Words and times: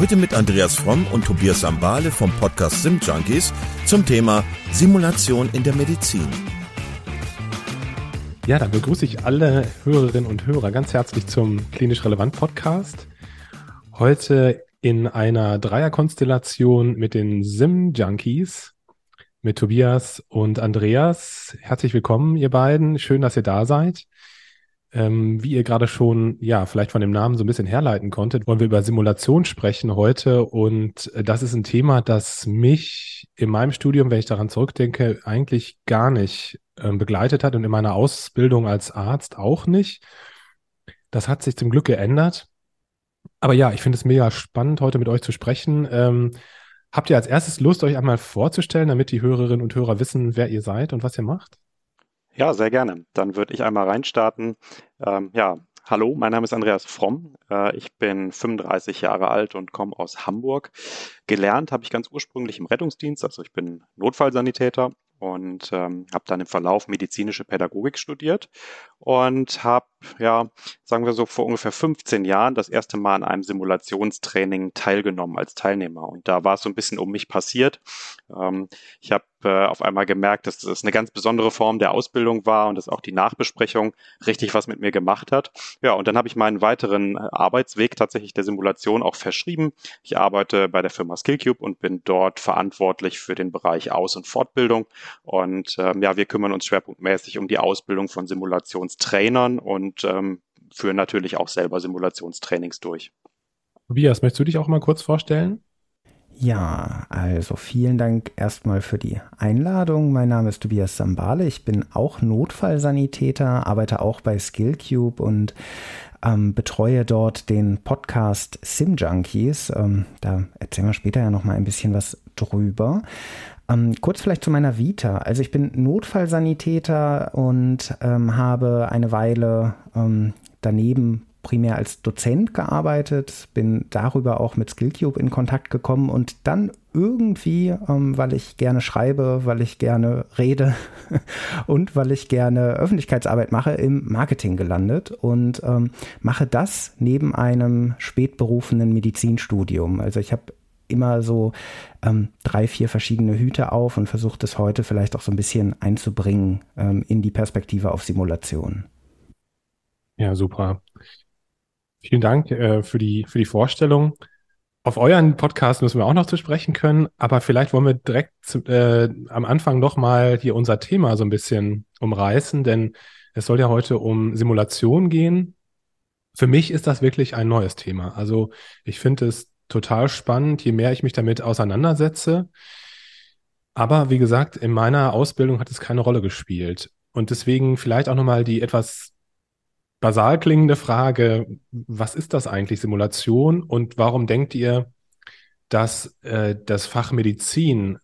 Heute 0.00 0.16
mit 0.16 0.32
Andreas 0.32 0.76
Fromm 0.76 1.06
und 1.12 1.26
Tobias 1.26 1.60
Sambale 1.60 2.10
vom 2.10 2.32
Podcast 2.40 2.82
Sim 2.82 3.00
Junkies 3.02 3.52
zum 3.84 4.06
Thema 4.06 4.42
Simulation 4.72 5.50
in 5.52 5.62
der 5.62 5.74
Medizin. 5.74 6.26
Ja, 8.46 8.58
dann 8.58 8.70
begrüße 8.70 9.04
ich 9.04 9.26
alle 9.26 9.66
Hörerinnen 9.84 10.24
und 10.24 10.46
Hörer 10.46 10.70
ganz 10.70 10.94
herzlich 10.94 11.26
zum 11.26 11.70
Klinisch 11.70 12.02
Relevant 12.02 12.34
Podcast. 12.34 13.08
Heute 13.92 14.64
in 14.80 15.06
einer 15.06 15.58
Dreierkonstellation 15.58 16.94
mit 16.94 17.12
den 17.12 17.44
Sim 17.44 17.92
Junkies 17.92 18.72
mit 19.42 19.58
Tobias 19.58 20.24
und 20.28 20.60
Andreas. 20.60 21.58
Herzlich 21.60 21.92
willkommen, 21.92 22.36
ihr 22.36 22.48
beiden. 22.48 22.98
Schön, 22.98 23.20
dass 23.20 23.36
ihr 23.36 23.42
da 23.42 23.66
seid. 23.66 24.06
Ähm, 24.92 25.42
wie 25.42 25.52
ihr 25.52 25.62
gerade 25.62 25.86
schon, 25.86 26.36
ja, 26.40 26.66
vielleicht 26.66 26.90
von 26.90 27.00
dem 27.00 27.12
Namen 27.12 27.36
so 27.36 27.44
ein 27.44 27.46
bisschen 27.46 27.66
herleiten 27.66 28.10
konntet, 28.10 28.46
wollen 28.46 28.58
wir 28.58 28.66
über 28.66 28.82
Simulation 28.82 29.44
sprechen 29.44 29.94
heute. 29.94 30.44
Und 30.44 31.12
äh, 31.14 31.22
das 31.22 31.42
ist 31.42 31.54
ein 31.54 31.62
Thema, 31.62 32.02
das 32.02 32.46
mich 32.46 33.28
in 33.36 33.50
meinem 33.50 33.72
Studium, 33.72 34.10
wenn 34.10 34.18
ich 34.18 34.26
daran 34.26 34.48
zurückdenke, 34.48 35.20
eigentlich 35.24 35.78
gar 35.86 36.10
nicht 36.10 36.58
ähm, 36.80 36.98
begleitet 36.98 37.44
hat 37.44 37.54
und 37.54 37.62
in 37.64 37.70
meiner 37.70 37.94
Ausbildung 37.94 38.66
als 38.66 38.90
Arzt 38.90 39.38
auch 39.38 39.66
nicht. 39.66 40.02
Das 41.10 41.28
hat 41.28 41.42
sich 41.42 41.56
zum 41.56 41.70
Glück 41.70 41.84
geändert. 41.86 42.48
Aber 43.40 43.54
ja, 43.54 43.72
ich 43.72 43.82
finde 43.82 43.96
es 43.96 44.04
mega 44.04 44.30
spannend, 44.30 44.80
heute 44.80 44.98
mit 44.98 45.08
euch 45.08 45.22
zu 45.22 45.32
sprechen. 45.32 45.88
Ähm, 45.90 46.32
Habt 46.92 47.08
ihr 47.08 47.16
als 47.16 47.28
erstes 47.28 47.60
Lust, 47.60 47.84
euch 47.84 47.96
einmal 47.96 48.18
vorzustellen, 48.18 48.88
damit 48.88 49.12
die 49.12 49.22
Hörerinnen 49.22 49.62
und 49.62 49.74
Hörer 49.74 50.00
wissen, 50.00 50.36
wer 50.36 50.48
ihr 50.48 50.60
seid 50.60 50.92
und 50.92 51.04
was 51.04 51.16
ihr 51.16 51.22
macht? 51.22 51.56
Ja, 52.34 52.54
sehr 52.54 52.70
gerne. 52.70 53.04
Dann 53.12 53.36
würde 53.36 53.54
ich 53.54 53.62
einmal 53.62 53.88
reinstarten. 53.88 54.56
Ähm, 55.04 55.30
ja, 55.34 55.56
hallo, 55.84 56.14
mein 56.16 56.32
Name 56.32 56.44
ist 56.44 56.52
Andreas 56.52 56.84
Fromm. 56.84 57.36
Äh, 57.50 57.76
ich 57.76 57.92
bin 57.96 58.32
35 58.32 59.00
Jahre 59.02 59.28
alt 59.28 59.54
und 59.54 59.72
komme 59.72 59.98
aus 59.98 60.26
Hamburg. 60.26 60.70
Gelernt 61.26 61.72
habe 61.72 61.82
ich 61.84 61.90
ganz 61.90 62.08
ursprünglich 62.10 62.58
im 62.58 62.66
Rettungsdienst, 62.66 63.24
also 63.24 63.42
ich 63.42 63.52
bin 63.52 63.82
Notfallsanitäter 63.96 64.92
und 65.18 65.70
ähm, 65.72 66.06
habe 66.14 66.24
dann 66.26 66.40
im 66.40 66.46
Verlauf 66.46 66.88
medizinische 66.88 67.44
Pädagogik 67.44 67.98
studiert 67.98 68.48
und 68.98 69.62
habe, 69.64 69.86
ja, 70.18 70.50
sagen 70.84 71.04
wir 71.06 71.12
so, 71.12 71.26
vor 71.26 71.46
ungefähr 71.46 71.72
15 71.72 72.24
Jahren 72.24 72.54
das 72.54 72.68
erste 72.68 72.96
Mal 72.96 73.16
an 73.16 73.24
einem 73.24 73.42
Simulationstraining 73.42 74.72
teilgenommen 74.74 75.38
als 75.38 75.54
Teilnehmer. 75.54 76.08
Und 76.08 76.28
da 76.28 76.44
war 76.44 76.54
es 76.54 76.62
so 76.62 76.68
ein 76.68 76.74
bisschen 76.74 76.98
um 76.98 77.10
mich 77.10 77.28
passiert. 77.28 77.80
Ähm, 78.34 78.68
ich 79.00 79.12
habe 79.12 79.24
äh, 79.44 79.64
auf 79.64 79.82
einmal 79.82 80.06
gemerkt, 80.06 80.46
dass 80.46 80.58
das 80.58 80.82
eine 80.82 80.92
ganz 80.92 81.10
besondere 81.10 81.50
Form 81.50 81.78
der 81.78 81.92
Ausbildung 81.92 82.44
war 82.44 82.68
und 82.68 82.74
dass 82.74 82.88
auch 82.88 83.00
die 83.00 83.12
Nachbesprechung 83.12 83.94
richtig 84.26 84.52
was 84.54 84.66
mit 84.66 84.80
mir 84.80 84.90
gemacht 84.90 85.32
hat. 85.32 85.50
Ja, 85.82 85.92
und 85.92 86.08
dann 86.08 86.16
habe 86.16 86.28
ich 86.28 86.36
meinen 86.36 86.60
weiteren 86.60 87.16
äh, 87.16 87.20
Arbeitsweg 87.32 87.96
tatsächlich 87.96 88.34
der 88.34 88.44
Simulation 88.44 89.02
auch 89.02 89.14
verschrieben. 89.14 89.72
Ich 90.02 90.18
arbeite 90.18 90.68
bei 90.68 90.82
der 90.82 90.90
Firma 90.90 91.16
Skillcube 91.16 91.62
und 91.62 91.80
bin 91.80 92.02
dort 92.04 92.40
verantwortlich 92.40 93.18
für 93.18 93.34
den 93.34 93.50
Bereich 93.50 93.92
Aus- 93.92 94.16
und 94.16 94.26
Fortbildung. 94.26 94.86
Und 95.22 95.76
ähm, 95.78 96.02
ja, 96.02 96.16
wir 96.16 96.26
kümmern 96.26 96.52
uns 96.52 96.66
schwerpunktmäßig 96.66 97.38
um 97.38 97.48
die 97.48 97.58
Ausbildung 97.58 98.08
von 98.08 98.26
Simulationstrainern 98.26 99.58
und 99.58 99.89
ähm, 100.04 100.42
führen 100.72 100.96
natürlich 100.96 101.36
auch 101.36 101.48
selber 101.48 101.80
Simulationstrainings 101.80 102.80
durch. 102.80 103.12
Tobias, 103.88 104.22
möchtest 104.22 104.40
du 104.40 104.44
dich 104.44 104.58
auch 104.58 104.68
mal 104.68 104.80
kurz 104.80 105.02
vorstellen? 105.02 105.62
Ja, 106.32 107.06
also 107.10 107.56
vielen 107.56 107.98
Dank 107.98 108.32
erstmal 108.36 108.80
für 108.80 108.96
die 108.96 109.20
Einladung. 109.36 110.12
Mein 110.12 110.30
Name 110.30 110.48
ist 110.48 110.62
Tobias 110.62 110.96
Sambale. 110.96 111.46
Ich 111.46 111.66
bin 111.66 111.84
auch 111.92 112.22
Notfallsanitäter, 112.22 113.66
arbeite 113.66 114.00
auch 114.00 114.22
bei 114.22 114.38
Skillcube 114.38 115.22
und 115.22 115.54
ähm, 116.24 116.54
betreue 116.54 117.04
dort 117.04 117.50
den 117.50 117.78
Podcast 117.84 118.58
Sim 118.62 118.96
Junkies. 118.96 119.70
Ähm, 119.74 120.06
da 120.22 120.44
erzählen 120.58 120.86
wir 120.86 120.94
später 120.94 121.20
ja 121.20 121.30
noch 121.30 121.44
mal 121.44 121.56
ein 121.56 121.64
bisschen 121.64 121.92
was 121.92 122.16
drüber. 122.36 123.02
Ähm, 123.70 123.94
kurz 124.00 124.20
vielleicht 124.20 124.44
zu 124.44 124.50
meiner 124.50 124.78
Vita. 124.78 125.18
Also 125.18 125.42
ich 125.42 125.50
bin 125.50 125.70
Notfallsanitäter 125.74 127.34
und 127.34 127.94
ähm, 128.00 128.36
habe 128.36 128.88
eine 128.90 129.12
Weile 129.12 129.74
ähm, 129.94 130.32
daneben 130.60 131.26
primär 131.42 131.76
als 131.76 132.02
Dozent 132.02 132.52
gearbeitet, 132.52 133.48
bin 133.54 133.86
darüber 133.90 134.40
auch 134.40 134.56
mit 134.56 134.70
Skillcube 134.70 135.18
in 135.18 135.30
Kontakt 135.30 135.70
gekommen 135.70 136.10
und 136.10 136.36
dann 136.44 136.70
irgendwie, 136.92 137.74
ähm, 137.88 138.18
weil 138.18 138.34
ich 138.34 138.56
gerne 138.56 138.80
schreibe, 138.80 139.42
weil 139.44 139.62
ich 139.62 139.78
gerne 139.78 140.26
rede 140.36 140.74
und 141.66 141.96
weil 141.96 142.12
ich 142.12 142.28
gerne 142.28 142.74
Öffentlichkeitsarbeit 142.74 143.52
mache, 143.52 143.72
im 143.72 144.10
Marketing 144.10 144.56
gelandet 144.56 145.12
und 145.12 145.62
ähm, 145.64 145.92
mache 146.20 146.46
das 146.46 146.94
neben 146.98 147.34
einem 147.34 147.94
spätberufenen 147.98 148.92
Medizinstudium. 148.92 150.00
Also 150.00 150.20
ich 150.20 150.32
habe 150.32 150.52
immer 150.90 151.22
so 151.22 151.52
ähm, 152.02 152.28
drei, 152.42 152.66
vier 152.66 152.88
verschiedene 152.88 153.38
Hüte 153.38 153.72
auf 153.72 153.96
und 153.96 154.08
versuche 154.08 154.38
das 154.38 154.58
heute 154.58 154.84
vielleicht 154.84 155.16
auch 155.16 155.20
so 155.20 155.32
ein 155.32 155.36
bisschen 155.36 155.80
einzubringen 155.80 156.64
ähm, 156.76 157.04
in 157.08 157.22
die 157.22 157.30
Perspektive 157.30 157.92
auf 157.92 158.02
Simulation. 158.02 158.86
Ja, 160.16 160.34
super. 160.34 160.82
Vielen 162.02 162.20
Dank 162.20 162.50
äh, 162.50 162.82
für, 162.82 162.98
die, 162.98 163.24
für 163.28 163.38
die 163.38 163.44
Vorstellung. 163.44 164.14
Auf 164.82 164.96
euren 164.96 165.36
Podcast 165.36 165.82
müssen 165.82 165.98
wir 165.98 166.06
auch 166.06 166.14
noch 166.14 166.24
zu 166.24 166.38
sprechen 166.38 166.72
können, 166.72 167.08
aber 167.18 167.42
vielleicht 167.42 167.74
wollen 167.74 167.84
wir 167.84 167.94
direkt 167.94 168.54
äh, 168.66 169.10
am 169.28 169.44
Anfang 169.44 169.78
nochmal 169.78 170.38
hier 170.38 170.54
unser 170.54 170.80
Thema 170.80 171.18
so 171.18 171.24
ein 171.24 171.28
bisschen 171.28 171.84
umreißen, 172.00 172.64
denn 172.64 172.96
es 173.34 173.44
soll 173.44 173.60
ja 173.60 173.68
heute 173.68 173.98
um 173.98 174.36
Simulation 174.36 175.10
gehen. 175.10 175.54
Für 176.34 176.46
mich 176.46 176.70
ist 176.70 176.86
das 176.86 177.02
wirklich 177.02 177.34
ein 177.34 177.48
neues 177.48 177.76
Thema. 177.76 178.16
Also 178.16 178.50
ich 178.84 179.00
finde 179.00 179.26
es 179.26 179.49
total 179.70 180.08
spannend, 180.08 180.62
je 180.64 180.72
mehr 180.72 180.92
ich 180.92 181.02
mich 181.02 181.12
damit 181.12 181.40
auseinandersetze. 181.40 182.48
Aber 183.74 184.10
wie 184.10 184.18
gesagt, 184.18 184.56
in 184.56 184.72
meiner 184.72 185.12
Ausbildung 185.14 185.60
hat 185.60 185.70
es 185.70 185.80
keine 185.80 186.02
Rolle 186.02 186.20
gespielt. 186.20 186.90
Und 187.12 187.30
deswegen 187.30 187.76
vielleicht 187.76 188.08
auch 188.08 188.14
nochmal 188.14 188.44
die 188.44 188.60
etwas 188.60 189.12
basal 190.00 190.38
klingende 190.40 190.76
Frage, 190.76 191.46
was 191.70 192.14
ist 192.14 192.34
das 192.34 192.46
eigentlich 192.46 192.80
Simulation 192.80 193.62
und 193.62 193.98
warum 193.98 194.26
denkt 194.26 194.54
ihr, 194.54 194.92
dass 195.68 196.16
äh, 196.22 196.56
das 196.64 196.86
Fach 196.86 197.12
Medizin 197.12 197.98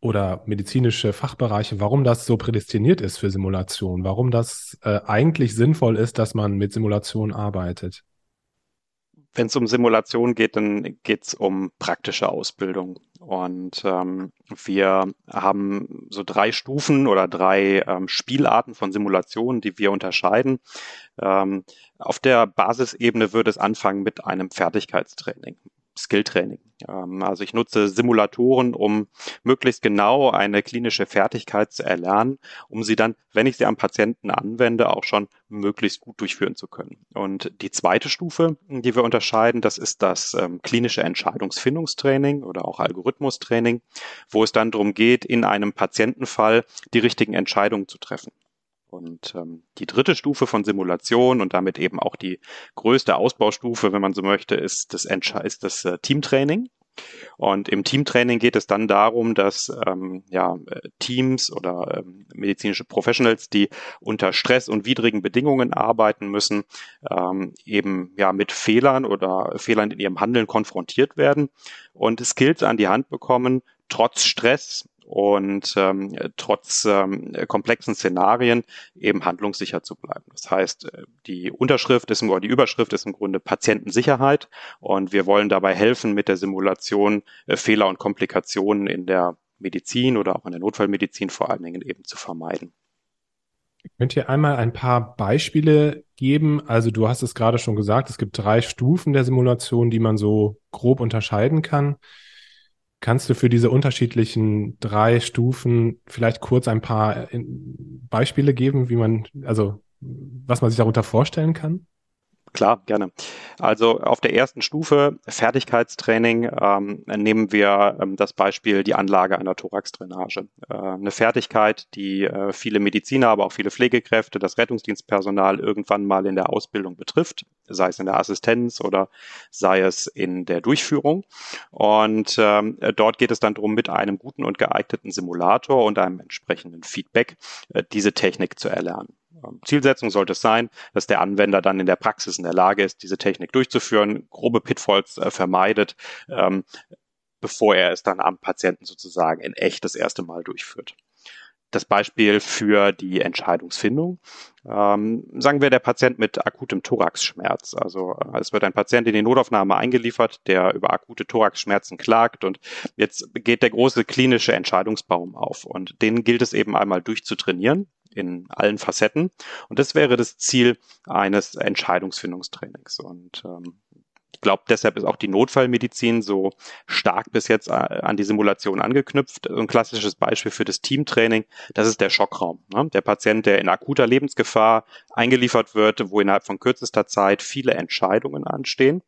oder 0.00 0.42
medizinische 0.46 1.12
Fachbereiche, 1.12 1.80
warum 1.80 2.04
das 2.04 2.26
so 2.26 2.36
prädestiniert 2.36 3.00
ist 3.00 3.18
für 3.18 3.30
Simulation, 3.30 4.04
warum 4.04 4.30
das 4.30 4.78
äh, 4.82 5.00
eigentlich 5.04 5.54
sinnvoll 5.54 5.96
ist, 5.96 6.18
dass 6.18 6.34
man 6.34 6.52
mit 6.52 6.72
Simulation 6.72 7.32
arbeitet? 7.32 8.04
Wenn 9.36 9.48
es 9.48 9.56
um 9.56 9.66
Simulation 9.66 10.34
geht, 10.34 10.56
dann 10.56 10.96
geht 11.02 11.26
es 11.26 11.34
um 11.34 11.70
praktische 11.78 12.30
Ausbildung. 12.30 12.98
Und 13.20 13.82
ähm, 13.84 14.32
wir 14.64 15.12
haben 15.30 16.06
so 16.08 16.22
drei 16.24 16.52
Stufen 16.52 17.06
oder 17.06 17.28
drei 17.28 17.82
ähm, 17.86 18.08
Spielarten 18.08 18.74
von 18.74 18.92
Simulationen, 18.92 19.60
die 19.60 19.78
wir 19.78 19.92
unterscheiden. 19.92 20.58
Ähm, 21.20 21.64
auf 21.98 22.18
der 22.18 22.46
Basisebene 22.46 23.34
würde 23.34 23.50
es 23.50 23.58
anfangen 23.58 24.02
mit 24.02 24.24
einem 24.24 24.50
Fertigkeitstraining. 24.50 25.56
Skilltraining. 25.98 26.60
Ähm, 26.88 27.22
also 27.22 27.42
ich 27.42 27.54
nutze 27.54 27.88
Simulatoren, 27.88 28.74
um 28.74 29.08
möglichst 29.42 29.82
genau 29.82 30.30
eine 30.30 30.62
klinische 30.62 31.06
Fertigkeit 31.06 31.72
zu 31.72 31.82
erlernen, 31.82 32.38
um 32.68 32.82
sie 32.82 32.96
dann, 32.96 33.14
wenn 33.32 33.46
ich 33.46 33.56
sie 33.56 33.64
am 33.66 33.76
Patienten 33.76 34.30
anwende, 34.30 34.90
auch 34.90 35.04
schon 35.04 35.28
möglichst 35.48 36.00
gut 36.00 36.20
durchführen 36.20 36.56
zu 36.56 36.66
können. 36.66 37.06
Und 37.14 37.52
die 37.62 37.70
zweite 37.70 38.08
Stufe, 38.08 38.56
die 38.68 38.94
wir 38.94 39.04
unterscheiden, 39.04 39.60
das 39.60 39.78
ist 39.78 40.02
das 40.02 40.34
ähm, 40.34 40.60
klinische 40.62 41.02
Entscheidungsfindungstraining 41.02 42.42
oder 42.42 42.66
auch 42.66 42.80
Algorithmustraining, 42.80 43.80
wo 44.30 44.44
es 44.44 44.52
dann 44.52 44.70
darum 44.70 44.94
geht, 44.94 45.24
in 45.24 45.44
einem 45.44 45.72
Patientenfall 45.72 46.64
die 46.92 46.98
richtigen 46.98 47.34
Entscheidungen 47.34 47.88
zu 47.88 47.98
treffen. 47.98 48.32
Und 48.88 49.34
ähm, 49.34 49.62
die 49.78 49.86
dritte 49.86 50.14
Stufe 50.14 50.46
von 50.46 50.64
Simulation 50.64 51.40
und 51.40 51.54
damit 51.54 51.78
eben 51.78 51.98
auch 51.98 52.16
die 52.16 52.40
größte 52.76 53.16
Ausbaustufe, 53.16 53.92
wenn 53.92 54.02
man 54.02 54.14
so 54.14 54.22
möchte, 54.22 54.54
ist 54.54 54.94
das, 54.94 55.04
ist 55.04 55.64
das 55.64 55.84
äh, 55.84 55.98
Teamtraining. 55.98 56.68
Und 57.36 57.68
im 57.68 57.84
Teamtraining 57.84 58.38
geht 58.38 58.56
es 58.56 58.66
dann 58.66 58.88
darum, 58.88 59.34
dass 59.34 59.70
ähm, 59.86 60.24
ja, 60.30 60.56
Teams 60.98 61.52
oder 61.52 61.98
ähm, 61.98 62.26
medizinische 62.34 62.84
Professionals, 62.84 63.50
die 63.50 63.68
unter 64.00 64.32
Stress 64.32 64.68
und 64.68 64.86
widrigen 64.86 65.22
Bedingungen 65.22 65.72
arbeiten 65.72 66.28
müssen, 66.28 66.64
ähm, 67.10 67.52
eben 67.64 68.12
ja 68.16 68.32
mit 68.32 68.52
Fehlern 68.52 69.04
oder 69.04 69.52
Fehlern 69.56 69.90
in 69.90 69.98
ihrem 69.98 70.20
Handeln 70.20 70.46
konfrontiert 70.46 71.16
werden 71.16 71.50
und 71.92 72.24
Skills 72.24 72.62
an 72.62 72.76
die 72.76 72.88
Hand 72.88 73.08
bekommen, 73.10 73.62
trotz 73.88 74.24
Stress 74.24 74.88
und 75.06 75.74
ähm, 75.76 76.16
trotz 76.36 76.84
ähm, 76.84 77.32
komplexen 77.46 77.94
Szenarien 77.94 78.64
eben 78.96 79.24
handlungssicher 79.24 79.82
zu 79.82 79.94
bleiben. 79.94 80.24
Das 80.32 80.50
heißt, 80.50 80.92
äh, 80.92 81.02
die 81.26 81.50
Unterschrift 81.52 82.10
ist 82.10 82.22
im, 82.22 82.30
oder 82.30 82.40
die 82.40 82.48
Überschrift 82.48 82.92
ist 82.92 83.06
im 83.06 83.12
Grunde 83.12 83.38
Patientensicherheit 83.38 84.48
und 84.80 85.12
wir 85.12 85.24
wollen 85.26 85.48
dabei 85.48 85.74
helfen, 85.74 86.12
mit 86.12 86.28
der 86.28 86.36
Simulation 86.36 87.22
äh, 87.46 87.56
Fehler 87.56 87.86
und 87.86 87.98
Komplikationen 87.98 88.88
in 88.88 89.06
der 89.06 89.36
Medizin 89.58 90.16
oder 90.16 90.36
auch 90.36 90.44
in 90.44 90.50
der 90.50 90.60
Notfallmedizin 90.60 91.30
vor 91.30 91.50
allen 91.50 91.62
Dingen 91.62 91.82
eben 91.82 92.04
zu 92.04 92.16
vermeiden. 92.16 92.72
Könnt 93.98 94.16
ihr 94.16 94.28
einmal 94.28 94.56
ein 94.56 94.72
paar 94.72 95.14
Beispiele 95.14 96.04
geben? 96.16 96.60
Also 96.66 96.90
du 96.90 97.08
hast 97.08 97.22
es 97.22 97.34
gerade 97.36 97.58
schon 97.58 97.76
gesagt, 97.76 98.10
es 98.10 98.18
gibt 98.18 98.36
drei 98.36 98.60
Stufen 98.60 99.12
der 99.12 99.22
Simulation, 99.22 99.90
die 99.90 100.00
man 100.00 100.16
so 100.16 100.60
grob 100.72 100.98
unterscheiden 100.98 101.62
kann. 101.62 101.96
Kannst 103.00 103.28
du 103.28 103.34
für 103.34 103.48
diese 103.48 103.70
unterschiedlichen 103.70 104.78
drei 104.80 105.20
Stufen 105.20 106.00
vielleicht 106.06 106.40
kurz 106.40 106.66
ein 106.66 106.80
paar 106.80 107.32
äh, 107.32 107.44
Beispiele 108.08 108.54
geben, 108.54 108.88
wie 108.88 108.96
man, 108.96 109.26
also 109.44 109.82
was 110.00 110.62
man 110.62 110.70
sich 110.70 110.78
darunter 110.78 111.02
vorstellen 111.02 111.52
kann? 111.52 111.86
Klar, 112.56 112.82
gerne. 112.86 113.12
Also 113.60 114.00
auf 114.00 114.22
der 114.22 114.32
ersten 114.32 114.62
Stufe 114.62 115.18
Fertigkeitstraining 115.28 116.48
ähm, 116.58 117.04
nehmen 117.06 117.52
wir 117.52 117.98
ähm, 118.00 118.16
das 118.16 118.32
Beispiel 118.32 118.82
die 118.82 118.94
Anlage 118.94 119.38
einer 119.38 119.54
Thoraxdrainage. 119.54 120.48
Äh, 120.70 120.74
eine 120.74 121.10
Fertigkeit, 121.10 121.86
die 121.94 122.24
äh, 122.24 122.54
viele 122.54 122.80
Mediziner, 122.80 123.28
aber 123.28 123.44
auch 123.44 123.52
viele 123.52 123.70
Pflegekräfte, 123.70 124.38
das 124.38 124.56
Rettungsdienstpersonal 124.56 125.60
irgendwann 125.60 126.06
mal 126.06 126.24
in 126.24 126.34
der 126.34 126.48
Ausbildung 126.48 126.96
betrifft, 126.96 127.44
sei 127.68 127.88
es 127.88 127.98
in 127.98 128.06
der 128.06 128.18
Assistenz 128.18 128.80
oder 128.80 129.10
sei 129.50 129.80
es 129.80 130.06
in 130.06 130.46
der 130.46 130.62
Durchführung. 130.62 131.24
Und 131.70 132.36
ähm, 132.38 132.78
dort 132.96 133.18
geht 133.18 133.32
es 133.32 133.40
dann 133.40 133.52
darum, 133.52 133.74
mit 133.74 133.90
einem 133.90 134.18
guten 134.18 134.44
und 134.44 134.56
geeigneten 134.56 135.10
Simulator 135.10 135.84
und 135.84 135.98
einem 135.98 136.20
entsprechenden 136.20 136.84
Feedback 136.84 137.36
äh, 137.74 137.82
diese 137.92 138.14
Technik 138.14 138.58
zu 138.58 138.70
erlernen. 138.70 139.14
Zielsetzung 139.64 140.10
sollte 140.10 140.32
es 140.32 140.40
sein, 140.40 140.70
dass 140.92 141.06
der 141.06 141.20
Anwender 141.20 141.62
dann 141.62 141.80
in 141.80 141.86
der 141.86 141.96
Praxis 141.96 142.38
in 142.38 142.44
der 142.44 142.54
Lage 142.54 142.82
ist, 142.82 143.02
diese 143.02 143.18
Technik 143.18 143.52
durchzuführen, 143.52 144.28
grobe 144.30 144.60
Pitfalls 144.60 145.18
äh, 145.18 145.30
vermeidet, 145.30 145.96
ähm, 146.28 146.64
bevor 147.40 147.76
er 147.76 147.92
es 147.92 148.02
dann 148.02 148.20
am 148.20 148.38
Patienten 148.38 148.84
sozusagen 148.84 149.40
in 149.40 149.52
echt 149.54 149.84
das 149.84 149.94
erste 149.94 150.22
Mal 150.22 150.42
durchführt. 150.42 150.96
Das 151.72 151.84
Beispiel 151.84 152.38
für 152.40 152.92
die 152.92 153.20
Entscheidungsfindung. 153.20 154.20
Ähm, 154.64 155.24
sagen 155.38 155.60
wir 155.60 155.68
der 155.68 155.80
Patient 155.80 156.18
mit 156.18 156.46
akutem 156.46 156.82
Thoraxschmerz. 156.82 157.74
Also 157.74 158.12
äh, 158.12 158.38
es 158.38 158.52
wird 158.52 158.64
ein 158.64 158.72
Patient 158.72 159.06
in 159.08 159.14
die 159.14 159.22
Notaufnahme 159.22 159.76
eingeliefert, 159.76 160.46
der 160.46 160.74
über 160.74 160.92
akute 160.92 161.26
Thoraxschmerzen 161.26 161.98
klagt 161.98 162.44
und 162.44 162.60
jetzt 162.96 163.28
geht 163.34 163.62
der 163.62 163.70
große 163.70 164.04
klinische 164.04 164.54
Entscheidungsbaum 164.54 165.34
auf 165.34 165.64
und 165.64 166.00
den 166.02 166.24
gilt 166.24 166.42
es 166.42 166.52
eben 166.52 166.76
einmal 166.76 167.02
durchzutrainieren 167.02 167.88
in 168.16 168.46
allen 168.48 168.78
Facetten. 168.78 169.30
Und 169.68 169.78
das 169.78 169.94
wäre 169.94 170.16
das 170.16 170.36
Ziel 170.38 170.78
eines 171.06 171.54
Entscheidungsfindungstrainings. 171.54 173.00
Und 173.00 173.42
ähm, 173.44 173.78
ich 174.36 174.42
glaube, 174.42 174.64
deshalb 174.68 174.98
ist 174.98 175.04
auch 175.04 175.16
die 175.16 175.28
Notfallmedizin 175.28 176.20
so 176.20 176.52
stark 176.86 177.32
bis 177.32 177.48
jetzt 177.48 177.68
äh, 177.68 177.72
an 177.72 178.18
die 178.18 178.22
Simulation 178.22 178.82
angeknüpft. 178.82 179.48
Ein 179.50 179.66
klassisches 179.66 180.14
Beispiel 180.14 180.52
für 180.52 180.66
das 180.66 180.82
Teamtraining, 180.82 181.46
das 181.72 181.88
ist 181.88 182.02
der 182.02 182.10
Schockraum. 182.10 182.62
Ne? 182.72 182.90
Der 182.92 183.00
Patient, 183.00 183.46
der 183.46 183.60
in 183.60 183.68
akuter 183.70 184.06
Lebensgefahr 184.06 184.84
eingeliefert 185.10 185.74
wird, 185.74 186.10
wo 186.10 186.20
innerhalb 186.20 186.44
von 186.44 186.60
kürzester 186.60 187.06
Zeit 187.06 187.42
viele 187.42 187.72
Entscheidungen 187.74 188.46
anstehen. 188.46 189.02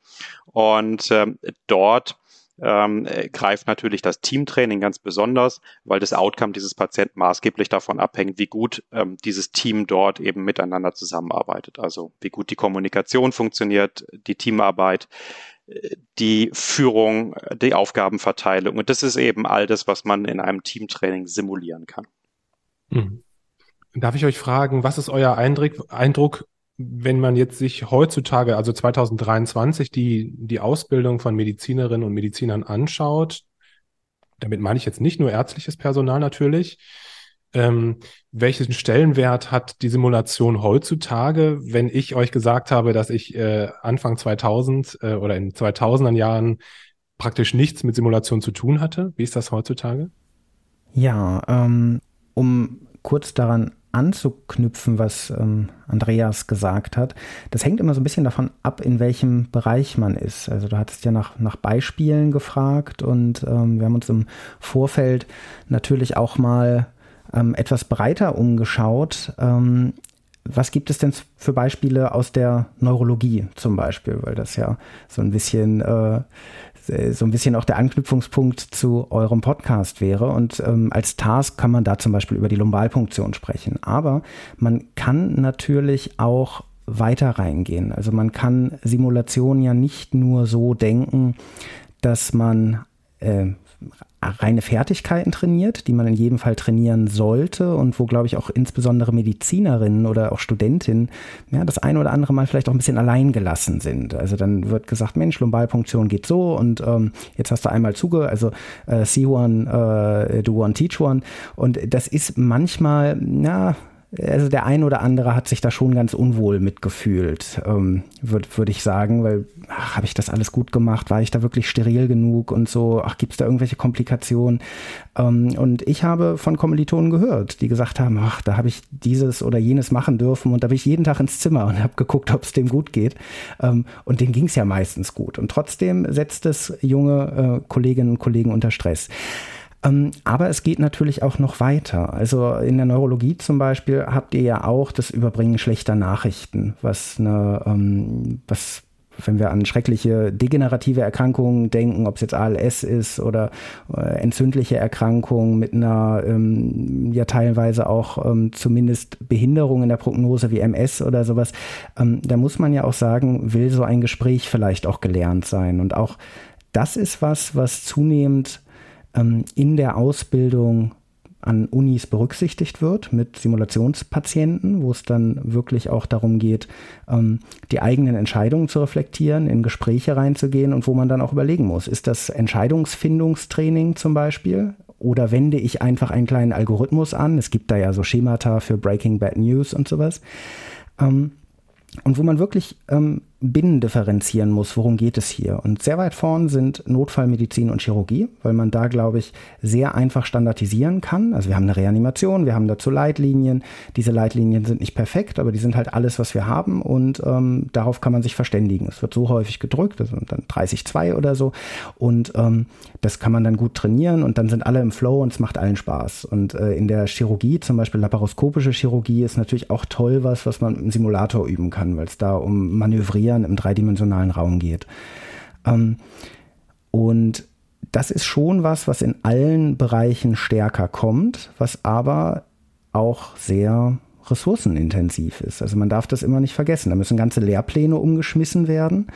Und 0.47 1.11
ähm, 1.11 1.39
dort 1.67 2.19
ähm, 2.61 3.07
äh, 3.07 3.29
greift 3.29 3.67
natürlich 3.67 4.03
das 4.03 4.21
Teamtraining 4.21 4.81
ganz 4.81 4.99
besonders, 4.99 5.61
weil 5.85 6.01
das 6.01 6.13
Outcome 6.13 6.53
dieses 6.53 6.75
Patienten 6.75 7.19
maßgeblich 7.19 7.69
davon 7.69 8.01
abhängt, 8.01 8.39
wie 8.39 8.47
gut 8.47 8.83
ähm, 8.93 9.17
dieses 9.25 9.51
Team 9.51 9.87
dort 9.87 10.21
eben 10.21 10.45
miteinander 10.45 10.93
zusammenarbeitet. 10.93 11.79
Also 11.79 12.13
wie 12.21 12.31
gut 12.31 12.51
die 12.51 12.57
Kommunikation 12.57 13.33
funktioniert, 13.33 14.05
die 14.27 14.35
Teamarbeit, 14.35 15.09
äh, 15.67 15.97
die 16.19 16.51
Führung, 16.53 17.35
die 17.61 17.75
Aufgabenverteilung. 17.75 18.77
Und 18.77 18.91
das 18.91 19.03
ist 19.03 19.17
eben 19.17 19.47
all 19.47 19.67
das, 19.67 19.87
was 19.87 20.05
man 20.05 20.25
in 20.25 20.41
einem 20.41 20.63
Teamtraining 20.63 21.27
simulieren 21.27 21.87
kann. 21.87 22.07
Mhm. 22.91 23.23
Darf 23.95 24.15
ich 24.15 24.25
euch 24.25 24.39
fragen, 24.39 24.83
was 24.83 24.99
ist 24.99 25.09
euer 25.09 25.37
Eindruck, 25.37 25.87
Eindruck 25.89 26.47
wenn 26.79 27.19
man 27.19 27.35
jetzt 27.35 27.59
sich 27.59 27.91
heutzutage, 27.91 28.57
also 28.57 28.73
2023, 28.73 29.91
die, 29.91 30.33
die 30.37 30.61
Ausbildung 30.61 31.19
von 31.19 31.35
Medizinerinnen 31.35 32.07
und 32.07 32.15
Medizinern 32.15 32.63
anschaut, 32.63 33.43
damit 34.39 34.61
meine 34.61 34.77
ich 34.77 34.85
jetzt 34.85 35.01
nicht 35.01 35.19
nur 35.19 35.33
ärztliches 35.33 35.77
Personal 35.77 36.21
natürlich, 36.21 36.79
ähm, 37.53 37.97
welchen 38.31 38.73
Stellenwert 38.73 39.51
hat 39.51 39.83
die 39.83 39.89
Simulation 39.89 40.63
heutzutage, 40.63 41.59
wenn 41.63 41.89
ich 41.89 42.15
euch 42.15 42.31
gesagt 42.31 42.71
habe, 42.71 42.93
dass 42.93 43.11
ich 43.11 43.35
äh, 43.35 43.71
Anfang 43.83 44.17
2000 44.17 44.99
äh, 45.03 45.15
oder 45.15 45.37
in 45.37 45.53
2000er 45.53 46.15
Jahren 46.15 46.59
praktisch 47.17 47.55
nichts 47.55 47.83
mit 47.83 47.97
Simulation 47.97 48.41
zu 48.41 48.53
tun 48.53 48.81
hatte? 48.81 49.13
Wie 49.17 49.25
ist 49.25 49.35
das 49.35 49.51
heutzutage? 49.51 50.11
Ja, 50.93 51.43
ähm, 51.49 52.01
um 52.35 52.87
kurz 53.03 53.35
daran 53.35 53.73
anzuknüpfen, 53.93 54.99
was 54.99 55.31
ähm, 55.31 55.71
Andreas 55.87 56.47
gesagt 56.47 56.97
hat. 56.97 57.15
Das 57.51 57.65
hängt 57.65 57.81
immer 57.81 57.95
so 57.95 58.01
ein 58.01 58.05
bisschen 58.05 58.25
davon 58.25 58.51
ab, 58.63 58.81
in 58.81 59.01
welchem 59.01 59.51
Bereich 59.51 59.97
man 59.99 60.15
ist. 60.15 60.49
Also 60.49 60.69
du 60.69 60.77
hattest 60.77 61.05
ja 61.05 61.11
nach, 61.11 61.39
nach 61.39 61.57
Beispielen 61.57 62.31
gefragt 62.31 63.03
und 63.03 63.45
ähm, 63.45 63.79
wir 63.79 63.87
haben 63.87 63.95
uns 63.95 64.09
im 64.09 64.27
Vorfeld 64.61 65.27
natürlich 65.69 66.17
auch 66.17 66.39
mal 66.39 66.87
ähm, 67.33 67.55
etwas 67.55 67.85
breiter 67.85 68.37
umgeschaut. 68.37 69.33
Ähm, 69.39 69.95
was 70.45 70.71
gibt 70.71 70.89
es 70.89 70.99
denn 70.99 71.13
für 71.37 71.53
Beispiele 71.53 72.15
aus 72.15 72.33
der 72.33 72.67
Neurologie 72.81 73.49
zum 73.55 73.77
Beispiel? 73.77 74.19
Weil 74.23 74.35
das 74.35 74.57
ja 74.57 74.79
so 75.07 75.21
ein 75.21 75.31
bisschen 75.31 75.81
äh, 75.83 76.23
so 76.89 77.25
ein 77.25 77.31
bisschen 77.31 77.55
auch 77.55 77.65
der 77.65 77.77
Anknüpfungspunkt 77.77 78.61
zu 78.61 79.07
eurem 79.11 79.41
Podcast 79.41 80.01
wäre. 80.01 80.29
Und 80.29 80.63
ähm, 80.67 80.89
als 80.93 81.17
Task 81.17 81.59
kann 81.59 81.71
man 81.71 81.85
da 81.85 81.99
zum 81.99 82.13
Beispiel 82.13 82.37
über 82.37 82.49
die 82.49 82.57
Lumbalpunktion 82.57 83.35
sprechen. 83.35 83.79
Aber 83.83 84.23
man 84.57 84.85
kann 84.95 85.35
natürlich 85.35 86.19
auch 86.19 86.65
weiter 86.87 87.31
reingehen. 87.31 87.93
Also 87.93 88.13
man 88.13 88.33
kann 88.33 88.79
Simulationen 88.83 89.63
ja 89.63 89.75
nicht 89.75 90.15
nur 90.15 90.47
so 90.47 90.75
denken, 90.75 91.37
dass 92.01 92.33
man 92.33 92.85
äh, 93.21 93.49
reine 94.21 94.63
Fertigkeiten 94.63 95.31
trainiert, 95.31 95.87
die 95.87 95.93
man 95.93 96.07
in 96.09 96.15
jedem 96.15 96.39
Fall 96.39 96.57
trainieren 96.57 97.07
sollte 97.07 97.77
und 97.77 97.99
wo, 98.01 98.07
glaube 98.07 98.27
ich, 98.27 98.37
auch 98.37 98.51
insbesondere 98.51 99.13
Medizinerinnen 99.13 100.07
oder 100.07 100.33
auch 100.33 100.41
Studentinnen 100.41 101.09
ja, 101.51 101.65
das 101.65 101.79
eine 101.79 102.01
oder 102.01 102.13
andere 102.13 102.33
Mal 102.33 102.47
vielleicht 102.47 102.69
auch 102.69 102.75
ein 102.75 102.79
bisschen 102.79 102.99
allein 102.99 103.33
gelassen 103.33 103.81
sind. 103.81 104.15
Also 104.15 104.37
dann 104.37 104.71
wird 104.71 104.89
gesagt, 104.89 105.17
Mensch, 105.17 105.39
Lumbalpunktion 105.39 106.09
geht 106.09 106.27
so 106.27 106.57
und 106.57 106.83
ähm, 106.85 107.13
jetzt 107.37 107.53
hast 107.53 107.65
du 107.65 107.71
einmal 107.71 107.95
zuge, 107.95 108.29
also 108.29 108.51
äh, 108.87 109.05
see 109.05 109.27
one, 109.27 110.27
äh, 110.29 110.43
do 110.43 110.65
one, 110.65 110.75
teach 110.75 111.01
one 111.01 111.21
und 111.55 111.79
das 111.87 112.09
ist 112.09 112.37
manchmal, 112.37 113.21
ja, 113.23 113.77
also 114.17 114.49
der 114.49 114.65
ein 114.65 114.85
oder 114.85 115.03
andere 115.03 115.35
hat 115.35 115.49
sich 115.49 115.61
da 115.61 115.71
schon 115.71 115.95
ganz 115.95 116.15
unwohl 116.15 116.61
mitgefühlt, 116.61 117.61
ähm, 117.67 118.05
würde 118.23 118.49
würd 118.57 118.71
ich 118.71 118.83
sagen, 118.83 119.23
weil 119.23 119.45
habe 119.69 120.07
ich 120.07 120.15
das 120.15 120.31
alles 120.31 120.51
gut 120.51 120.73
gemacht, 120.73 121.11
war 121.11 121.21
ich 121.21 121.31
da 121.31 121.43
wirklich 121.43 121.69
steril 121.69 122.09
genug 122.09 122.51
und 122.51 122.71
so, 122.71 123.03
ach, 123.05 123.19
gibt 123.19 123.35
es 123.35 123.37
da 123.37 123.45
irgendwelche 123.45 123.77
Komplikationen? 123.77 124.61
Ähm, 125.15 125.55
und 125.59 125.83
ich 125.87 126.05
habe 126.05 126.39
von 126.39 126.57
Kommilitonen 126.57 127.11
gehört, 127.11 127.61
die 127.61 127.69
gesagt 127.69 128.01
haben, 128.01 128.19
ach, 128.19 128.41
da 128.41 128.57
habe 128.57 128.69
ich 128.69 128.81
dieses 128.91 129.43
oder 129.43 129.59
jenes 129.59 129.91
machen 129.91 130.17
dürfen 130.17 130.55
und 130.55 130.65
da 130.65 130.69
bin 130.69 130.77
ich 130.77 130.87
jeden 130.87 131.05
Tag 131.05 131.21
ins 131.21 131.41
Zimmer 131.41 131.67
und 131.67 131.79
habe 131.83 131.93
geguckt, 131.97 132.33
ob 132.33 132.45
es 132.45 132.53
dem 132.53 132.69
gut 132.69 132.95
geht. 132.95 133.15
Ähm, 133.61 133.85
und 134.05 134.21
denen 134.21 134.33
ging 134.33 134.47
es 134.47 134.55
ja 134.55 134.65
meistens 134.65 135.13
gut. 135.13 135.39
Und 135.39 135.51
trotzdem 135.51 136.11
setzt 136.11 136.47
es 136.47 136.73
junge 136.81 137.61
äh, 137.61 137.69
Kolleginnen 137.69 138.13
und 138.13 138.19
Kollegen 138.19 138.53
unter 138.53 138.71
Stress. 138.71 139.09
Ähm, 139.85 140.11
aber 140.25 140.49
es 140.49 140.63
geht 140.63 140.79
natürlich 140.79 141.23
auch 141.23 141.39
noch 141.39 141.61
weiter. 141.61 142.13
Also 142.13 142.55
in 142.55 142.77
der 142.77 142.87
Neurologie 142.87 143.39
zum 143.39 143.59
Beispiel 143.59 144.07
habt 144.07 144.35
ihr 144.35 144.43
ja 144.43 144.65
auch 144.65 144.91
das 144.93 145.11
Überbringen 145.11 145.59
schlechter 145.59 145.95
Nachrichten, 145.95 146.75
was 146.83 147.17
eine, 147.19 147.63
ähm, 147.67 148.41
was 148.49 148.83
wenn 149.25 149.41
wir 149.41 149.51
an 149.51 149.67
schreckliche 149.67 150.33
degenerative 150.33 151.01
Erkrankungen 151.01 151.71
denken, 151.71 152.07
ob 152.07 152.15
es 152.15 152.21
jetzt 152.21 152.35
ALS 152.35 152.85
ist 152.85 153.19
oder 153.19 153.51
äh, 153.93 154.01
entzündliche 154.01 154.77
Erkrankungen 154.77 155.59
mit 155.59 155.75
einer 155.75 156.23
ähm, 156.25 157.13
ja 157.13 157.25
teilweise 157.25 157.89
auch 157.89 158.25
zumindest 158.53 159.29
Behinderung 159.29 159.83
in 159.83 159.89
der 159.89 159.97
Prognose 159.97 160.53
wie 160.53 160.61
MS 160.61 161.03
oder 161.03 161.25
sowas, 161.25 161.51
da 161.97 162.37
muss 162.37 162.61
man 162.61 162.73
ja 162.73 162.85
auch 162.85 162.93
sagen, 162.93 163.53
will 163.53 163.71
so 163.71 163.83
ein 163.83 164.01
Gespräch 164.01 164.49
vielleicht 164.49 164.87
auch 164.87 165.01
gelernt 165.01 165.47
sein. 165.47 165.81
Und 165.81 165.97
auch 165.97 166.17
das 166.73 166.97
ist 166.97 167.23
was, 167.23 167.57
was 167.57 167.85
zunehmend 167.85 168.61
in 169.55 169.77
der 169.77 169.97
Ausbildung 169.97 170.93
an 171.41 171.67
Unis 171.67 172.07
berücksichtigt 172.07 172.83
wird 172.83 173.13
mit 173.13 173.39
Simulationspatienten, 173.39 174.83
wo 174.83 174.91
es 174.91 175.03
dann 175.03 175.41
wirklich 175.43 175.89
auch 175.89 176.07
darum 176.07 176.39
geht, 176.39 176.67
ähm, 177.09 177.39
die 177.71 177.81
eigenen 177.81 178.17
Entscheidungen 178.17 178.69
zu 178.69 178.81
reflektieren, 178.81 179.49
in 179.49 179.63
Gespräche 179.63 180.17
reinzugehen 180.17 180.73
und 180.73 180.87
wo 180.87 180.95
man 180.95 181.09
dann 181.09 181.21
auch 181.21 181.33
überlegen 181.33 181.67
muss, 181.67 181.87
ist 181.87 182.07
das 182.07 182.29
Entscheidungsfindungstraining 182.29 183.97
zum 183.97 184.15
Beispiel? 184.15 184.75
Oder 184.99 185.31
wende 185.31 185.59
ich 185.59 185.81
einfach 185.81 186.11
einen 186.11 186.27
kleinen 186.27 186.53
Algorithmus 186.53 187.15
an? 187.15 187.39
Es 187.39 187.51
gibt 187.51 187.71
da 187.71 187.77
ja 187.77 187.93
so 187.93 188.03
Schemata 188.03 188.59
für 188.59 188.77
Breaking 188.77 189.21
Bad 189.21 189.37
News 189.37 189.73
und 189.73 189.87
sowas. 189.87 190.21
Ähm, 191.01 191.33
und 192.03 192.19
wo 192.19 192.25
man 192.25 192.41
wirklich 192.41 192.77
ähm, 193.41 193.53
binnen 193.53 193.81
differenzieren 193.81 194.51
muss, 194.51 194.77
worum 194.77 194.97
geht 194.97 195.17
es 195.17 195.29
hier. 195.29 195.61
Und 195.63 195.83
sehr 195.83 195.97
weit 195.97 196.15
vorn 196.15 196.49
sind 196.49 196.83
Notfallmedizin 196.87 197.71
und 197.71 197.81
Chirurgie, 197.81 198.29
weil 198.43 198.53
man 198.53 198.71
da, 198.71 198.89
glaube 198.89 199.19
ich, 199.19 199.33
sehr 199.63 199.95
einfach 199.95 200.27
standardisieren 200.27 201.01
kann. 201.01 201.35
Also 201.35 201.49
wir 201.49 201.57
haben 201.57 201.65
eine 201.65 201.77
Reanimation, 201.77 202.47
wir 202.47 202.55
haben 202.55 202.67
dazu 202.67 202.91
Leitlinien. 202.91 203.63
Diese 203.97 204.11
Leitlinien 204.11 204.65
sind 204.65 204.81
nicht 204.81 204.95
perfekt, 204.95 205.39
aber 205.39 205.53
die 205.53 205.59
sind 205.59 205.77
halt 205.77 205.95
alles, 205.95 206.19
was 206.19 206.35
wir 206.35 206.47
haben 206.47 206.83
und 206.83 207.23
ähm, 207.25 207.67
darauf 207.73 208.01
kann 208.01 208.13
man 208.13 208.23
sich 208.23 208.35
verständigen. 208.35 208.87
Es 208.89 209.03
wird 209.03 209.15
so 209.15 209.29
häufig 209.29 209.61
gedrückt, 209.61 210.01
also 210.01 210.17
dann 210.27 210.43
30-2 210.49 211.15
oder 211.15 211.35
so 211.35 211.53
und 211.97 212.33
ähm, 212.35 212.67
das 213.01 213.21
kann 213.21 213.31
man 213.31 213.45
dann 213.45 213.57
gut 213.57 213.75
trainieren 213.75 214.25
und 214.25 214.39
dann 214.39 214.49
sind 214.49 214.67
alle 214.67 214.81
im 214.81 214.91
Flow 214.91 215.23
und 215.23 215.33
es 215.33 215.39
macht 215.39 215.59
allen 215.59 215.77
Spaß. 215.77 216.25
Und 216.25 216.55
äh, 216.55 216.73
in 216.73 216.89
der 216.89 217.07
Chirurgie, 217.07 217.61
zum 217.61 217.77
Beispiel 217.77 218.01
laparoskopische 218.01 218.73
Chirurgie, 218.73 219.23
ist 219.23 219.37
natürlich 219.37 219.71
auch 219.71 219.85
toll 219.85 220.25
was, 220.25 220.47
was 220.47 220.61
man 220.61 220.75
im 220.75 220.91
Simulator 220.91 221.47
üben 221.47 221.71
kann, 221.71 221.97
weil 221.97 222.07
es 222.07 222.19
da 222.19 222.35
um 222.35 222.77
Manövrieren 222.77 223.28
Navigieren 223.29 223.45
im 223.45 223.57
dreidimensionalen 223.57 224.31
Raum 224.31 224.59
geht. 224.59 224.87
Ähm, 225.67 225.97
und 226.91 227.45
das 227.93 228.11
ist 228.11 228.25
schon 228.25 228.63
was, 228.63 228.89
was 228.89 229.03
in 229.03 229.17
allen 229.23 229.77
Bereichen 229.77 230.37
stärker 230.37 230.89
kommt, 230.89 231.51
was 231.59 231.85
aber 231.85 232.45
auch 232.93 233.37
sehr 233.37 233.99
ressourcenintensiv 234.27 235.41
ist. 235.41 235.63
Also 235.63 235.77
man 235.77 235.89
darf 235.89 236.07
das 236.07 236.23
immer 236.23 236.41
nicht 236.41 236.55
vergessen. 236.55 236.91
Da 236.91 236.97
müssen 236.97 237.17
ganze 237.17 237.41
Lehrpläne 237.41 237.97
umgeschmissen 237.97 238.69
werden 238.69 239.07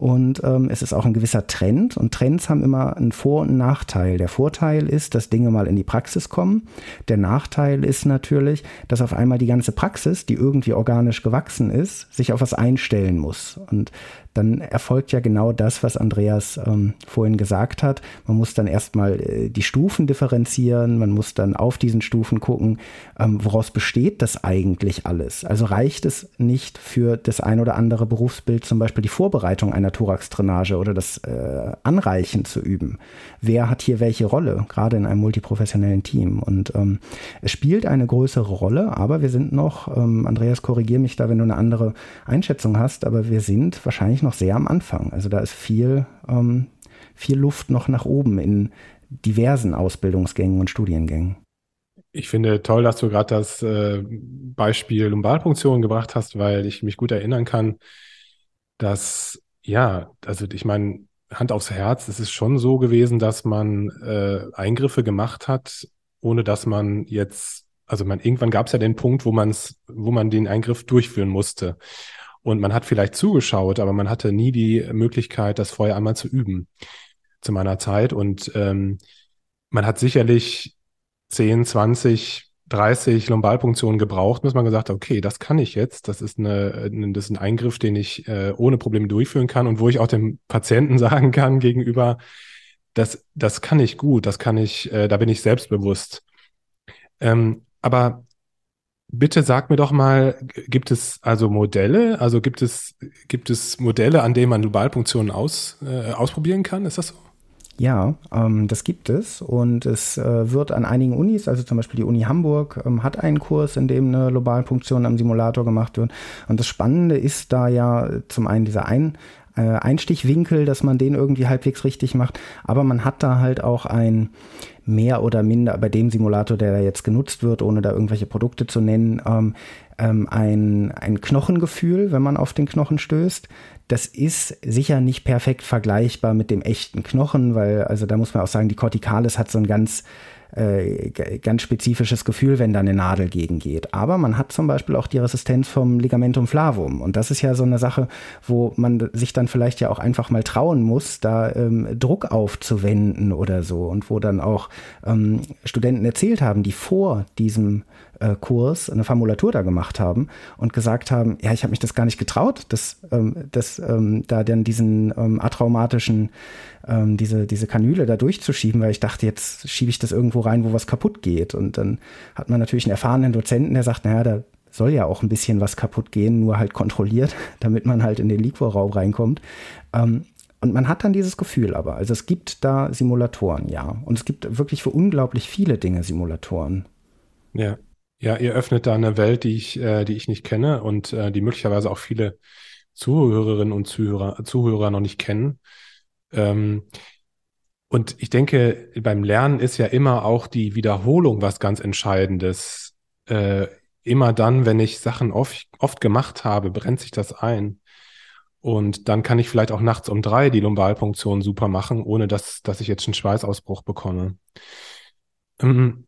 und 0.00 0.40
ähm, 0.44 0.70
es 0.70 0.80
ist 0.80 0.94
auch 0.94 1.04
ein 1.04 1.12
gewisser 1.12 1.46
Trend 1.46 1.98
und 1.98 2.14
Trends 2.14 2.48
haben 2.48 2.64
immer 2.64 2.96
einen 2.96 3.12
Vor- 3.12 3.42
und 3.42 3.58
Nachteil. 3.58 4.16
Der 4.16 4.28
Vorteil 4.28 4.88
ist, 4.88 5.14
dass 5.14 5.28
Dinge 5.28 5.50
mal 5.50 5.66
in 5.66 5.76
die 5.76 5.84
Praxis 5.84 6.30
kommen. 6.30 6.62
Der 7.08 7.18
Nachteil 7.18 7.84
ist 7.84 8.06
natürlich, 8.06 8.64
dass 8.88 9.02
auf 9.02 9.12
einmal 9.12 9.36
die 9.36 9.46
ganze 9.46 9.72
Praxis, 9.72 10.24
die 10.24 10.34
irgendwie 10.34 10.72
organisch 10.72 11.22
gewachsen 11.22 11.68
ist, 11.68 12.10
sich 12.14 12.32
auf 12.32 12.40
was 12.40 12.54
einstellen 12.54 13.18
muss. 13.18 13.60
Und 13.70 13.92
dann 14.32 14.60
erfolgt 14.60 15.10
ja 15.10 15.20
genau 15.20 15.52
das, 15.52 15.82
was 15.82 15.96
Andreas 15.96 16.58
ähm, 16.64 16.94
vorhin 17.06 17.36
gesagt 17.36 17.82
hat. 17.82 18.00
Man 18.26 18.36
muss 18.36 18.54
dann 18.54 18.68
erstmal 18.68 19.20
äh, 19.20 19.48
die 19.50 19.62
Stufen 19.62 20.06
differenzieren, 20.06 20.98
man 20.98 21.10
muss 21.10 21.34
dann 21.34 21.56
auf 21.56 21.78
diesen 21.78 22.00
Stufen 22.00 22.38
gucken, 22.38 22.78
ähm, 23.18 23.44
woraus 23.44 23.72
besteht 23.72 24.22
das 24.22 24.44
eigentlich 24.44 25.04
alles. 25.04 25.44
Also 25.44 25.64
reicht 25.64 26.06
es 26.06 26.28
nicht 26.38 26.78
für 26.78 27.16
das 27.16 27.40
ein 27.40 27.58
oder 27.58 27.74
andere 27.74 28.06
Berufsbild 28.06 28.64
zum 28.64 28.78
Beispiel 28.78 29.02
die 29.02 29.08
Vorbereitung 29.08 29.72
einer 29.72 29.89
Thorax-Drainage 29.90 30.76
oder 30.76 30.94
das 30.94 31.18
äh, 31.18 31.72
Anreichen 31.82 32.44
zu 32.44 32.60
üben. 32.60 32.98
Wer 33.40 33.68
hat 33.68 33.82
hier 33.82 34.00
welche 34.00 34.26
Rolle, 34.26 34.66
gerade 34.68 34.96
in 34.96 35.06
einem 35.06 35.20
multiprofessionellen 35.20 36.02
Team? 36.02 36.40
Und 36.42 36.74
ähm, 36.74 37.00
es 37.42 37.50
spielt 37.50 37.86
eine 37.86 38.06
größere 38.06 38.52
Rolle, 38.52 38.96
aber 38.96 39.22
wir 39.22 39.28
sind 39.28 39.52
noch, 39.52 39.94
ähm, 39.96 40.26
Andreas, 40.26 40.62
korrigier 40.62 40.98
mich 40.98 41.16
da, 41.16 41.28
wenn 41.28 41.38
du 41.38 41.44
eine 41.44 41.56
andere 41.56 41.94
Einschätzung 42.26 42.78
hast, 42.78 43.04
aber 43.04 43.28
wir 43.28 43.40
sind 43.40 43.84
wahrscheinlich 43.84 44.22
noch 44.22 44.34
sehr 44.34 44.56
am 44.56 44.68
Anfang. 44.68 45.12
Also 45.12 45.28
da 45.28 45.40
ist 45.40 45.52
viel, 45.52 46.06
ähm, 46.28 46.66
viel 47.14 47.38
Luft 47.38 47.70
noch 47.70 47.88
nach 47.88 48.04
oben 48.04 48.38
in 48.38 48.70
diversen 49.10 49.74
Ausbildungsgängen 49.74 50.60
und 50.60 50.70
Studiengängen. 50.70 51.36
Ich 52.12 52.28
finde 52.28 52.62
toll, 52.62 52.82
dass 52.82 52.96
du 52.96 53.08
gerade 53.08 53.34
das 53.36 53.62
äh, 53.62 54.02
Beispiel 54.04 55.06
Lumbalpunktion 55.06 55.80
gebracht 55.80 56.14
hast, 56.16 56.38
weil 56.38 56.66
ich 56.66 56.82
mich 56.82 56.96
gut 56.96 57.12
erinnern 57.12 57.44
kann, 57.44 57.78
dass, 58.78 59.40
ja, 59.70 60.10
also 60.26 60.46
ich 60.52 60.64
meine, 60.64 61.06
Hand 61.32 61.52
aufs 61.52 61.70
Herz, 61.70 62.08
es 62.08 62.18
ist 62.18 62.32
schon 62.32 62.58
so 62.58 62.78
gewesen, 62.78 63.20
dass 63.20 63.44
man 63.44 63.88
äh, 64.02 64.46
Eingriffe 64.52 65.04
gemacht 65.04 65.46
hat, 65.46 65.86
ohne 66.20 66.42
dass 66.42 66.66
man 66.66 67.04
jetzt, 67.04 67.66
also 67.86 68.04
man 68.04 68.18
irgendwann 68.18 68.50
gab 68.50 68.66
es 68.66 68.72
ja 68.72 68.80
den 68.80 68.96
Punkt, 68.96 69.24
wo 69.24 69.30
man 69.30 69.50
es, 69.50 69.80
wo 69.86 70.10
man 70.10 70.28
den 70.28 70.48
Eingriff 70.48 70.84
durchführen 70.84 71.28
musste. 71.28 71.78
Und 72.42 72.58
man 72.58 72.72
hat 72.72 72.84
vielleicht 72.84 73.14
zugeschaut, 73.14 73.78
aber 73.78 73.92
man 73.92 74.10
hatte 74.10 74.32
nie 74.32 74.50
die 74.50 74.82
Möglichkeit, 74.92 75.60
das 75.60 75.70
vorher 75.70 75.96
einmal 75.96 76.16
zu 76.16 76.26
üben 76.26 76.66
zu 77.40 77.52
meiner 77.52 77.78
Zeit. 77.78 78.12
Und 78.12 78.50
ähm, 78.56 78.98
man 79.70 79.86
hat 79.86 80.00
sicherlich 80.00 80.74
10, 81.28 81.64
20, 81.64 82.49
30 82.70 83.28
Lumbalpunktionen 83.28 83.98
gebraucht, 83.98 84.42
bis 84.42 84.54
man 84.54 84.64
gesagt 84.64 84.88
hat, 84.88 84.96
okay, 84.96 85.20
das 85.20 85.38
kann 85.38 85.58
ich 85.58 85.74
jetzt. 85.74 86.08
Das 86.08 86.22
ist, 86.22 86.38
eine, 86.38 86.90
das 87.12 87.24
ist 87.24 87.30
ein 87.30 87.38
Eingriff, 87.38 87.78
den 87.78 87.96
ich 87.96 88.26
äh, 88.28 88.52
ohne 88.56 88.78
Probleme 88.78 89.08
durchführen 89.08 89.46
kann 89.46 89.66
und 89.66 89.78
wo 89.80 89.88
ich 89.88 89.98
auch 89.98 90.06
dem 90.06 90.38
Patienten 90.48 90.98
sagen 90.98 91.32
kann 91.32 91.60
gegenüber, 91.60 92.18
das, 92.94 93.24
das 93.34 93.60
kann 93.60 93.80
ich 93.80 93.98
gut, 93.98 94.26
das 94.26 94.38
kann 94.38 94.56
ich, 94.56 94.92
äh, 94.92 95.08
da 95.08 95.16
bin 95.18 95.28
ich 95.28 95.42
selbstbewusst. 95.42 96.24
Ähm, 97.20 97.66
aber 97.82 98.24
Bitte 99.12 99.42
sag 99.42 99.70
mir 99.70 99.76
doch 99.76 99.90
mal, 99.90 100.38
gibt 100.68 100.92
es 100.92 101.18
also 101.22 101.50
Modelle? 101.50 102.20
Also 102.20 102.40
gibt 102.40 102.62
es, 102.62 102.94
gibt 103.26 103.50
es 103.50 103.80
Modelle, 103.80 104.22
an 104.22 104.34
denen 104.34 104.50
man 104.50 104.60
Globalpunktionen 104.62 105.32
aus, 105.32 105.78
äh, 105.82 106.12
ausprobieren 106.12 106.62
kann? 106.62 106.86
Ist 106.86 106.96
das 106.96 107.08
so? 107.08 107.29
Ja, 107.80 108.16
ähm, 108.30 108.68
das 108.68 108.84
gibt 108.84 109.08
es 109.08 109.40
und 109.40 109.86
es 109.86 110.18
äh, 110.18 110.52
wird 110.52 110.70
an 110.70 110.84
einigen 110.84 111.14
Unis, 111.14 111.48
also 111.48 111.62
zum 111.62 111.78
Beispiel 111.78 111.96
die 111.96 112.04
Uni 112.04 112.20
Hamburg, 112.20 112.82
ähm, 112.84 113.02
hat 113.02 113.18
einen 113.18 113.38
Kurs, 113.38 113.78
in 113.78 113.88
dem 113.88 114.14
eine 114.14 114.28
Globalpunktion 114.28 115.06
am 115.06 115.16
Simulator 115.16 115.64
gemacht 115.64 115.96
wird. 115.96 116.12
Und 116.46 116.60
das 116.60 116.66
Spannende 116.66 117.16
ist 117.16 117.54
da 117.54 117.68
ja 117.68 118.06
zum 118.28 118.48
einen 118.48 118.66
dieser 118.66 118.84
ein, 118.84 119.16
äh, 119.56 119.62
Einstichwinkel, 119.62 120.66
dass 120.66 120.82
man 120.82 120.98
den 120.98 121.14
irgendwie 121.14 121.46
halbwegs 121.46 121.84
richtig 121.84 122.14
macht, 122.14 122.38
aber 122.64 122.84
man 122.84 123.02
hat 123.02 123.22
da 123.22 123.38
halt 123.38 123.64
auch 123.64 123.86
ein 123.86 124.28
mehr 124.84 125.22
oder 125.22 125.42
minder 125.42 125.78
bei 125.78 125.88
dem 125.88 126.10
Simulator, 126.10 126.58
der 126.58 126.72
da 126.72 126.80
jetzt 126.80 127.02
genutzt 127.02 127.42
wird, 127.42 127.62
ohne 127.62 127.80
da 127.80 127.92
irgendwelche 127.92 128.26
Produkte 128.26 128.66
zu 128.66 128.82
nennen, 128.82 129.22
ähm, 129.24 129.54
ähm, 129.96 130.28
ein, 130.30 130.92
ein 130.92 131.22
Knochengefühl, 131.22 132.12
wenn 132.12 132.20
man 132.20 132.36
auf 132.36 132.52
den 132.52 132.66
Knochen 132.66 132.98
stößt. 132.98 133.48
Das 133.90 134.06
ist 134.06 134.56
sicher 134.64 135.00
nicht 135.00 135.24
perfekt 135.24 135.62
vergleichbar 135.62 136.32
mit 136.32 136.52
dem 136.52 136.62
echten 136.62 137.02
Knochen, 137.02 137.56
weil, 137.56 137.82
also 137.82 138.06
da 138.06 138.16
muss 138.16 138.34
man 138.34 138.44
auch 138.44 138.48
sagen, 138.48 138.68
die 138.68 138.76
Corticalis 138.76 139.36
hat 139.36 139.50
so 139.50 139.58
ein 139.58 139.66
ganz 139.66 140.04
äh, 140.52 141.10
ganz 141.42 141.62
spezifisches 141.62 142.24
Gefühl, 142.24 142.58
wenn 142.58 142.72
da 142.72 142.80
eine 142.80 142.94
Nadel 142.94 143.28
gegengeht. 143.28 143.94
Aber 143.94 144.18
man 144.18 144.38
hat 144.38 144.52
zum 144.52 144.66
Beispiel 144.66 144.96
auch 144.96 145.06
die 145.06 145.18
Resistenz 145.18 145.68
vom 145.68 145.98
Ligamentum 145.98 146.46
flavum. 146.46 147.00
Und 147.00 147.16
das 147.16 147.30
ist 147.30 147.42
ja 147.42 147.54
so 147.54 147.64
eine 147.64 147.78
Sache, 147.78 148.08
wo 148.46 148.72
man 148.76 149.10
sich 149.12 149.32
dann 149.32 149.48
vielleicht 149.48 149.80
ja 149.80 149.90
auch 149.90 149.98
einfach 149.98 150.30
mal 150.30 150.42
trauen 150.42 150.82
muss, 150.82 151.20
da 151.20 151.52
ähm, 151.52 151.98
Druck 151.98 152.32
aufzuwenden 152.32 153.32
oder 153.32 153.62
so. 153.64 153.86
Und 153.86 154.08
wo 154.10 154.18
dann 154.18 154.40
auch 154.40 154.70
ähm, 155.04 155.42
Studenten 155.64 156.04
erzählt 156.04 156.42
haben, 156.42 156.62
die 156.62 156.72
vor 156.72 157.26
diesem 157.38 157.82
äh, 158.20 158.36
Kurs 158.38 158.88
eine 158.88 159.04
Formulatur 159.04 159.52
da 159.52 159.62
gemacht 159.62 159.98
haben 159.98 160.28
und 160.56 160.72
gesagt 160.72 161.10
haben, 161.10 161.38
ja, 161.42 161.52
ich 161.52 161.62
habe 161.62 161.70
mich 161.70 161.78
das 161.78 161.94
gar 161.94 162.04
nicht 162.04 162.18
getraut, 162.18 162.66
dass, 162.68 162.98
ähm, 163.10 163.34
dass 163.50 163.78
ähm, 163.78 164.24
da 164.26 164.44
dann 164.44 164.64
diesen 164.64 165.12
ähm, 165.16 165.40
atraumatischen 165.40 166.30
ähm, 166.86 167.16
diese, 167.16 167.46
diese 167.46 167.66
Kanüle 167.66 168.06
da 168.06 168.16
durchzuschieben, 168.16 168.80
weil 168.80 168.90
ich 168.90 169.00
dachte, 169.00 169.26
jetzt 169.26 169.68
schiebe 169.68 169.90
ich 169.90 169.98
das 169.98 170.12
irgendwo 170.12 170.40
rein, 170.40 170.64
wo 170.64 170.72
was 170.72 170.86
kaputt 170.86 171.22
geht. 171.22 171.54
Und 171.54 171.78
dann 171.78 171.98
hat 172.34 172.48
man 172.48 172.60
natürlich 172.60 172.84
einen 172.84 172.92
erfahrenen 172.92 173.32
Dozenten, 173.32 173.74
der 173.74 173.82
sagt, 173.82 174.04
naja, 174.04 174.22
da 174.22 174.42
soll 174.70 174.90
ja 174.90 175.04
auch 175.04 175.22
ein 175.22 175.28
bisschen 175.28 175.60
was 175.60 175.76
kaputt 175.76 176.12
gehen, 176.12 176.40
nur 176.40 176.58
halt 176.58 176.74
kontrolliert, 176.74 177.34
damit 177.60 177.86
man 177.86 178.02
halt 178.02 178.20
in 178.20 178.28
den 178.28 178.40
Liquorraum 178.40 178.92
reinkommt. 178.92 179.40
Ähm, 179.92 180.24
und 180.62 180.74
man 180.74 180.88
hat 180.88 181.04
dann 181.04 181.14
dieses 181.14 181.38
Gefühl 181.38 181.74
aber. 181.74 181.94
Also 181.94 182.12
es 182.12 182.26
gibt 182.26 182.64
da 182.64 182.92
Simulatoren, 182.92 183.68
ja. 183.68 183.96
Und 184.04 184.18
es 184.18 184.26
gibt 184.26 184.58
wirklich 184.58 184.82
für 184.82 184.90
unglaublich 184.90 185.48
viele 185.48 185.78
Dinge 185.78 186.02
Simulatoren. 186.02 186.84
Ja. 187.54 187.78
Ja, 188.20 188.36
ihr 188.36 188.52
öffnet 188.52 188.86
da 188.86 188.94
eine 188.94 189.16
Welt, 189.16 189.44
die 189.44 189.56
ich, 189.56 189.80
äh, 189.80 190.04
die 190.04 190.14
ich 190.14 190.28
nicht 190.28 190.44
kenne 190.44 190.82
und 190.82 191.12
äh, 191.14 191.32
die 191.32 191.40
möglicherweise 191.40 191.90
auch 191.90 191.98
viele 191.98 192.38
Zuhörerinnen 192.92 193.72
und 193.72 193.86
Zuhörer, 193.86 194.44
Zuhörer 194.44 194.90
noch 194.90 195.00
nicht 195.00 195.18
kennen. 195.18 195.58
Ähm, 196.30 196.84
und 197.88 198.16
ich 198.18 198.28
denke, 198.28 198.90
beim 199.00 199.24
Lernen 199.24 199.58
ist 199.58 199.78
ja 199.78 199.86
immer 199.86 200.24
auch 200.26 200.46
die 200.46 200.74
Wiederholung 200.74 201.40
was 201.40 201.60
ganz 201.60 201.80
Entscheidendes. 201.80 202.94
Äh, 203.26 203.68
immer 204.02 204.34
dann, 204.34 204.66
wenn 204.66 204.80
ich 204.80 205.00
Sachen 205.00 205.32
oft, 205.32 205.66
oft 205.78 206.00
gemacht 206.00 206.44
habe, 206.44 206.70
brennt 206.70 207.00
sich 207.00 207.10
das 207.10 207.32
ein. 207.32 207.80
Und 208.60 209.08
dann 209.08 209.22
kann 209.22 209.38
ich 209.38 209.48
vielleicht 209.48 209.72
auch 209.72 209.80
nachts 209.80 210.10
um 210.10 210.20
drei 210.20 210.50
die 210.50 210.60
Lumbalpunktion 210.60 211.40
super 211.40 211.68
machen, 211.68 212.02
ohne 212.02 212.28
dass, 212.28 212.60
dass 212.60 212.82
ich 212.82 212.86
jetzt 212.88 213.06
einen 213.06 213.14
Schweißausbruch 213.14 213.82
bekomme. 213.82 214.36
Ähm, 215.58 216.06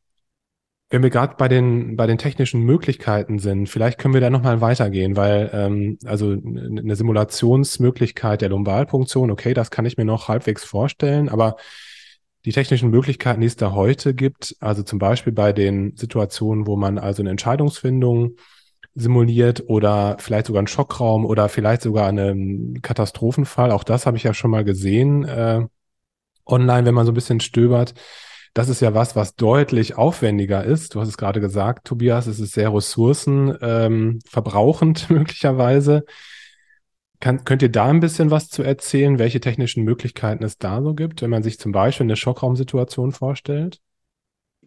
wenn 0.93 1.03
wir 1.03 1.09
gerade 1.09 1.37
bei 1.39 1.49
den, 1.49 1.97
bei 1.97 2.07
den 2.07 2.19
technischen 2.19 2.61
Möglichkeiten 2.61 3.39
sind, 3.39 3.67
vielleicht 3.67 3.99
können 3.99 4.13
wir 4.13 4.21
da 4.21 4.29
nochmal 4.29 4.61
weitergehen, 4.61 5.17
weil 5.17 5.49
ähm, 5.55 5.99
also 6.05 6.33
eine 6.33 6.95
Simulationsmöglichkeit 6.97 8.43
der 8.43 8.51
Lumbalpunktion, 8.51 9.31
okay, 9.31 9.55
das 9.55 9.71
kann 9.71 9.87
ich 9.87 9.97
mir 9.97 10.05
noch 10.05 10.29
halbwegs 10.29 10.65
vorstellen, 10.65 11.31
aber 11.31 11.57
die 12.45 12.53
technischen 12.53 12.91
Möglichkeiten, 12.91 13.41
die 13.41 13.47
es 13.47 13.57
da 13.57 13.73
heute 13.73 14.13
gibt, 14.13 14.55
also 14.61 14.83
zum 14.83 14.99
Beispiel 14.99 15.33
bei 15.33 15.55
den 15.55 15.97
Situationen, 15.97 16.67
wo 16.67 16.77
man 16.77 16.99
also 16.99 17.23
eine 17.23 17.31
Entscheidungsfindung 17.31 18.37
simuliert 18.95 19.65
oder 19.69 20.17
vielleicht 20.19 20.45
sogar 20.45 20.61
einen 20.61 20.67
Schockraum 20.67 21.25
oder 21.25 21.49
vielleicht 21.49 21.81
sogar 21.81 22.09
einen 22.09 22.83
Katastrophenfall. 22.83 23.71
Auch 23.71 23.85
das 23.85 24.05
habe 24.05 24.19
ich 24.19 24.25
ja 24.25 24.35
schon 24.35 24.51
mal 24.51 24.65
gesehen 24.65 25.25
äh, 25.25 25.63
online, 26.45 26.85
wenn 26.85 26.95
man 26.95 27.07
so 27.07 27.13
ein 27.13 27.15
bisschen 27.15 27.41
stöbert. 27.41 27.95
Das 28.55 28.69
ist 28.69 28.81
ja 28.81 28.95
was, 28.95 29.17
was 29.17 29.35
deutlich 29.35 29.97
aufwendiger 29.97 30.63
ist. 30.65 30.95
Du 30.95 31.01
hast 31.01 31.09
es 31.09 31.17
gerade 31.17 31.41
gesagt, 31.41 31.87
Tobias, 31.87 32.27
es 32.27 32.39
ist 32.39 32.53
sehr 32.53 32.75
ressourcenverbrauchend 32.75 35.07
ähm, 35.09 35.09
möglicherweise. 35.17 36.05
Kann, 37.19 37.45
könnt 37.45 37.63
ihr 37.63 37.71
da 37.71 37.87
ein 37.87 38.01
bisschen 38.01 38.31
was 38.31 38.49
zu 38.49 38.63
erzählen, 38.63 39.19
welche 39.19 39.41
technischen 39.41 39.85
Möglichkeiten 39.85 40.45
es 40.45 40.59
da 40.59 40.83
so 40.83 40.93
gibt, 40.95 41.23
wenn 41.23 41.31
man 41.31 41.43
sich 41.43 41.59
zum 41.59 41.73
Beispiel 41.73 42.05
eine 42.05 42.17
Schockraumsituation 42.17 43.13
vorstellt? 43.13 43.81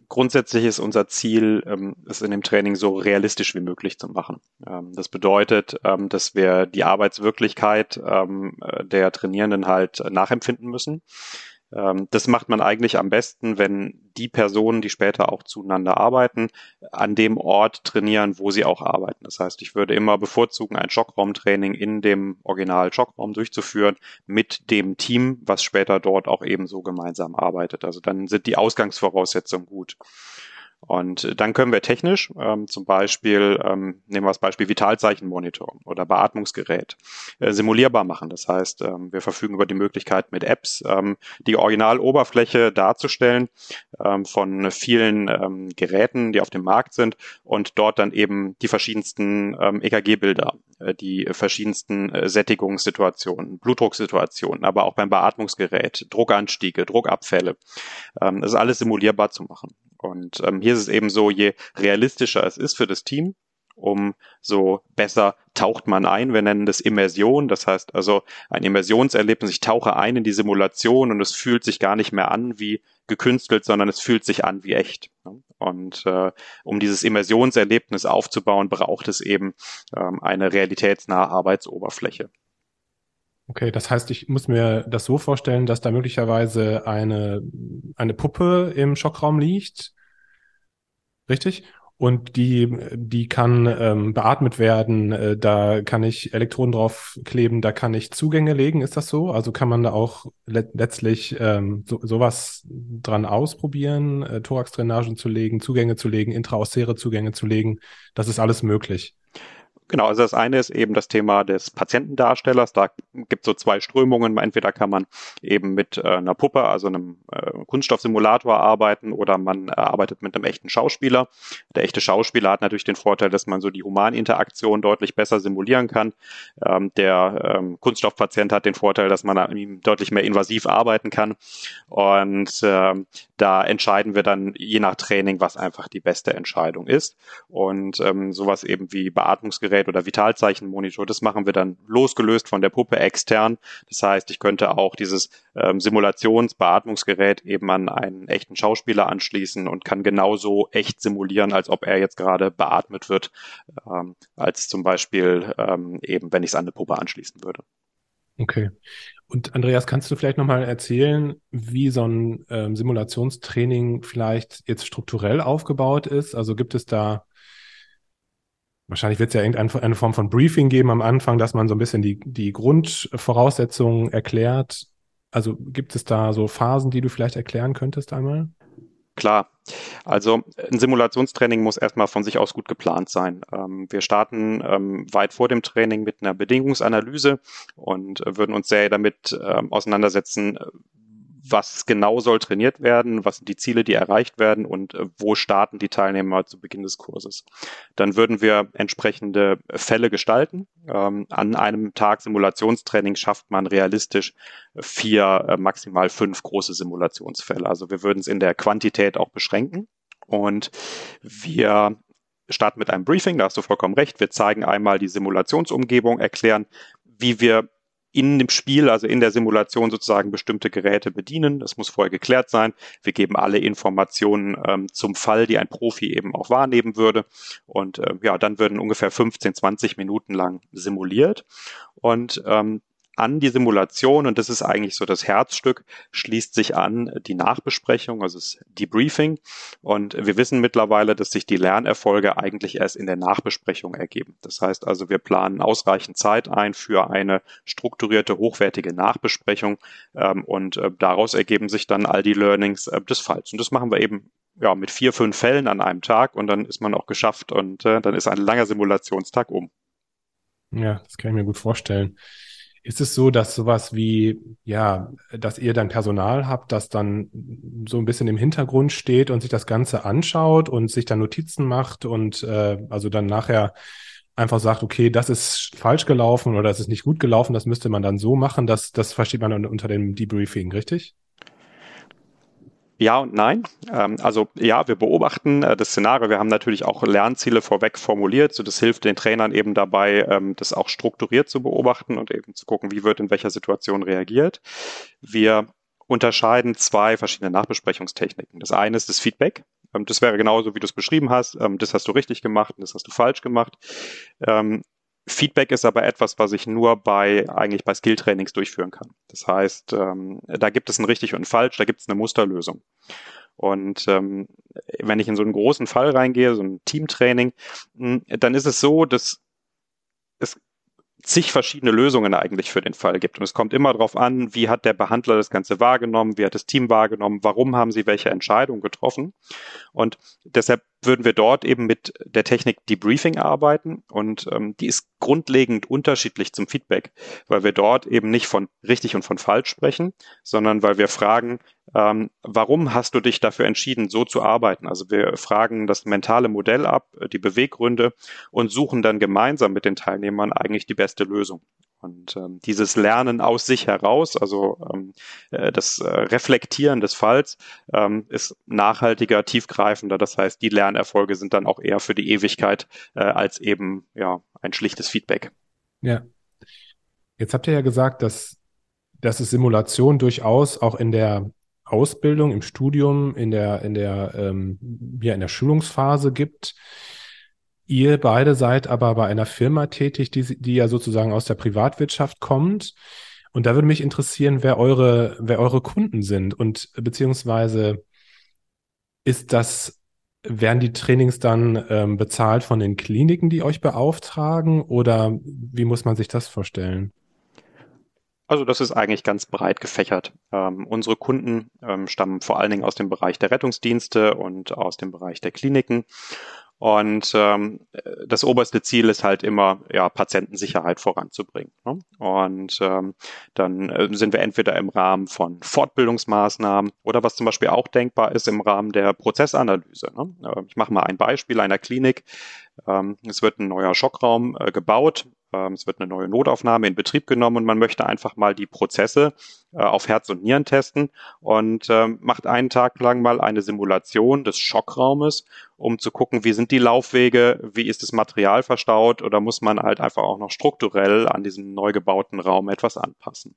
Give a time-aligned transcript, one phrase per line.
[0.08, 4.40] grundsätzlich ist unser Ziel, ähm, es in dem Training so realistisch wie möglich zu machen.
[4.66, 8.26] Ähm, das bedeutet, ähm, dass wir die Arbeitswirklichkeit äh,
[8.84, 11.02] der Trainierenden halt nachempfinden müssen.
[11.72, 16.48] Ähm, das macht man eigentlich am besten, wenn die Personen, die später auch zueinander arbeiten,
[16.92, 19.24] an dem Ort trainieren, wo sie auch arbeiten.
[19.24, 23.96] Das heißt, ich würde immer bevorzugen, ein Schockraumtraining in dem Original-Schockraum durchzuführen
[24.26, 27.84] mit dem Team, was später dort auch ebenso gemeinsam arbeitet.
[27.84, 29.96] Also dann sind die Ausgangsvoraussetzungen gut.
[30.80, 35.76] Und äh, dann können wir technisch ähm, zum Beispiel, ähm, nehmen wir das Beispiel Vitalzeichenmonitor
[35.84, 36.96] oder Beatmungsgerät,
[37.38, 38.28] äh, simulierbar machen.
[38.28, 43.48] Das heißt, ähm, wir verfügen über die Möglichkeit mit Apps ähm, die Originaloberfläche darzustellen
[44.02, 48.68] ähm, von vielen ähm, Geräten, die auf dem Markt sind und dort dann eben die
[48.68, 57.56] verschiedensten ähm, EKG-Bilder, äh, die verschiedensten äh, Sättigungssituationen, Blutdrucksituationen, aber auch beim Beatmungsgerät, Druckanstiege, Druckabfälle.
[58.20, 59.70] Ähm, das ist alles simulierbar zu machen.
[59.98, 63.36] Und ähm, hier ist es eben so, je realistischer es ist für das Team,
[63.76, 66.34] umso besser taucht man ein.
[66.34, 67.46] Wir nennen das Immersion.
[67.46, 69.52] Das heißt also ein Immersionserlebnis.
[69.52, 72.82] Ich tauche ein in die Simulation und es fühlt sich gar nicht mehr an wie
[73.06, 75.12] gekünstelt, sondern es fühlt sich an wie echt.
[75.58, 76.32] Und äh,
[76.64, 79.54] um dieses Immersionserlebnis aufzubauen, braucht es eben
[79.96, 82.28] ähm, eine realitätsnahe Arbeitsoberfläche.
[83.46, 87.40] Okay, das heißt, ich muss mir das so vorstellen, dass da möglicherweise eine,
[87.94, 89.94] eine Puppe im Schockraum liegt.
[91.28, 91.64] Richtig?
[91.98, 97.72] Und die, die kann ähm, beatmet werden, äh, da kann ich Elektroden drauf kleben, da
[97.72, 99.30] kann ich Zugänge legen, ist das so?
[99.30, 105.30] Also kann man da auch le letztlich ähm, so, sowas dran ausprobieren, äh, Thoraxdrainagen zu
[105.30, 107.78] legen, Zugänge zu legen, intraosäre Zugänge zu legen,
[108.14, 109.16] das ist alles möglich.
[109.88, 112.72] Genau, also das eine ist eben das Thema des Patientendarstellers.
[112.72, 114.36] Da gibt es so zwei Strömungen.
[114.36, 115.06] Entweder kann man
[115.42, 120.34] eben mit äh, einer Puppe, also einem äh, Kunststoffsimulator arbeiten oder man äh, arbeitet mit
[120.34, 121.28] einem echten Schauspieler.
[121.76, 125.86] Der echte Schauspieler hat natürlich den Vorteil, dass man so die Humaninteraktion deutlich besser simulieren
[125.86, 126.14] kann.
[126.64, 131.10] Ähm, der ähm, Kunststoffpatient hat den Vorteil, dass man an ihm deutlich mehr invasiv arbeiten
[131.10, 131.36] kann.
[131.88, 137.16] Und ähm, da entscheiden wir dann je nach Training, was einfach die beste Entscheidung ist.
[137.48, 141.06] Und ähm, sowas eben wie Beatmungsgeräte Messgerät oder Vitalzeichenmonitor.
[141.06, 143.58] Das machen wir dann losgelöst von der Puppe extern.
[143.88, 149.84] Das heißt, ich könnte auch dieses ähm, Simulationsbeatmungsgerät eben an einen echten Schauspieler anschließen und
[149.84, 153.30] kann genauso echt simulieren, als ob er jetzt gerade beatmet wird,
[153.86, 157.62] ähm, als zum Beispiel ähm, eben, wenn ich es an eine Puppe anschließen würde.
[158.38, 158.70] Okay.
[159.28, 165.40] Und Andreas, kannst du vielleicht nochmal erzählen, wie so ein ähm, Simulationstraining vielleicht jetzt strukturell
[165.40, 166.34] aufgebaut ist?
[166.34, 167.25] Also gibt es da
[168.88, 171.78] Wahrscheinlich wird es ja irgendeine Form von Briefing geben am Anfang, dass man so ein
[171.78, 174.86] bisschen die, die Grundvoraussetzungen erklärt.
[175.32, 178.48] Also gibt es da so Phasen, die du vielleicht erklären könntest einmal?
[179.16, 179.50] Klar.
[180.04, 183.40] Also ein Simulationstraining muss erstmal von sich aus gut geplant sein.
[183.52, 187.40] Ähm, wir starten ähm, weit vor dem Training mit einer Bedingungsanalyse
[187.74, 190.58] und würden uns sehr damit ähm, auseinandersetzen,
[191.50, 195.34] was genau soll trainiert werden, was sind die Ziele, die erreicht werden und äh, wo
[195.34, 197.44] starten die Teilnehmer zu Beginn des Kurses.
[197.94, 200.66] Dann würden wir entsprechende Fälle gestalten.
[200.88, 204.34] Ähm, an einem Tag Simulationstraining schafft man realistisch
[204.78, 207.66] vier, äh, maximal fünf große Simulationsfälle.
[207.66, 209.88] Also wir würden es in der Quantität auch beschränken.
[210.26, 210.70] Und
[211.22, 211.96] wir
[212.48, 214.20] starten mit einem Briefing, da hast du vollkommen recht.
[214.20, 216.66] Wir zeigen einmal die Simulationsumgebung, erklären,
[217.04, 217.68] wie wir
[218.16, 221.60] in dem Spiel, also in der Simulation sozusagen bestimmte Geräte bedienen.
[221.60, 222.72] Das muss vorher geklärt sein.
[223.02, 227.26] Wir geben alle Informationen ähm, zum Fall, die ein Profi eben auch wahrnehmen würde.
[227.66, 231.44] Und äh, ja, dann würden ungefähr 15, 20 Minuten lang simuliert.
[231.96, 232.80] Und ähm,
[233.16, 238.22] an die Simulation, und das ist eigentlich so das Herzstück, schließt sich an die Nachbesprechung,
[238.22, 239.38] also das Debriefing.
[239.80, 244.36] Und wir wissen mittlerweile, dass sich die Lernerfolge eigentlich erst in der Nachbesprechung ergeben.
[244.42, 249.78] Das heißt also, wir planen ausreichend Zeit ein für eine strukturierte, hochwertige Nachbesprechung
[250.14, 253.52] ähm, und äh, daraus ergeben sich dann all die Learnings äh, des Falls.
[253.52, 256.64] Und das machen wir eben ja, mit vier, fünf Fällen an einem Tag und dann
[256.64, 259.70] ist man auch geschafft und äh, dann ist ein langer Simulationstag um.
[260.70, 262.18] Ja, das kann ich mir gut vorstellen.
[262.86, 267.28] Ist es so, dass sowas wie, ja, dass ihr dann Personal habt, das dann
[267.88, 271.66] so ein bisschen im Hintergrund steht und sich das Ganze anschaut und sich dann Notizen
[271.66, 273.74] macht und äh, also dann nachher
[274.36, 277.88] einfach sagt, okay, das ist falsch gelaufen oder das ist nicht gut gelaufen, das müsste
[277.88, 281.16] man dann so machen, das, das versteht man unter dem Debriefing, richtig?
[282.98, 283.62] Ja und nein.
[283.92, 286.30] Ähm, also ja, wir beobachten äh, das Szenario.
[286.30, 288.54] Wir haben natürlich auch Lernziele vorweg formuliert.
[288.54, 292.54] So, das hilft den Trainern eben dabei, ähm, das auch strukturiert zu beobachten und eben
[292.54, 294.62] zu gucken, wie wird in welcher Situation reagiert.
[295.20, 295.66] Wir
[296.06, 298.60] unterscheiden zwei verschiedene Nachbesprechungstechniken.
[298.60, 299.64] Das eine ist das Feedback.
[299.94, 301.58] Ähm, das wäre genauso, wie du es beschrieben hast.
[301.78, 303.76] Das hast du richtig gemacht und das hast du falsch gemacht.
[305.28, 309.10] Feedback ist aber etwas, was ich nur bei eigentlich bei Skill-Trainings durchführen kann.
[309.28, 312.82] Das heißt, ähm, da gibt es ein richtig und falsch, da gibt es eine Musterlösung.
[313.56, 314.46] Und ähm,
[315.00, 317.52] wenn ich in so einen großen Fall reingehe, so ein Teamtraining,
[317.96, 319.40] hm, dann ist es so, dass
[320.38, 320.60] es
[321.22, 323.38] zig verschiedene Lösungen eigentlich für den Fall gibt.
[323.38, 326.54] Und es kommt immer darauf an, wie hat der Behandler das Ganze wahrgenommen, wie hat
[326.54, 329.32] das Team wahrgenommen, warum haben sie welche Entscheidung getroffen.
[329.92, 335.08] Und deshalb würden wir dort eben mit der Technik Debriefing arbeiten und ähm, die ist
[335.20, 337.12] grundlegend unterschiedlich zum Feedback,
[337.48, 341.58] weil wir dort eben nicht von richtig und von falsch sprechen, sondern weil wir fragen,
[341.94, 344.86] ähm, warum hast du dich dafür entschieden, so zu arbeiten?
[344.86, 348.12] Also wir fragen das mentale Modell ab, die Beweggründe
[348.50, 351.62] und suchen dann gemeinsam mit den Teilnehmern eigentlich die beste Lösung.
[352.06, 355.12] Und ähm, dieses Lernen aus sich heraus, also ähm,
[355.50, 357.58] äh, das äh, Reflektieren des Falls,
[357.92, 360.18] ähm, ist nachhaltiger, tiefgreifender.
[360.18, 364.40] Das heißt, die Lernerfolge sind dann auch eher für die Ewigkeit äh, als eben ja
[364.62, 365.50] ein schlichtes Feedback.
[366.00, 366.22] Ja.
[367.38, 368.56] Jetzt habt ihr ja gesagt, dass,
[369.20, 371.50] dass es Simulation durchaus auch in der
[371.84, 374.78] Ausbildung, im Studium, in der, in der, ähm,
[375.20, 376.74] ja, in der Schulungsphase gibt.
[377.86, 382.40] Ihr beide seid aber bei einer Firma tätig, die, die ja sozusagen aus der Privatwirtschaft
[382.40, 382.94] kommt.
[383.52, 388.04] Und da würde mich interessieren, wer eure, wer eure Kunden sind und beziehungsweise
[389.24, 390.00] ist das,
[390.42, 396.04] werden die Trainings dann ähm, bezahlt von den Kliniken, die euch beauftragen oder wie muss
[396.04, 397.12] man sich das vorstellen?
[398.48, 400.32] Also das ist eigentlich ganz breit gefächert.
[400.52, 404.96] Ähm, unsere Kunden ähm, stammen vor allen Dingen aus dem Bereich der Rettungsdienste und aus
[404.96, 406.04] dem Bereich der Kliniken.
[406.78, 407.80] Und ähm,
[408.26, 411.72] das oberste Ziel ist halt immer, ja, Patientensicherheit voranzubringen.
[411.86, 411.98] Ne?
[412.18, 413.14] Und ähm,
[413.54, 418.32] dann äh, sind wir entweder im Rahmen von Fortbildungsmaßnahmen oder was zum Beispiel auch denkbar
[418.32, 420.12] ist im Rahmen der Prozessanalyse.
[420.14, 420.34] Ne?
[420.42, 422.24] Äh, ich mache mal ein Beispiel einer Klinik.
[422.86, 425.26] Ähm, es wird ein neuer Schockraum äh, gebaut
[425.72, 429.34] es wird eine neue Notaufnahme in Betrieb genommen und man möchte einfach mal die Prozesse
[429.72, 434.44] äh, auf Herz und Nieren testen und ähm, macht einen Tag lang mal eine Simulation
[434.44, 435.44] des Schockraumes,
[435.76, 439.80] um zu gucken, wie sind die Laufwege, wie ist das Material verstaut oder muss man
[439.80, 443.54] halt einfach auch noch strukturell an diesem neu gebauten Raum etwas anpassen.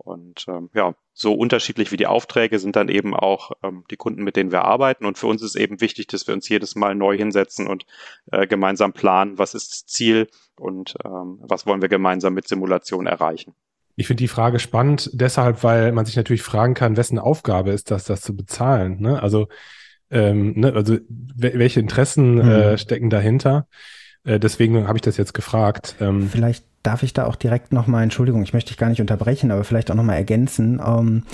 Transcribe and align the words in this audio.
Und 0.00 0.46
ähm, 0.48 0.70
ja, 0.74 0.94
so 1.12 1.34
unterschiedlich 1.34 1.92
wie 1.92 1.96
die 1.96 2.06
Aufträge 2.06 2.58
sind 2.58 2.76
dann 2.76 2.88
eben 2.88 3.14
auch 3.14 3.52
ähm, 3.62 3.84
die 3.90 3.96
Kunden, 3.96 4.22
mit 4.22 4.36
denen 4.36 4.52
wir 4.52 4.62
arbeiten. 4.62 5.04
Und 5.04 5.18
für 5.18 5.26
uns 5.26 5.42
ist 5.42 5.56
eben 5.56 5.80
wichtig, 5.80 6.06
dass 6.06 6.26
wir 6.26 6.34
uns 6.34 6.48
jedes 6.48 6.74
Mal 6.74 6.94
neu 6.94 7.16
hinsetzen 7.16 7.66
und 7.66 7.84
äh, 8.32 8.46
gemeinsam 8.46 8.92
planen, 8.92 9.38
was 9.38 9.54
ist 9.54 9.72
das 9.72 9.86
Ziel 9.86 10.28
und 10.58 10.94
ähm, 11.04 11.38
was 11.40 11.66
wollen 11.66 11.82
wir 11.82 11.88
gemeinsam 11.88 12.34
mit 12.34 12.48
Simulation 12.48 13.06
erreichen. 13.06 13.54
Ich 13.96 14.06
finde 14.06 14.22
die 14.22 14.28
Frage 14.28 14.58
spannend, 14.58 15.10
deshalb, 15.12 15.62
weil 15.62 15.92
man 15.92 16.06
sich 16.06 16.16
natürlich 16.16 16.42
fragen 16.42 16.74
kann, 16.74 16.96
wessen 16.96 17.18
Aufgabe 17.18 17.70
ist 17.70 17.90
das, 17.90 18.04
das 18.04 18.22
zu 18.22 18.34
bezahlen. 18.34 19.00
Ne? 19.00 19.22
Also, 19.22 19.48
ähm, 20.10 20.54
ne? 20.56 20.72
also 20.72 20.96
welche 21.08 21.80
Interessen 21.80 22.36
mhm. 22.36 22.48
äh, 22.48 22.78
stecken 22.78 23.10
dahinter? 23.10 23.66
Äh, 24.24 24.40
deswegen 24.40 24.88
habe 24.88 24.96
ich 24.96 25.02
das 25.02 25.18
jetzt 25.18 25.34
gefragt. 25.34 25.96
Ähm, 26.00 26.28
Vielleicht 26.30 26.64
darf 26.82 27.02
ich 27.02 27.12
da 27.12 27.26
auch 27.26 27.36
direkt 27.36 27.72
nochmal, 27.72 28.02
Entschuldigung, 28.02 28.42
ich 28.42 28.52
möchte 28.52 28.68
dich 28.68 28.78
gar 28.78 28.88
nicht 28.88 29.00
unterbrechen, 29.00 29.50
aber 29.50 29.64
vielleicht 29.64 29.90
auch 29.90 29.96
nochmal 29.96 30.16
ergänzen. 30.16 30.80
Ähm, 30.84 31.24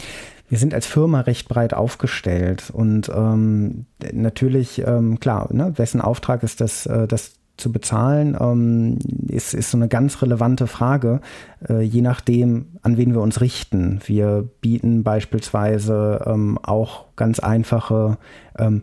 wir 0.49 0.59
sind 0.59 0.75
als 0.75 0.87
Firma 0.87 1.21
recht 1.21 1.49
breit 1.49 1.75
aufgestellt 1.75 2.71
und 2.73 3.11
ähm, 3.15 3.87
natürlich, 4.13 4.83
ähm, 4.87 5.19
klar, 5.19 5.49
ne, 5.53 5.73
wessen 5.77 6.01
Auftrag 6.01 6.43
ist 6.43 6.61
das, 6.61 6.87
äh, 6.87 7.09
das 7.09 7.33
zu 7.57 7.73
bezahlen, 7.73 8.37
ähm, 8.39 8.99
ist, 9.29 9.55
ist 9.55 9.71
so 9.71 9.79
eine 9.79 9.89
ganz 9.89 10.21
relevante 10.23 10.67
Frage, 10.67 11.21
äh, 11.69 11.81
je 11.81 12.03
nachdem, 12.03 12.79
an 12.83 12.97
wen 12.97 13.15
wir 13.15 13.23
uns 13.23 13.41
richten. 13.41 14.01
Wir 14.05 14.49
bieten 14.61 15.03
beispielsweise 15.03 16.23
ähm, 16.27 16.59
auch 16.63 17.07
ganz 17.17 17.41
einfache 17.41 18.19
ähm, 18.59 18.83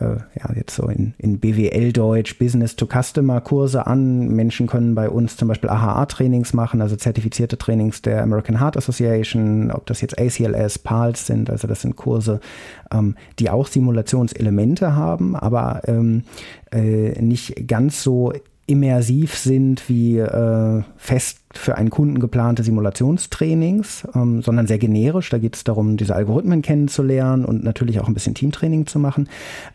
äh, 0.00 0.16
ja, 0.38 0.54
jetzt 0.56 0.74
so 0.74 0.88
in, 0.88 1.14
in 1.18 1.38
BWL-Deutsch 1.38 2.38
Business-to-Customer-Kurse 2.38 3.86
an. 3.86 4.28
Menschen 4.28 4.66
können 4.66 4.94
bei 4.94 5.08
uns 5.08 5.36
zum 5.36 5.48
Beispiel 5.48 5.70
AHA-Trainings 5.70 6.52
machen, 6.52 6.80
also 6.80 6.96
zertifizierte 6.96 7.58
Trainings 7.58 8.02
der 8.02 8.22
American 8.22 8.60
Heart 8.60 8.76
Association, 8.76 9.70
ob 9.70 9.86
das 9.86 10.00
jetzt 10.00 10.18
ACLS, 10.18 10.78
PALS 10.78 11.26
sind, 11.26 11.50
also 11.50 11.68
das 11.68 11.82
sind 11.82 11.96
Kurse, 11.96 12.40
ähm, 12.92 13.16
die 13.38 13.50
auch 13.50 13.66
Simulationselemente 13.66 14.94
haben, 14.94 15.36
aber 15.36 15.82
ähm, 15.86 16.24
äh, 16.72 17.20
nicht 17.20 17.68
ganz 17.68 18.02
so 18.02 18.32
immersiv 18.66 19.36
sind 19.36 19.88
wie 19.88 20.18
äh, 20.18 20.82
fest 20.96 21.43
für 21.58 21.76
einen 21.76 21.90
Kunden 21.90 22.18
geplante 22.18 22.62
Simulationstrainings, 22.62 24.06
ähm, 24.14 24.42
sondern 24.42 24.66
sehr 24.66 24.78
generisch. 24.78 25.30
Da 25.30 25.38
geht 25.38 25.56
es 25.56 25.64
darum, 25.64 25.96
diese 25.96 26.14
Algorithmen 26.14 26.62
kennenzulernen 26.62 27.44
und 27.44 27.64
natürlich 27.64 28.00
auch 28.00 28.08
ein 28.08 28.14
bisschen 28.14 28.34
Teamtraining 28.34 28.86
zu 28.86 28.98
machen. 28.98 29.28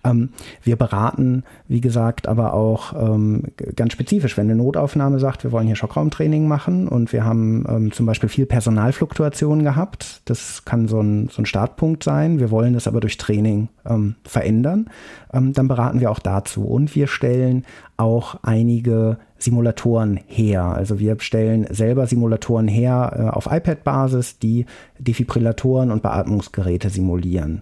Ähm, 0.04 0.30
wir 0.63 0.76
beraten, 0.76 1.44
wie 1.68 1.82
gesagt, 1.82 2.28
aber 2.28 2.54
auch 2.54 2.94
ähm, 2.94 3.44
ganz 3.76 3.94
spezifisch, 3.94 4.38
wenn 4.38 4.50
eine 4.50 4.56
Notaufnahme 4.56 5.20
sagt, 5.20 5.44
wir 5.44 5.52
wollen 5.52 5.68
hier 5.68 5.76
Schockraumtraining 5.76 6.48
machen 6.48 6.88
und 6.88 7.13
wir 7.13 7.26
haben 7.26 7.65
ähm, 7.68 7.92
zum 7.92 8.06
Beispiel 8.06 8.30
viel 8.30 8.46
Personalfluktuation 8.46 9.63
gehabt. 9.63 10.22
Das 10.26 10.65
kann 10.65 10.88
so 10.88 11.02
ein, 11.02 11.30
so 11.30 11.42
ein 11.42 11.46
Startpunkt 11.46 12.04
sein. 12.04 12.39
Wir 12.39 12.52
wollen 12.52 12.74
das 12.74 12.88
aber 12.88 13.00
durch 13.00 13.18
Training 13.18 13.70
ähm, 13.86 14.15
verändern. 14.24 14.89
Ähm, 15.34 15.54
dann 15.54 15.68
beraten 15.68 16.00
wir 16.00 16.12
auch 16.12 16.20
dazu 16.20 16.65
und 16.65 16.96
wir 16.96 17.08
stellen 17.08 17.65
auch 17.98 18.38
einige 18.44 19.18
Simulatoren 19.39 20.19
her. 20.28 20.63
Also 20.63 20.99
wir 20.99 21.19
stellen 21.19 21.65
selber 21.69 22.08
Simulatoren 22.08 22.67
her 22.67 23.13
äh, 23.17 23.36
auf 23.36 23.47
iPad-Basis, 23.52 24.39
die 24.39 24.65
Defibrillatoren 24.99 25.91
und 25.91 26.04
Beatmungsgeräte 26.04 26.89
simulieren. 26.89 27.62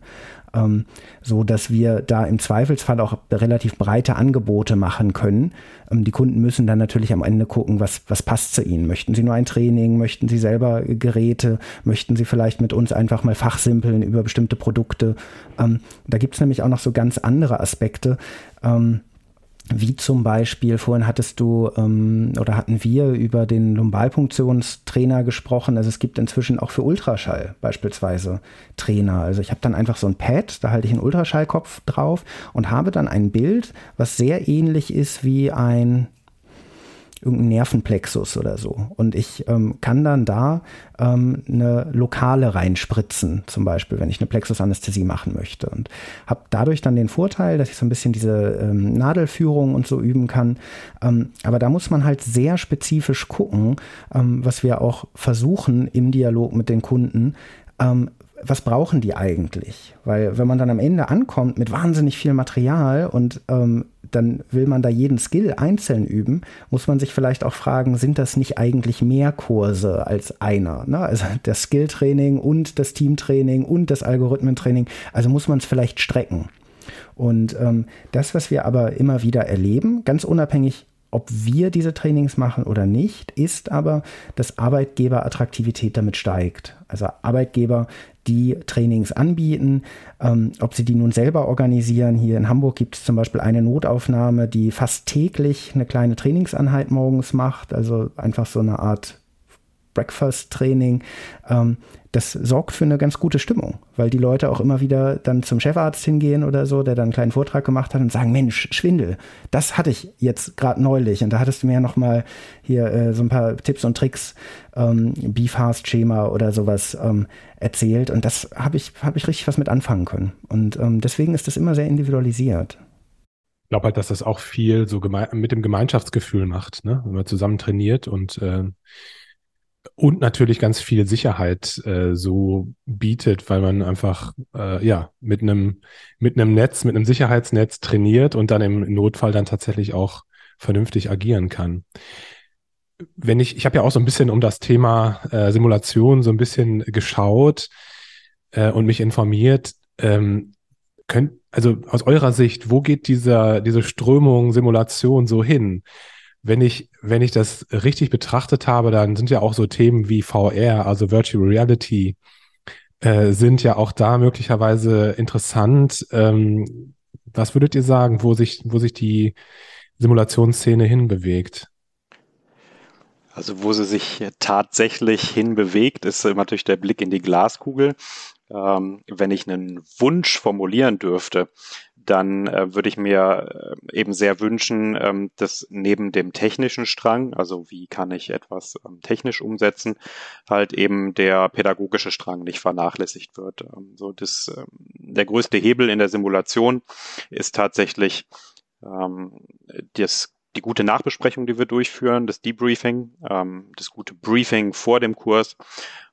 Ähm, 0.54 0.86
so 1.22 1.44
dass 1.44 1.70
wir 1.70 2.02
da 2.02 2.26
im 2.26 2.40
Zweifelsfall 2.40 3.00
auch 3.00 3.18
relativ 3.32 3.78
breite 3.78 4.16
Angebote 4.16 4.76
machen 4.76 5.14
können. 5.14 5.52
Ähm, 5.92 6.04
die 6.04 6.12
Kunden 6.12 6.42
müssen 6.42 6.66
dann 6.66 6.80
natürlich 6.80 7.14
am 7.14 7.24
Ende 7.24 7.46
gucken, 7.46 7.80
was, 7.80 8.02
was 8.08 8.24
passt 8.24 8.56
zu 8.56 8.64
ihnen. 8.64 8.88
Möchten 8.88 9.14
sie 9.14 9.24
nur 9.24 9.34
ein 9.34 9.46
Training? 9.46 9.98
Möchten 9.98 10.28
sie 10.28 10.38
selber 10.38 10.82
Geräte? 10.82 11.60
Möchten 11.84 12.16
sie 12.16 12.26
vielleicht 12.26 12.62
mit 12.62 12.74
uns 12.74 12.92
einfach 12.92 13.24
mal 13.24 13.36
fachsimpeln 13.36 14.02
über 14.02 14.24
bestimmte 14.24 14.56
Produkte? 14.56 15.16
Ähm, 15.60 15.82
da 16.08 16.18
gibt 16.18 16.36
es 16.36 16.40
nämlich 16.40 16.64
auch 16.64 16.70
noch 16.70 16.80
so 16.80 16.92
ganz 16.92 17.18
andere 17.18 17.60
Aspekte. 17.60 18.18
Ähm, 18.64 19.02
wie 19.74 19.96
zum 19.96 20.24
Beispiel, 20.24 20.78
vorhin 20.78 21.08
hattest 21.08 21.40
du 21.40 21.70
ähm, 21.76 22.34
oder 22.40 22.56
hatten 22.56 22.84
wir 22.84 23.10
über 23.10 23.46
den 23.46 23.76
Lumbalpunktionstrainer 23.76 25.24
gesprochen. 25.24 25.78
Also 25.78 25.90
es 25.90 26.00
gibt 26.00 26.18
inzwischen 26.20 26.60
auch 26.60 26.72
für 26.72 26.84
Ultraschall 26.84 27.56
beispielsweise 27.62 28.42
Trainer. 28.78 29.22
Also 29.22 29.42
ich 29.42 29.50
habe 29.50 29.62
dann 29.62 29.76
einfach 29.76 29.98
so 29.98 30.08
ein 30.08 30.16
Pad, 30.16 30.64
da 30.64 30.72
halte 30.72 30.88
ich 30.88 30.94
einen 30.94 31.02
Ultraschallkopf 31.02 31.82
drauf 31.86 32.24
und 32.54 32.72
habe 32.72 32.92
dann 32.92 33.08
ein 33.08 33.32
Bild, 33.32 33.74
was 33.98 34.18
sehr 34.18 34.48
ähnlich 34.48 34.94
ist 34.94 35.24
wie 35.24 35.52
ein 35.52 36.08
irgendein 37.22 37.50
Nervenplexus 37.50 38.38
oder 38.38 38.58
so. 38.58 38.88
Und 38.96 39.16
ich 39.16 39.48
ähm, 39.48 39.76
kann 39.82 40.04
dann 40.04 40.26
da 40.26 40.62
ähm, 41.00 41.44
eine 41.48 41.88
Lokale 41.92 42.54
reinspritzen, 42.54 43.44
zum 43.48 43.66
Beispiel, 43.66 44.00
wenn 44.00 44.10
ich 44.10 44.20
eine 44.20 44.28
Plexusanästhesie 44.28 45.04
machen 45.04 45.34
möchte. 45.34 45.70
Und 45.70 45.90
habe 46.26 46.42
dadurch 46.50 46.82
dann 46.82 46.96
den 46.96 47.10
Vorteil, 47.10 47.58
dass 47.58 47.70
ich 47.70 47.76
so 47.76 47.86
ein 47.86 47.90
bisschen 47.90 48.14
diese 48.14 48.60
ähm, 48.62 48.94
Nadelführung 48.94 49.76
und 49.76 49.88
so 49.88 50.00
üben 50.00 50.28
kann. 50.28 50.58
Ähm, 51.02 51.30
aber 51.44 51.60
da 51.60 51.70
muss 51.70 51.90
man 51.90 52.04
halt 52.04 52.22
sehr 52.22 52.58
spezifisch 52.58 53.28
gucken, 53.28 53.78
ähm, 54.14 54.46
was 54.46 54.64
wir 54.64 54.82
auch 54.82 55.06
versuchen 55.16 55.88
im 55.88 56.12
Dialog 56.12 56.54
mit 56.54 56.70
den 56.70 56.82
Kunden, 56.82 57.36
ähm, 57.80 58.12
was 58.44 58.62
brauchen 58.62 59.02
die 59.02 59.16
eigentlich? 59.16 59.96
Weil 60.06 60.38
wenn 60.38 60.48
man 60.48 60.58
dann 60.58 60.70
am 60.70 60.80
Ende 60.80 61.10
ankommt 61.10 61.58
mit 61.58 61.72
wahnsinnig 61.72 62.18
viel 62.18 62.34
Material 62.34 63.08
und 63.08 63.42
ähm, 63.48 63.86
dann 64.12 64.44
will 64.52 64.68
man 64.68 64.82
da 64.82 64.90
jeden 64.90 65.18
Skill 65.18 65.54
einzeln 65.58 66.06
üben, 66.06 66.42
muss 66.70 66.88
man 66.88 67.00
sich 67.00 67.14
vielleicht 67.14 67.44
auch 67.44 67.54
fragen, 67.54 67.98
sind 67.98 68.18
das 68.18 68.38
nicht 68.38 68.58
eigentlich 68.58 69.02
mehr 69.02 69.32
Kurse 69.32 70.08
als 70.08 70.42
einer? 70.42 70.84
Ne? 70.88 71.00
Also 71.00 71.26
das 71.44 71.64
Skilltraining 71.64 72.40
und 72.40 72.80
das 72.80 72.94
Teamtraining 72.94 73.64
und 73.66 73.92
das 73.92 74.04
Algorithmentraining, 74.04 74.88
also 75.14 75.30
muss 75.30 75.48
man 75.48 75.60
es 75.60 75.66
vielleicht 75.66 76.00
strecken. 76.00 76.50
Und 77.16 77.56
ähm, 77.60 77.86
das, 78.12 78.36
was 78.36 78.52
wir 78.52 78.66
aber 78.66 78.94
immer 78.94 79.24
wieder 79.24 79.42
erleben, 79.42 80.04
ganz 80.06 80.24
unabhängig 80.24 80.86
ob 81.10 81.30
wir 81.32 81.72
diese 81.72 81.94
Trainings 81.94 82.38
machen 82.38 82.66
oder 82.66 82.86
nicht, 82.86 83.32
ist 83.32 83.72
aber, 83.72 84.04
dass 84.36 84.58
Arbeitgeberattraktivität 84.58 85.96
damit 85.96 86.18
steigt. 86.18 86.76
Also 86.90 87.08
Arbeitgeber, 87.22 87.88
die 88.28 88.58
Trainings 88.66 89.12
anbieten, 89.12 89.84
ähm, 90.20 90.52
ob 90.60 90.74
sie 90.74 90.86
die 90.86 90.96
nun 90.96 91.12
selber 91.12 91.48
organisieren. 91.48 92.16
Hier 92.16 92.38
in 92.38 92.50
Hamburg 92.50 92.76
gibt 92.76 92.96
es 92.96 93.04
zum 93.04 93.16
Beispiel 93.16 93.42
eine 93.42 93.62
Notaufnahme, 93.62 94.48
die 94.48 94.72
fast 94.72 95.06
täglich 95.06 95.72
eine 95.74 95.86
kleine 95.86 96.16
Trainingsanheit 96.16 96.92
morgens 96.92 97.34
macht, 97.34 97.74
also 97.74 98.12
einfach 98.18 98.46
so 98.46 98.60
eine 98.60 98.80
Art 98.80 99.20
Breakfast-Training. 99.94 101.04
Ähm, 101.50 101.78
das 102.18 102.32
sorgt 102.32 102.72
für 102.72 102.84
eine 102.84 102.98
ganz 102.98 103.20
gute 103.20 103.38
Stimmung, 103.38 103.78
weil 103.96 104.10
die 104.10 104.18
Leute 104.18 104.50
auch 104.50 104.60
immer 104.60 104.82
wieder 104.82 105.18
dann 105.18 105.44
zum 105.44 105.60
Chefarzt 105.60 106.04
hingehen 106.04 106.44
oder 106.44 106.66
so, 106.66 106.82
der 106.82 106.96
dann 106.96 107.04
einen 107.04 107.12
kleinen 107.14 107.32
Vortrag 107.32 107.64
gemacht 107.64 107.94
hat 107.94 108.02
und 108.02 108.12
sagen, 108.12 108.32
Mensch, 108.32 108.70
Schwindel, 108.72 109.20
das 109.52 109.78
hatte 109.78 109.92
ich 109.92 110.16
jetzt 110.18 110.58
gerade 110.58 110.82
neulich 110.82 111.24
und 111.24 111.30
da 111.32 111.38
hattest 111.38 111.62
du 111.62 111.68
mir 111.68 111.74
ja 111.74 111.80
noch 111.80 111.96
mal 111.96 112.26
hier 112.64 112.88
äh, 112.92 113.14
so 113.14 113.22
ein 113.22 113.30
paar 113.30 113.56
Tipps 113.56 113.86
und 113.86 113.96
Tricks, 113.96 114.34
ähm, 114.76 115.14
Be-Fast-Schema 115.16 116.26
oder 116.26 116.52
sowas 116.52 116.98
ähm, 117.00 117.28
erzählt 117.58 118.10
und 118.10 118.26
das 118.26 118.50
habe 118.56 118.78
ich, 118.78 118.94
hab 119.04 119.16
ich 119.16 119.28
richtig 119.28 119.48
was 119.48 119.60
mit 119.60 119.70
anfangen 119.70 120.06
können 120.06 120.32
und 120.50 120.76
ähm, 120.78 121.00
deswegen 121.02 121.36
ist 121.36 121.46
das 121.46 121.56
immer 121.56 121.76
sehr 121.76 121.86
individualisiert. 121.86 122.80
Ich 123.66 123.70
glaube 123.70 123.86
halt, 123.86 123.98
dass 123.98 124.08
das 124.08 124.24
auch 124.24 124.40
viel 124.40 124.88
so 124.88 125.00
mit 125.34 125.52
dem 125.52 125.62
Gemeinschaftsgefühl 125.62 126.48
macht, 126.48 126.84
ne? 126.84 127.04
wenn 127.06 127.14
man 127.14 127.28
zusammen 127.28 127.60
trainiert 127.60 128.08
und 128.08 128.42
äh, 128.42 128.64
und 129.96 130.20
natürlich 130.22 130.60
ganz 130.60 130.80
viel 130.80 131.08
Sicherheit 131.08 131.82
äh, 131.86 132.16
so 132.16 132.68
bietet, 132.86 133.50
weil 133.50 133.62
man 133.62 133.82
einfach 133.82 134.34
äh, 134.56 134.86
ja 134.86 135.12
mit 135.20 135.42
einem 135.42 135.82
mit 136.20 136.38
einem 136.38 136.54
Netz, 136.54 136.84
mit 136.84 136.96
einem 136.96 137.06
Sicherheitsnetz 137.06 137.80
trainiert 137.80 138.36
und 138.36 138.52
dann 138.52 138.62
im 138.62 138.94
Notfall 138.94 139.32
dann 139.32 139.46
tatsächlich 139.46 139.94
auch 139.94 140.24
vernünftig 140.58 141.10
agieren 141.10 141.50
kann. 141.50 141.84
Wenn 143.16 143.40
ich, 143.40 143.58
ich 143.58 143.66
habe 143.66 143.76
ja 143.76 143.82
auch 143.84 143.92
so 143.92 144.00
ein 144.00 144.06
bisschen 144.06 144.30
um 144.30 144.42
das 144.42 144.60
Thema 144.60 145.22
äh, 145.32 145.52
Simulation 145.52 146.24
so 146.24 146.32
ein 146.32 146.38
bisschen 146.38 146.80
geschaut 146.80 147.70
äh, 148.52 148.72
und 148.72 148.86
mich 148.86 149.00
informiert. 149.00 149.74
Ähm, 150.00 150.54
könnt, 151.08 151.34
also 151.52 151.78
aus 151.88 152.04
eurer 152.04 152.32
Sicht, 152.32 152.70
wo 152.70 152.82
geht 152.82 153.08
dieser 153.08 153.62
diese 153.62 153.84
Strömung 153.84 154.52
Simulation 154.52 155.28
so 155.28 155.44
hin? 155.44 155.84
Wenn 156.48 156.62
ich, 156.62 156.90
wenn 157.02 157.22
ich 157.22 157.32
das 157.32 157.66
richtig 157.72 158.10
betrachtet 158.10 158.68
habe, 158.68 158.90
dann 158.90 159.16
sind 159.16 159.30
ja 159.30 159.42
auch 159.42 159.54
so 159.54 159.68
Themen 159.68 160.08
wie 160.08 160.22
VR, 160.22 160.86
also 160.86 161.12
Virtual 161.12 161.44
Reality, 161.44 162.16
äh, 163.02 163.32
sind 163.32 163.64
ja 163.64 163.76
auch 163.76 163.92
da 163.92 164.18
möglicherweise 164.18 165.12
interessant. 165.12 166.08
Ähm, 166.12 166.96
was 167.26 167.54
würdet 167.54 167.76
ihr 167.76 167.84
sagen, 167.84 168.24
wo 168.24 168.34
sich, 168.34 168.62
wo 168.64 168.80
sich 168.80 168.94
die 168.94 169.36
Simulationsszene 170.00 170.86
hinbewegt? 170.86 171.68
Also 173.34 173.62
wo 173.62 173.74
sie 173.74 173.86
sich 173.86 174.24
tatsächlich 174.40 175.30
hinbewegt, 175.30 176.06
ist 176.06 176.24
natürlich 176.24 176.64
der 176.64 176.78
Blick 176.78 177.02
in 177.02 177.12
die 177.12 177.22
Glaskugel. 177.22 177.96
Ähm, 178.50 179.04
wenn 179.08 179.32
ich 179.32 179.48
einen 179.48 179.82
Wunsch 180.00 180.40
formulieren 180.40 180.98
dürfte, 180.98 181.50
dann 182.10 182.48
äh, 182.48 182.74
würde 182.74 182.90
ich 182.90 182.98
mir 182.98 183.76
äh, 183.92 184.00
eben 184.00 184.14
sehr 184.14 184.40
wünschen, 184.40 184.98
ähm, 185.00 185.32
dass 185.36 185.68
neben 185.70 186.12
dem 186.12 186.34
technischen 186.34 186.86
Strang, 186.86 187.34
also 187.34 187.70
wie 187.70 187.88
kann 187.88 188.12
ich 188.12 188.30
etwas 188.30 188.76
ähm, 188.86 189.02
technisch 189.02 189.42
umsetzen, 189.42 189.96
halt 190.50 190.74
eben 190.74 191.14
der 191.14 191.50
pädagogische 191.50 192.12
Strang 192.12 192.44
nicht 192.44 192.60
vernachlässigt 192.60 193.38
wird. 193.38 193.62
Ähm, 193.62 193.94
so 193.96 194.12
das, 194.12 194.52
ähm, 194.58 194.66
der 194.96 195.26
größte 195.26 195.58
Hebel 195.58 195.90
in 195.90 196.00
der 196.00 196.10
Simulation 196.10 196.82
ist 197.30 197.56
tatsächlich 197.56 198.28
ähm, 198.84 199.46
das 199.94 200.37
die 200.58 200.62
gute 200.62 200.84
Nachbesprechung, 200.84 201.48
die 201.48 201.58
wir 201.58 201.66
durchführen, 201.66 202.28
das 202.28 202.42
Debriefing, 202.42 203.14
ähm, 203.30 203.72
das 203.78 203.90
gute 203.90 204.14
Briefing 204.14 204.74
vor 204.74 205.00
dem 205.00 205.16
Kurs 205.16 205.56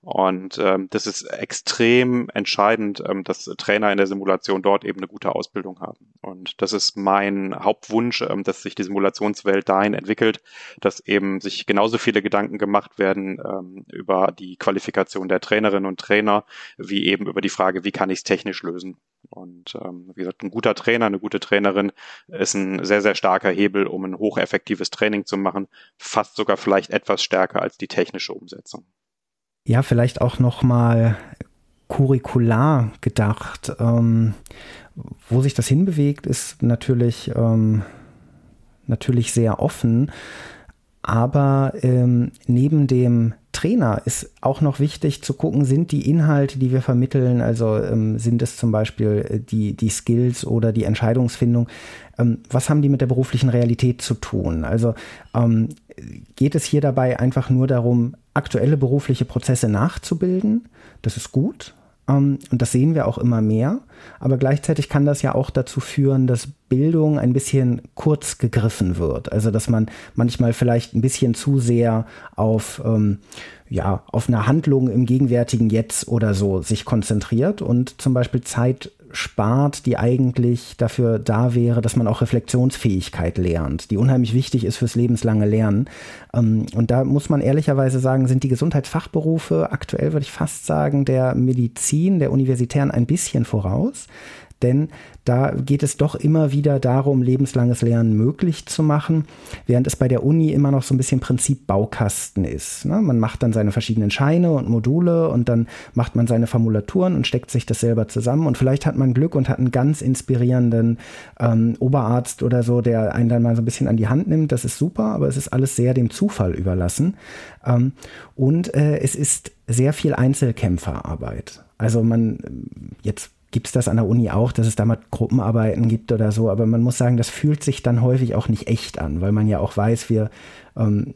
und 0.05 0.59
ähm, 0.59 0.89
das 0.91 1.07
ist 1.07 1.23
extrem 1.23 2.29
entscheidend, 2.35 3.03
ähm, 3.09 3.25
dass 3.25 3.45
Trainer 3.57 3.91
in 3.91 3.97
der 3.97 4.07
Simulation 4.07 4.61
dort 4.61 4.85
eben 4.85 4.99
eine 4.99 5.09
gute 5.09 5.35
Ausbildung 5.35 5.81
haben. 5.81 6.13
Und 6.21 6.61
das 6.61 6.75
ist 6.75 6.99
mein 6.99 7.57
Hauptwunsch, 7.59 8.21
ähm, 8.21 8.45
dass 8.45 8.61
sich 8.61 8.75
die 8.75 8.83
Simulationswelt 8.83 9.67
dahin 9.67 9.95
entwickelt, 9.95 10.43
dass 10.79 11.01
eben 11.01 11.41
sich 11.41 11.65
genauso 11.65 11.97
viele 11.97 12.21
Gedanken 12.21 12.59
gemacht 12.59 12.99
werden 12.99 13.41
ähm, 13.43 13.87
über 13.91 14.31
die 14.39 14.57
Qualifikation 14.57 15.29
der 15.29 15.41
Trainerinnen 15.41 15.87
und 15.87 15.99
Trainer, 15.99 16.45
wie 16.77 17.07
eben 17.07 17.27
über 17.27 17.41
die 17.41 17.49
Frage, 17.49 17.83
wie 17.85 17.93
kann 17.93 18.11
ich 18.11 18.19
es 18.19 18.25
technisch 18.25 18.63
lösen. 18.63 18.99
Und 19.31 19.77
ähm, 19.83 20.11
wie 20.15 20.21
gesagt, 20.21 20.43
ein 20.43 20.51
guter 20.51 20.75
Trainer, 20.75 21.07
eine 21.07 21.19
gute 21.19 21.41
Trainerin 21.41 21.93
ist 22.29 22.55
ein 22.55 22.85
sehr, 22.85 23.03
sehr 23.03 23.15
starker 23.15 23.51
Hebel, 23.51 23.87
um 23.87 24.05
ein 24.05 24.19
hocheffektives 24.19 24.91
Training 24.91 25.27
zu 25.27 25.37
machen, 25.37 25.69
fast 25.97 26.37
sogar 26.37 26.57
vielleicht 26.57 26.91
etwas 26.91 27.23
stärker 27.23 27.63
als 27.63 27.79
die 27.79 27.89
technische 27.89 28.33
Umsetzung 28.33 28.87
ja, 29.67 29.83
vielleicht 29.83 30.21
auch 30.21 30.39
nochmal 30.39 31.17
curricular 31.89 32.93
gedacht. 33.01 33.73
Ähm, 33.79 34.35
wo 35.29 35.43
sich 35.43 35.55
das 35.55 35.67
hinbewegt, 35.67 36.27
ist 36.27 36.63
natürlich, 36.63 37.33
ähm, 37.35 37.83
natürlich 38.87 39.33
sehr 39.33 39.61
offen. 39.61 40.13
Aber 41.07 41.75
ähm, 41.83 42.33
neben 42.47 42.87
dem 42.87 43.35
Trainer 43.53 44.01
ist 44.07 44.31
auch 44.41 44.63
noch 44.63 44.81
wichtig 44.81 45.23
zu 45.23 45.35
gucken, 45.35 45.67
sind 45.67 45.93
die 45.93 46.09
Inhalte, 46.09 46.59
die 46.59 46.73
wir 46.73 46.81
vermitteln, 46.81 47.43
also 47.43 47.77
ähm, 47.77 48.19
sind 48.19 48.41
es 48.41 48.57
zum 48.57 48.73
Beispiel 48.73 49.27
äh, 49.29 49.39
die, 49.39 49.77
die 49.77 49.91
Skills 49.91 50.47
oder 50.47 50.73
die 50.73 50.85
Entscheidungsfindung, 50.85 51.69
ähm, 52.19 52.39
was 52.49 52.71
haben 52.71 52.81
die 52.81 52.89
mit 52.89 53.03
der 53.03 53.07
beruflichen 53.07 53.51
Realität 53.51 54.01
zu 54.01 54.15
tun? 54.15 54.65
Also 54.65 54.95
ähm, 55.35 55.69
geht 56.37 56.55
es 56.55 56.65
hier 56.65 56.81
dabei 56.81 57.21
einfach 57.21 57.51
nur 57.51 57.67
darum, 57.67 58.17
aktuelle 58.33 58.79
berufliche 58.79 59.27
Prozesse 59.27 59.69
nachzubilden? 59.69 60.71
Das 61.03 61.19
ist 61.19 61.33
gut, 61.33 61.75
und 62.07 62.41
das 62.51 62.73
sehen 62.73 62.95
wir 62.95 63.07
auch 63.07 63.19
immer 63.19 63.41
mehr. 63.41 63.81
Aber 64.21 64.37
gleichzeitig 64.37 64.89
kann 64.89 65.07
das 65.07 65.23
ja 65.23 65.35
auch 65.35 65.49
dazu 65.49 65.81
führen, 65.81 66.27
dass 66.27 66.49
Bildung 66.69 67.19
ein 67.19 67.33
bisschen 67.33 67.83
kurz 67.95 68.39
gegriffen 68.39 68.99
wird. 68.99 69.33
Also 69.33 69.51
dass 69.51 69.69
man 69.69 69.87
manchmal 70.15 70.53
vielleicht 70.53 70.95
ein 70.95 71.01
bisschen 71.01 71.35
zu 71.35 71.59
sehr 71.59 72.07
auf, 72.37 72.83
ähm, 72.85 73.19
ja, 73.71 74.03
auf 74.07 74.29
eine 74.29 74.47
Handlung 74.47 74.91
im 74.91 75.07
gegenwärtigen 75.07 75.71
Jetzt 75.71 76.07
oder 76.09 76.35
so 76.35 76.61
sich 76.61 76.85
konzentriert 76.85 77.63
und 77.63 78.01
zum 78.01 78.13
Beispiel 78.13 78.43
Zeit 78.43 78.91
spart, 79.15 79.87
die 79.87 79.97
eigentlich 79.97 80.77
dafür 80.77 81.19
da 81.19 81.55
wäre, 81.55 81.81
dass 81.81 81.97
man 81.97 82.07
auch 82.07 82.21
Reflexionsfähigkeit 82.21 83.39
lernt, 83.39 83.91
die 83.91 83.97
unheimlich 83.97 84.35
wichtig 84.35 84.65
ist 84.65 84.77
fürs 84.77 84.95
lebenslange 84.95 85.47
Lernen. 85.47 85.89
Ähm, 86.35 86.67
und 86.75 86.91
da 86.91 87.05
muss 87.05 87.29
man 87.29 87.41
ehrlicherweise 87.41 88.01
sagen, 88.01 88.27
sind 88.27 88.43
die 88.43 88.49
Gesundheitsfachberufe 88.49 89.73
aktuell, 89.73 90.13
würde 90.13 90.25
ich 90.25 90.33
fast 90.33 90.67
sagen, 90.67 91.05
der 91.05 91.35
Medizin, 91.35 92.19
der 92.19 92.33
Universitären 92.33 92.91
ein 92.91 93.07
bisschen 93.07 93.45
voraus 93.45 94.07
denn 94.63 94.89
da 95.25 95.53
geht 95.53 95.83
es 95.83 95.97
doch 95.97 96.15
immer 96.15 96.53
wieder 96.53 96.79
darum, 96.81 97.23
lebenslanges 97.23 97.83
Lernen 97.83 98.15
möglich 98.15 98.67
zu 98.67 98.83
machen, 98.83 99.25
während 99.67 99.87
es 99.87 99.97
bei 99.97 100.09
der 100.09 100.25
Uni 100.25 100.53
immer 100.53 100.71
noch 100.71 100.83
so 100.83 100.95
ein 100.95 100.99
bisschen 100.99 101.21
Prinzip 101.21 101.67
Baukasten 101.67 102.45
ist. 102.45 102.85
Ne? 102.85 103.01
Man 103.01 103.19
macht 103.19 103.43
dann 103.43 103.53
seine 103.53 103.73
verschiedenen 103.73 104.11
Scheine 104.11 104.53
und 104.53 104.69
Module 104.69 105.29
und 105.29 105.49
dann 105.49 105.67
macht 105.95 106.15
man 106.15 106.27
seine 106.27 106.47
Formulaturen 106.47 107.15
und 107.15 107.27
steckt 107.27 107.51
sich 107.51 107.67
das 107.67 107.81
selber 107.81 108.09
zusammen 108.09 108.47
und 108.47 108.59
vielleicht 108.59 108.87
hat 108.87 108.97
man 108.97 109.15
Glück 109.15 109.35
und 109.35 109.49
hat 109.49 109.59
einen 109.59 109.71
ganz 109.71 110.03
inspirierenden 110.03 110.99
ähm, 111.41 111.77
Oberarzt 111.79 112.43
oder 112.43 112.63
so, 112.63 112.81
der 112.81 113.15
einen 113.15 113.29
dann 113.29 113.43
mal 113.43 113.57
so 113.57 113.63
ein 113.63 113.67
bisschen 113.67 113.89
an 113.89 113.97
die 113.97 114.09
Hand 114.09 114.29
nimmt. 114.29 114.53
Das 114.53 114.65
ist 114.65 114.79
super, 114.79 115.05
aber 115.05 115.29
es 115.29 115.37
ist 115.37 115.49
alles 115.49 115.77
sehr 115.77 115.95
dem 115.95 116.11
Zufall 116.11 116.53
überlassen. 116.55 117.15
Ähm, 117.65 117.93
und 118.37 118.75
äh, 118.75 118.99
es 118.99 119.15
ist 119.15 119.53
sehr 119.67 119.93
viel 119.93 120.15
Einzelkämpferarbeit. 120.15 121.65
Also 121.79 122.03
man 122.03 122.39
jetzt 123.03 123.31
gibt 123.55 123.69
es 123.69 123.73
das 123.73 123.87
an 123.87 123.99
der 123.99 124.07
Uni 124.07 124.31
auch, 124.31 124.51
dass 124.51 124.67
es 124.67 124.75
da 124.75 124.85
mal 124.85 124.99
Gruppenarbeiten 125.13 125.87
gibt 125.87 126.11
oder 126.11 126.33
so. 126.33 126.51
Aber 126.51 126.67
man 126.67 126.83
muss 126.83 126.99
sagen, 126.99 127.17
das 127.17 127.31
fühlt 127.31 127.63
sich 127.63 127.85
dann 127.85 128.03
häufig 128.03 128.35
auch 128.35 128.49
nicht 128.49 128.67
echt 128.67 128.99
an, 128.99 129.21
weil 129.21 129.31
man 129.31 129.47
ja 129.47 129.61
auch 129.61 129.77
weiß, 129.77 130.11
wir, 130.11 130.29
ähm, 130.77 131.15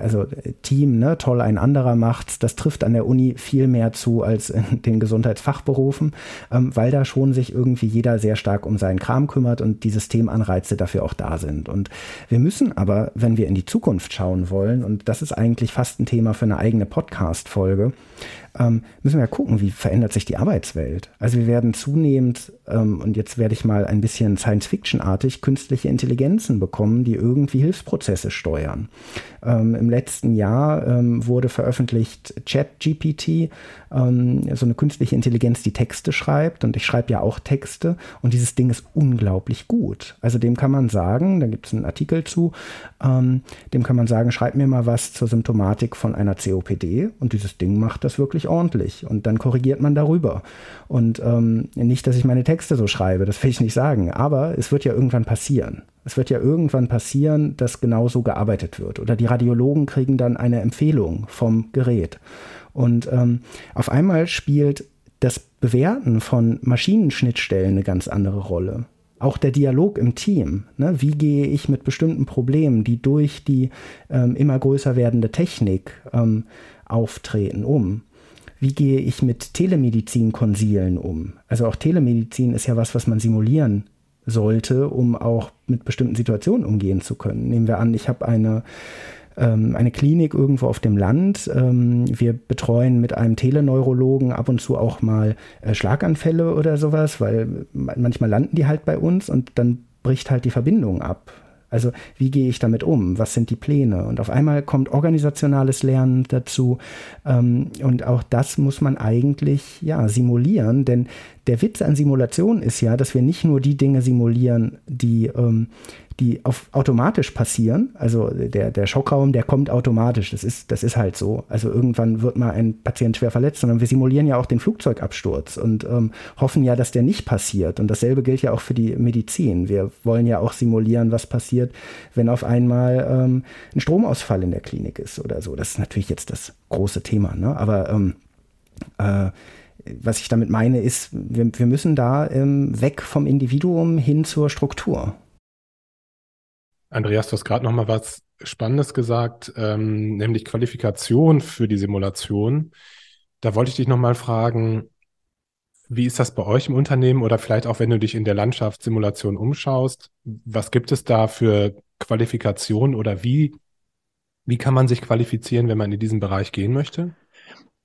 also 0.00 0.26
Team, 0.62 0.98
ne, 0.98 1.16
toll, 1.18 1.40
ein 1.40 1.58
anderer 1.58 1.94
macht's, 1.94 2.38
das 2.38 2.56
trifft 2.56 2.82
an 2.82 2.92
der 2.92 3.06
Uni 3.06 3.34
viel 3.36 3.68
mehr 3.68 3.92
zu 3.92 4.22
als 4.22 4.50
in 4.50 4.82
den 4.82 5.00
Gesundheitsfachberufen, 5.00 6.12
ähm, 6.50 6.74
weil 6.74 6.90
da 6.90 7.04
schon 7.04 7.32
sich 7.32 7.52
irgendwie 7.52 7.86
jeder 7.86 8.18
sehr 8.18 8.36
stark 8.36 8.66
um 8.66 8.78
seinen 8.78 8.98
Kram 8.98 9.26
kümmert 9.26 9.60
und 9.60 9.84
die 9.84 9.90
Systemanreize 9.90 10.76
dafür 10.76 11.04
auch 11.04 11.14
da 11.14 11.38
sind. 11.38 11.68
Und 11.68 11.90
wir 12.28 12.38
müssen 12.38 12.76
aber, 12.76 13.12
wenn 13.14 13.36
wir 13.36 13.46
in 13.46 13.54
die 13.54 13.64
Zukunft 13.64 14.12
schauen 14.12 14.50
wollen, 14.50 14.84
und 14.84 15.08
das 15.08 15.22
ist 15.22 15.32
eigentlich 15.32 15.72
fast 15.72 16.00
ein 16.00 16.06
Thema 16.06 16.34
für 16.34 16.44
eine 16.44 16.58
eigene 16.58 16.86
Podcast-Folge, 16.86 17.92
ähm, 18.58 18.82
müssen 19.02 19.20
wir 19.20 19.26
gucken, 19.26 19.60
wie 19.60 19.70
verändert 19.70 20.12
sich 20.12 20.24
die 20.24 20.36
Arbeitswelt. 20.36 21.10
Also 21.18 21.38
wir 21.38 21.46
werden 21.46 21.74
zunehmend, 21.74 22.52
ähm, 22.66 23.00
und 23.00 23.16
jetzt 23.16 23.38
werde 23.38 23.54
ich 23.54 23.64
mal 23.64 23.86
ein 23.86 24.00
bisschen 24.00 24.36
Science-Fiction-artig, 24.36 25.40
künstliche 25.40 25.88
Intelligenzen 25.88 26.58
bekommen, 26.58 27.04
die 27.04 27.14
irgendwie 27.14 27.60
Hilfsprozesse 27.60 28.30
steuern. 28.30 28.88
Ähm, 29.42 29.74
Im 29.74 29.88
letzten 29.88 30.34
Jahr 30.34 30.86
ähm, 30.86 31.26
wurde 31.26 31.48
veröffentlicht 31.48 32.34
ChatGPT, 32.46 33.50
ähm, 33.92 34.54
so 34.54 34.66
eine 34.66 34.74
künstliche 34.74 35.14
Intelligenz, 35.14 35.62
die 35.62 35.72
Texte 35.72 36.12
schreibt. 36.12 36.64
Und 36.64 36.76
ich 36.76 36.84
schreibe 36.84 37.12
ja 37.12 37.20
auch 37.20 37.38
Texte. 37.38 37.96
Und 38.22 38.34
dieses 38.34 38.54
Ding 38.54 38.70
ist 38.70 38.84
unglaublich 38.94 39.68
gut. 39.68 40.16
Also 40.20 40.38
dem 40.38 40.56
kann 40.56 40.70
man 40.70 40.88
sagen, 40.88 41.40
da 41.40 41.46
gibt 41.46 41.66
es 41.66 41.74
einen 41.74 41.84
Artikel 41.84 42.24
zu, 42.24 42.52
ähm, 43.02 43.42
dem 43.72 43.82
kann 43.82 43.96
man 43.96 44.06
sagen, 44.06 44.32
schreib 44.32 44.54
mir 44.54 44.66
mal 44.66 44.86
was 44.86 45.12
zur 45.12 45.28
Symptomatik 45.28 45.96
von 45.96 46.14
einer 46.14 46.34
COPD. 46.34 47.10
Und 47.18 47.32
dieses 47.32 47.56
Ding 47.56 47.78
macht 47.78 48.04
das 48.04 48.18
wirklich 48.18 48.48
ordentlich. 48.48 49.06
Und 49.06 49.26
dann 49.26 49.38
korrigiert 49.38 49.80
man 49.80 49.94
darüber. 49.94 50.42
Und 50.88 51.20
ähm, 51.24 51.68
nicht, 51.74 52.06
dass 52.06 52.16
ich 52.16 52.24
meine 52.24 52.44
Texte 52.44 52.76
so 52.76 52.86
schreibe, 52.86 53.24
das 53.24 53.42
will 53.42 53.50
ich 53.50 53.60
nicht 53.60 53.74
sagen. 53.74 54.10
Aber 54.10 54.58
es 54.58 54.70
wird 54.70 54.84
ja 54.84 54.92
irgendwann 54.92 55.24
passieren. 55.24 55.82
Es 56.04 56.16
wird 56.16 56.30
ja 56.30 56.38
irgendwann 56.38 56.88
passieren, 56.88 57.56
dass 57.56 57.80
genauso 57.80 58.22
gearbeitet 58.22 58.80
wird. 58.80 58.98
Oder 58.98 59.16
die 59.16 59.26
Radiologen 59.26 59.86
kriegen 59.86 60.16
dann 60.16 60.36
eine 60.36 60.60
Empfehlung 60.60 61.26
vom 61.28 61.70
Gerät. 61.72 62.18
Und 62.72 63.08
ähm, 63.12 63.40
auf 63.74 63.90
einmal 63.90 64.26
spielt 64.26 64.86
das 65.20 65.38
Bewerten 65.38 66.20
von 66.20 66.58
Maschinenschnittstellen 66.62 67.72
eine 67.72 67.82
ganz 67.82 68.08
andere 68.08 68.40
Rolle. 68.40 68.86
Auch 69.18 69.36
der 69.36 69.50
Dialog 69.50 69.98
im 69.98 70.14
Team. 70.14 70.64
Ne? 70.78 70.94
Wie 71.02 71.10
gehe 71.10 71.46
ich 71.46 71.68
mit 71.68 71.84
bestimmten 71.84 72.24
Problemen, 72.24 72.84
die 72.84 73.02
durch 73.02 73.44
die 73.44 73.68
ähm, 74.08 74.34
immer 74.34 74.58
größer 74.58 74.96
werdende 74.96 75.30
Technik 75.30 75.92
ähm, 76.14 76.44
auftreten, 76.86 77.64
um? 77.64 78.02
Wie 78.58 78.74
gehe 78.74 79.00
ich 79.00 79.22
mit 79.22 79.54
Telemedizin-Konsilen 79.54 80.96
um? 80.96 81.34
Also 81.48 81.66
auch 81.66 81.76
Telemedizin 81.76 82.54
ist 82.54 82.66
ja 82.66 82.76
was, 82.76 82.94
was 82.94 83.06
man 83.06 83.20
simulieren 83.20 83.84
sollte, 84.30 84.88
um 84.88 85.16
auch 85.16 85.50
mit 85.66 85.84
bestimmten 85.84 86.14
Situationen 86.14 86.64
umgehen 86.64 87.00
zu 87.00 87.14
können. 87.14 87.48
Nehmen 87.48 87.68
wir 87.68 87.78
an, 87.78 87.94
ich 87.94 88.08
habe 88.08 88.26
eine 88.26 88.62
ähm, 89.36 89.76
eine 89.76 89.90
Klinik 89.90 90.34
irgendwo 90.34 90.66
auf 90.66 90.80
dem 90.80 90.96
Land. 90.96 91.50
Ähm, 91.54 92.04
wir 92.08 92.32
betreuen 92.32 93.00
mit 93.00 93.16
einem 93.16 93.36
Teleneurologen 93.36 94.32
ab 94.32 94.48
und 94.48 94.60
zu 94.60 94.76
auch 94.76 95.02
mal 95.02 95.36
äh, 95.62 95.74
Schlaganfälle 95.74 96.54
oder 96.54 96.76
sowas, 96.76 97.20
weil 97.20 97.66
manchmal 97.72 98.30
landen 98.30 98.56
die 98.56 98.66
halt 98.66 98.84
bei 98.84 98.98
uns 98.98 99.30
und 99.30 99.52
dann 99.54 99.78
bricht 100.02 100.30
halt 100.30 100.44
die 100.44 100.50
Verbindung 100.50 101.02
ab. 101.02 101.32
Also 101.70 101.92
wie 102.16 102.30
gehe 102.30 102.48
ich 102.48 102.58
damit 102.58 102.82
um? 102.82 103.18
Was 103.18 103.32
sind 103.32 103.48
die 103.48 103.56
Pläne? 103.56 104.04
Und 104.04 104.18
auf 104.18 104.28
einmal 104.28 104.62
kommt 104.62 104.90
organisationales 104.90 105.84
Lernen 105.84 106.24
dazu. 106.28 106.78
Ähm, 107.24 107.68
und 107.82 108.04
auch 108.04 108.22
das 108.24 108.58
muss 108.58 108.80
man 108.80 108.98
eigentlich 108.98 109.80
ja 109.80 110.08
simulieren, 110.08 110.84
denn 110.84 111.06
der 111.50 111.60
Witz 111.62 111.82
an 111.82 111.96
Simulation 111.96 112.62
ist 112.62 112.80
ja, 112.80 112.96
dass 112.96 113.12
wir 113.12 113.22
nicht 113.22 113.44
nur 113.44 113.60
die 113.60 113.76
Dinge 113.76 114.02
simulieren, 114.02 114.78
die 114.86 115.26
ähm, 115.26 115.66
die 116.20 116.44
auf 116.44 116.68
automatisch 116.72 117.30
passieren. 117.30 117.90
Also 117.94 118.28
der, 118.28 118.70
der 118.70 118.86
Schockraum, 118.86 119.32
der 119.32 119.42
kommt 119.42 119.70
automatisch. 119.70 120.30
Das 120.30 120.44
ist, 120.44 120.70
das 120.70 120.82
ist 120.82 120.96
halt 120.96 121.16
so. 121.16 121.44
Also 121.48 121.70
irgendwann 121.70 122.20
wird 122.20 122.36
mal 122.36 122.50
ein 122.50 122.74
Patient 122.84 123.16
schwer 123.16 123.30
verletzt, 123.30 123.62
sondern 123.62 123.80
wir 123.80 123.86
simulieren 123.86 124.26
ja 124.26 124.36
auch 124.36 124.44
den 124.44 124.60
Flugzeugabsturz 124.60 125.56
und 125.56 125.84
ähm, 125.84 126.12
hoffen 126.36 126.62
ja, 126.62 126.76
dass 126.76 126.90
der 126.90 127.02
nicht 127.02 127.24
passiert. 127.24 127.80
Und 127.80 127.88
dasselbe 127.88 128.22
gilt 128.22 128.42
ja 128.42 128.52
auch 128.52 128.60
für 128.60 128.74
die 128.74 128.94
Medizin. 128.96 129.70
Wir 129.70 129.90
wollen 130.04 130.26
ja 130.26 130.38
auch 130.38 130.52
simulieren, 130.52 131.10
was 131.10 131.26
passiert, 131.26 131.72
wenn 132.14 132.28
auf 132.28 132.44
einmal 132.44 133.06
ähm, 133.10 133.44
ein 133.74 133.80
Stromausfall 133.80 134.42
in 134.42 134.50
der 134.50 134.60
Klinik 134.60 134.98
ist 134.98 135.18
oder 135.18 135.40
so. 135.40 135.56
Das 135.56 135.70
ist 135.70 135.78
natürlich 135.78 136.10
jetzt 136.10 136.30
das 136.30 136.52
große 136.68 137.02
Thema. 137.02 137.34
Ne? 137.34 137.56
Aber 137.56 137.88
ähm, 137.88 138.14
äh, 138.98 139.30
was 140.00 140.20
ich 140.20 140.28
damit 140.28 140.50
meine, 140.50 140.80
ist, 140.80 141.10
wir, 141.12 141.50
wir 141.52 141.66
müssen 141.66 141.96
da 141.96 142.28
ähm, 142.28 142.80
weg 142.80 143.02
vom 143.02 143.26
Individuum 143.26 143.98
hin 143.98 144.24
zur 144.24 144.50
Struktur. 144.50 145.14
Andreas, 146.88 147.28
du 147.28 147.32
hast 147.32 147.44
gerade 147.44 147.64
noch 147.64 147.72
mal 147.72 147.88
was 147.88 148.22
Spannendes 148.42 148.94
gesagt, 148.94 149.52
ähm, 149.56 150.16
nämlich 150.16 150.44
Qualifikation 150.44 151.40
für 151.40 151.68
die 151.68 151.78
Simulation. 151.78 152.72
Da 153.40 153.54
wollte 153.54 153.70
ich 153.70 153.76
dich 153.76 153.88
noch 153.88 153.96
mal 153.96 154.14
fragen, 154.14 154.90
wie 155.88 156.06
ist 156.06 156.18
das 156.20 156.34
bei 156.34 156.44
euch 156.44 156.68
im 156.68 156.74
Unternehmen 156.74 157.22
oder 157.22 157.38
vielleicht 157.38 157.66
auch, 157.66 157.80
wenn 157.80 157.90
du 157.90 157.98
dich 157.98 158.14
in 158.14 158.24
der 158.24 158.34
Landschaft 158.34 158.82
Simulation 158.82 159.36
umschaust, 159.36 160.10
was 160.24 160.70
gibt 160.70 160.92
es 160.92 161.04
da 161.04 161.26
für 161.26 161.82
Qualifikation 161.98 162.94
oder 162.94 163.24
wie, 163.24 163.54
wie 164.44 164.56
kann 164.56 164.72
man 164.72 164.88
sich 164.88 165.02
qualifizieren, 165.02 165.68
wenn 165.68 165.78
man 165.78 165.92
in 165.92 165.98
diesen 165.98 166.20
Bereich 166.20 166.52
gehen 166.52 166.72
möchte? 166.72 167.14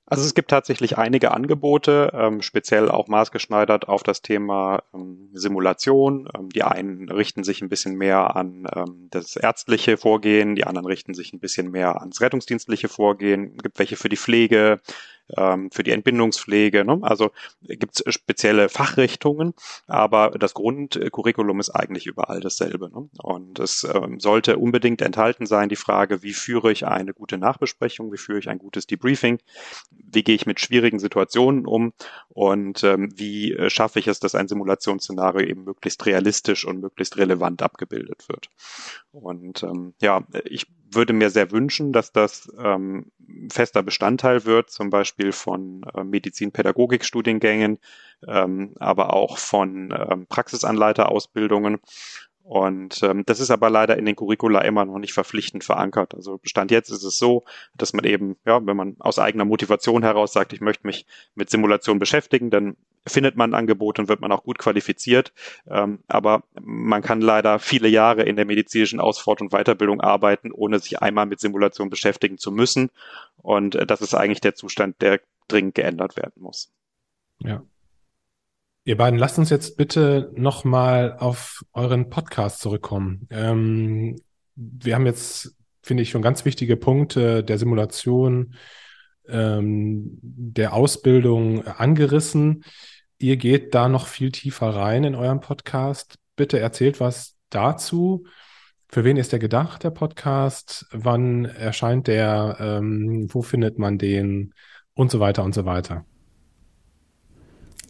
Also 0.08 0.24
es 0.24 0.36
gibt 0.36 0.52
tatsächlich 0.52 1.00
einige 1.00 1.32
Angebote, 1.32 2.12
ähm, 2.13 2.44
speziell 2.44 2.89
auch 2.89 3.08
maßgeschneidert 3.08 3.88
auf 3.88 4.04
das 4.04 4.22
Thema 4.22 4.84
ähm, 4.94 5.30
Simulation. 5.34 6.30
Ähm, 6.38 6.50
die 6.50 6.62
einen 6.62 7.10
richten 7.10 7.44
sich 7.44 7.62
ein 7.62 7.70
bisschen 7.70 7.96
mehr 7.96 8.36
an 8.36 8.68
ähm, 8.76 9.08
das 9.10 9.36
ärztliche 9.36 9.98
Vorgehen, 9.98 10.56
die 10.56 10.65
anderen 10.65 10.86
richten 10.86 11.15
sich 11.15 11.34
ein 11.34 11.39
bisschen 11.39 11.72
mehr 11.72 12.02
ans 12.02 12.22
rettungsdienstliche 12.22 12.88
Vorgehen. 12.88 13.54
Es 13.58 13.63
gibt 13.63 13.80
welche 13.80 13.96
für 13.96 14.10
die 14.10 14.18
Pflege, 14.18 14.80
ähm, 15.36 15.70
für 15.72 15.84
die 15.84 15.92
Entbindungspflege. 15.92 16.86
Ne? 16.86 17.00
Also 17.02 17.32
gibt 17.62 18.02
es 18.06 18.14
spezielle 18.14 18.70
Fachrichtungen, 18.70 19.54
aber 19.88 20.32
das 20.32 20.54
Grundcurriculum 20.54 21.60
ist 21.60 21.70
eigentlich 21.70 22.06
überall 22.06 22.40
dasselbe. 22.40 22.90
Ne? 22.90 23.10
Und 23.18 23.60
es 23.60 23.84
ähm, 23.84 24.20
sollte 24.20 24.58
unbedingt 24.58 25.02
enthalten 25.02 25.46
sein, 25.46 25.70
die 25.70 25.76
Frage, 25.76 26.24
wie 26.24 26.34
führe 26.34 26.72
ich 26.72 26.86
eine 26.86 27.14
gute 27.14 27.38
Nachbesprechung, 27.38 28.12
wie 28.12 28.18
führe 28.18 28.40
ich 28.40 28.50
ein 28.50 28.60
gutes 28.60 28.88
Debriefing, 28.88 29.40
wie 29.92 30.24
gehe 30.24 30.36
ich 30.36 30.46
mit 30.46 30.60
schwierigen 30.60 31.00
Situationen 31.00 31.66
um 31.66 31.94
und 32.30 32.84
ähm, 32.84 33.12
wie 33.16 33.54
äh, 33.54 33.70
schaffe 33.70 34.00
ich 34.00 34.08
es, 34.08 34.20
dass 34.20 34.36
ein 34.36 34.48
Simulationsszenario 34.48 35.46
eben 35.46 35.64
möglichst 35.64 36.06
realistisch 36.06 36.66
und 36.66 36.80
möglichst 36.80 37.18
relevant 37.18 37.62
abgebildet 37.62 38.28
wird. 38.30 38.50
Und 39.12 39.64
ähm, 39.64 39.94
ja, 40.02 40.24
ich 40.44 40.68
würde 40.91 41.13
mir 41.13 41.30
sehr 41.30 41.52
wünschen, 41.52 41.91
dass 41.91 42.12
das 42.12 42.52
ähm, 42.58 43.12
fester 43.52 43.84
Bestandteil 43.84 44.45
wird, 44.45 44.69
zum 44.69 44.89
Beispiel 44.89 45.32
von 45.32 45.84
äh, 45.95 46.04
Medizin-Pädagogik-Studiengängen, 46.04 47.80
ähm, 48.28 48.74
aber 48.80 49.13
auch 49.13 49.38
von 49.38 49.93
ähm, 49.98 50.28
Praxisanleiterausbildungen. 50.28 51.80
Und 52.48 53.02
ähm, 53.02 53.24
das 53.26 53.40
ist 53.40 53.50
aber 53.50 53.72
leider 53.72 53.98
in 53.98 54.06
den 54.06 54.16
Curricula 54.16 54.62
immer 54.62 54.86
noch 54.86 55.00
nicht 55.00 55.14
verpflichtend 55.14 55.64
verankert. 55.64 56.14
Also 56.14 56.40
Stand 56.44 56.70
jetzt 56.70 56.92
ist 56.92 57.02
es 57.02 57.18
so, 57.18 57.44
dass 57.74 57.94
man 57.94 58.06
eben, 58.06 58.38
ja, 58.46 58.64
wenn 58.64 58.78
man 58.78 58.98
aus 59.00 59.18
eigener 59.18 59.46
Motivation 59.46 60.04
heraus 60.04 60.32
sagt, 60.32 60.54
ich 60.54 60.62
möchte 60.62 60.86
mich 60.86 61.08
mit 61.34 61.50
Simulation 61.50 61.98
beschäftigen, 61.98 62.52
dann 62.52 62.78
findet 63.08 63.36
man 63.36 63.50
ein 63.50 63.56
Angebot 63.56 63.98
und 63.98 64.10
wird 64.10 64.22
man 64.22 64.32
auch 64.32 64.44
gut 64.44 64.60
qualifiziert. 64.60 65.34
Ähm, 65.68 66.04
aber 66.08 66.44
man 66.62 67.02
kann 67.02 67.20
leider 67.20 67.58
viele 67.58 67.88
Jahre 67.88 68.22
in 68.22 68.36
der 68.36 68.46
medizinischen 68.46 69.00
Ausfort- 69.00 69.42
und 69.42 69.50
Weiterbildung 69.50 70.00
arbeiten, 70.00 70.52
ohne 70.52 70.78
sich 70.78 71.02
einmal 71.02 71.26
mit 71.26 71.39
Simulation 71.39 71.89
beschäftigen 71.89 72.38
zu 72.38 72.52
müssen. 72.52 72.91
Und 73.38 73.74
äh, 73.74 73.88
das 73.88 74.02
ist 74.02 74.14
eigentlich 74.14 74.41
der 74.41 74.54
Zustand, 74.54 75.02
der 75.02 75.20
dringend 75.48 75.74
geändert 75.74 76.16
werden 76.16 76.43
muss. 76.43 76.72
Ja. 77.39 77.64
Ihr 78.88 78.98
beiden, 78.98 79.18
lasst 79.18 79.40
uns 79.40 79.50
jetzt 79.50 79.78
bitte 79.78 80.32
nochmal 80.36 81.18
auf 81.18 81.66
euren 81.74 82.12
Podcast 82.12 82.60
zurückkommen. 82.60 83.28
Ähm, 83.32 84.16
wir 84.56 84.94
haben 84.94 85.08
jetzt, 85.08 85.56
finde 85.82 86.04
ich, 86.04 86.12
schon 86.12 86.22
ganz 86.22 86.46
wichtige 86.46 86.78
Punkte 86.78 87.44
der 87.44 87.58
Simulation, 87.58 88.54
ähm, 89.28 90.20
der 90.22 90.74
Ausbildung 90.74 91.66
angerissen. 91.66 92.64
Ihr 93.18 93.38
geht 93.38 93.74
da 93.74 93.90
noch 93.90 94.06
viel 94.06 94.32
tiefer 94.32 94.70
rein 94.70 95.04
in 95.04 95.16
eurem 95.16 95.40
Podcast. 95.40 96.20
Bitte 96.36 96.60
erzählt 96.60 97.00
was 97.00 97.36
dazu. 97.50 98.28
Für 98.88 99.04
wen 99.04 99.18
ist 99.18 99.32
der 99.32 99.40
gedacht, 99.40 99.84
der 99.84 99.90
Podcast? 99.90 100.86
Wann 100.92 101.46
erscheint 101.46 102.06
der? 102.06 102.58
Ähm, 102.60 103.34
wo 103.34 103.42
findet 103.42 103.80
man 103.80 103.98
den? 103.98 104.54
Und 104.94 105.10
so 105.10 105.20
weiter 105.20 105.44
und 105.44 105.56
so 105.56 105.66
weiter. 105.66 106.06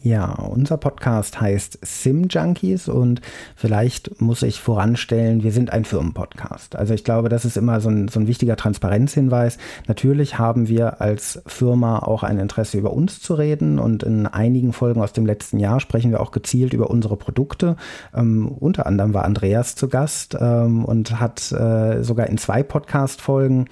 Ja, 0.06 0.34
unser 0.34 0.78
Podcast 0.78 1.42
heißt 1.42 1.80
Sim 1.82 2.28
Junkies 2.30 2.88
und 2.88 3.22
vielleicht 3.56 4.22
muss 4.22 4.44
ich 4.44 4.62
voranstellen, 4.62 5.42
wir 5.42 5.52
sind 5.52 5.74
ein 5.74 5.84
Firmenpodcast. 5.84 6.76
Also 6.76 6.94
ich 6.94 7.04
glaube, 7.04 7.28
das 7.28 7.44
ist 7.44 7.58
immer 7.58 7.82
so 7.82 7.90
ein, 7.90 8.08
so 8.08 8.20
ein 8.20 8.28
wichtiger 8.28 8.56
Transparenzhinweis. 8.56 9.58
Natürlich 9.88 10.38
haben 10.38 10.68
wir 10.68 11.02
als 11.02 11.42
Firma 11.48 11.98
auch 11.98 12.22
ein 12.22 12.38
Interesse, 12.38 12.78
über 12.78 12.94
uns 12.94 13.20
zu 13.20 13.34
reden 13.34 13.80
und 13.80 14.04
in 14.04 14.28
einigen 14.28 14.74
Folgen 14.74 15.02
aus 15.02 15.12
dem 15.12 15.26
letzten 15.26 15.58
Jahr 15.58 15.80
sprechen 15.80 16.12
wir 16.12 16.20
auch 16.20 16.30
gezielt 16.30 16.74
über 16.74 16.92
unsere 16.92 17.18
Produkte. 17.18 17.76
Ähm, 18.14 18.48
unter 18.48 18.86
anderem 18.86 19.16
war 19.16 19.26
Andreas 19.26 19.74
zu 19.74 19.90
Gast 19.90 20.38
ähm, 20.40 20.86
und 20.86 21.20
hat 21.20 21.52
äh, 21.52 22.04
sogar 22.04 22.28
in 22.28 22.38
zwei 22.38 22.62
Podcast-Folgen 22.62 23.70